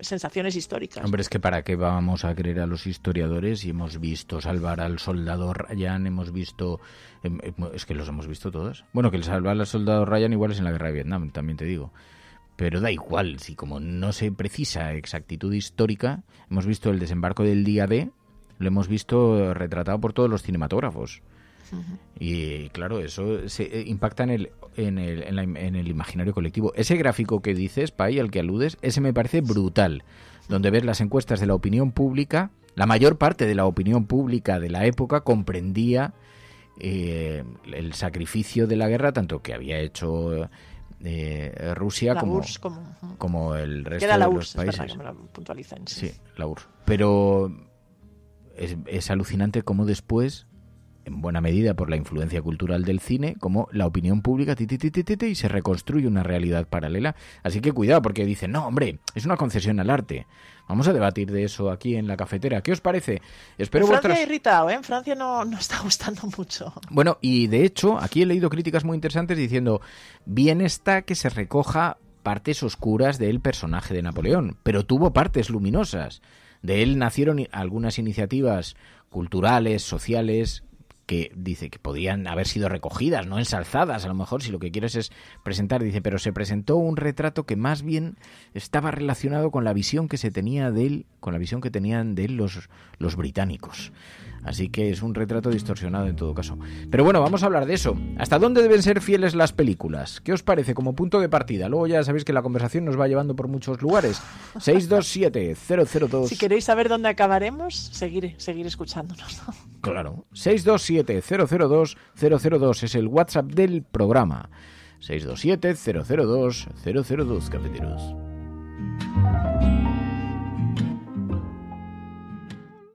[0.00, 1.04] sensaciones históricas.
[1.04, 4.80] Hombre, es que para qué vamos a creer a los historiadores y hemos visto salvar
[4.80, 6.80] al soldado Ryan, hemos visto...
[7.22, 8.84] em, em, Es que los hemos visto todos.
[8.92, 11.56] Bueno, que el salvar al soldado Ryan igual es en la guerra de Vietnam, también
[11.56, 11.92] te digo.
[12.56, 17.64] Pero da igual, si como no se precisa exactitud histórica, hemos visto el desembarco del
[17.64, 18.10] día D,
[18.58, 21.22] lo hemos visto retratado por todos los cinematógrafos.
[22.18, 26.32] Y claro, eso se eh, impacta en el, en el, en la en el imaginario
[26.34, 26.72] colectivo.
[26.74, 30.02] Ese gráfico que dices, Pai, al que aludes, ese me parece brutal.
[30.48, 34.60] Donde ves las encuestas de la opinión pública, la mayor parte de la opinión pública
[34.60, 36.14] de la época comprendía
[36.78, 40.48] eh, el sacrificio de la guerra, tanto que había hecho
[41.02, 44.56] eh, Rusia La como, URSS como- como el resto era la de URSS, los es
[44.56, 44.92] verdad países.
[44.92, 45.86] que me lo puntualizan.
[45.86, 46.08] Sí.
[46.08, 46.68] Sí, la URSS.
[46.84, 47.50] Pero
[48.56, 50.46] es, es alucinante cómo después
[51.06, 55.48] en buena medida por la influencia cultural del cine, como la opinión pública y se
[55.48, 57.14] reconstruye una realidad paralela.
[57.44, 60.26] Así que cuidado, porque dicen, no, hombre, es una concesión al arte.
[60.68, 62.60] Vamos a debatir de eso aquí en la cafetera.
[62.60, 63.22] ¿Qué os parece?
[63.56, 64.74] Espero en Francia irritado, ¿eh?
[64.74, 66.72] En Francia no, no está gustando mucho.
[66.90, 69.80] Bueno, y de hecho, aquí he leído críticas muy interesantes diciendo,
[70.24, 76.20] bien está que se recoja partes oscuras del personaje de Napoleón, pero tuvo partes luminosas.
[76.62, 78.74] De él nacieron algunas iniciativas
[79.08, 80.64] culturales, sociales,
[81.06, 84.72] que dice que podían haber sido recogidas, no ensalzadas, a lo mejor si lo que
[84.72, 85.12] quieres es
[85.44, 88.16] presentar, dice, pero se presentó un retrato que más bien
[88.54, 92.14] estaba relacionado con la visión que se tenía de él, con la visión que tenían
[92.16, 92.68] de él los,
[92.98, 93.92] los británicos.
[94.42, 96.58] Así que es un retrato distorsionado en todo caso.
[96.90, 97.96] Pero bueno, vamos a hablar de eso.
[98.18, 100.20] ¿Hasta dónde deben ser fieles las películas?
[100.20, 101.68] ¿Qué os parece como punto de partida?
[101.68, 104.20] Luego ya sabéis que la conversación nos va llevando por muchos lugares.
[104.54, 106.28] 627-002.
[106.28, 109.42] Si queréis saber dónde acabaremos, seguir, seguir escuchándonos.
[109.80, 110.26] Claro.
[110.32, 114.50] 627-002-002 es el WhatsApp del programa.
[115.00, 118.14] 627-002-002, cafeteros.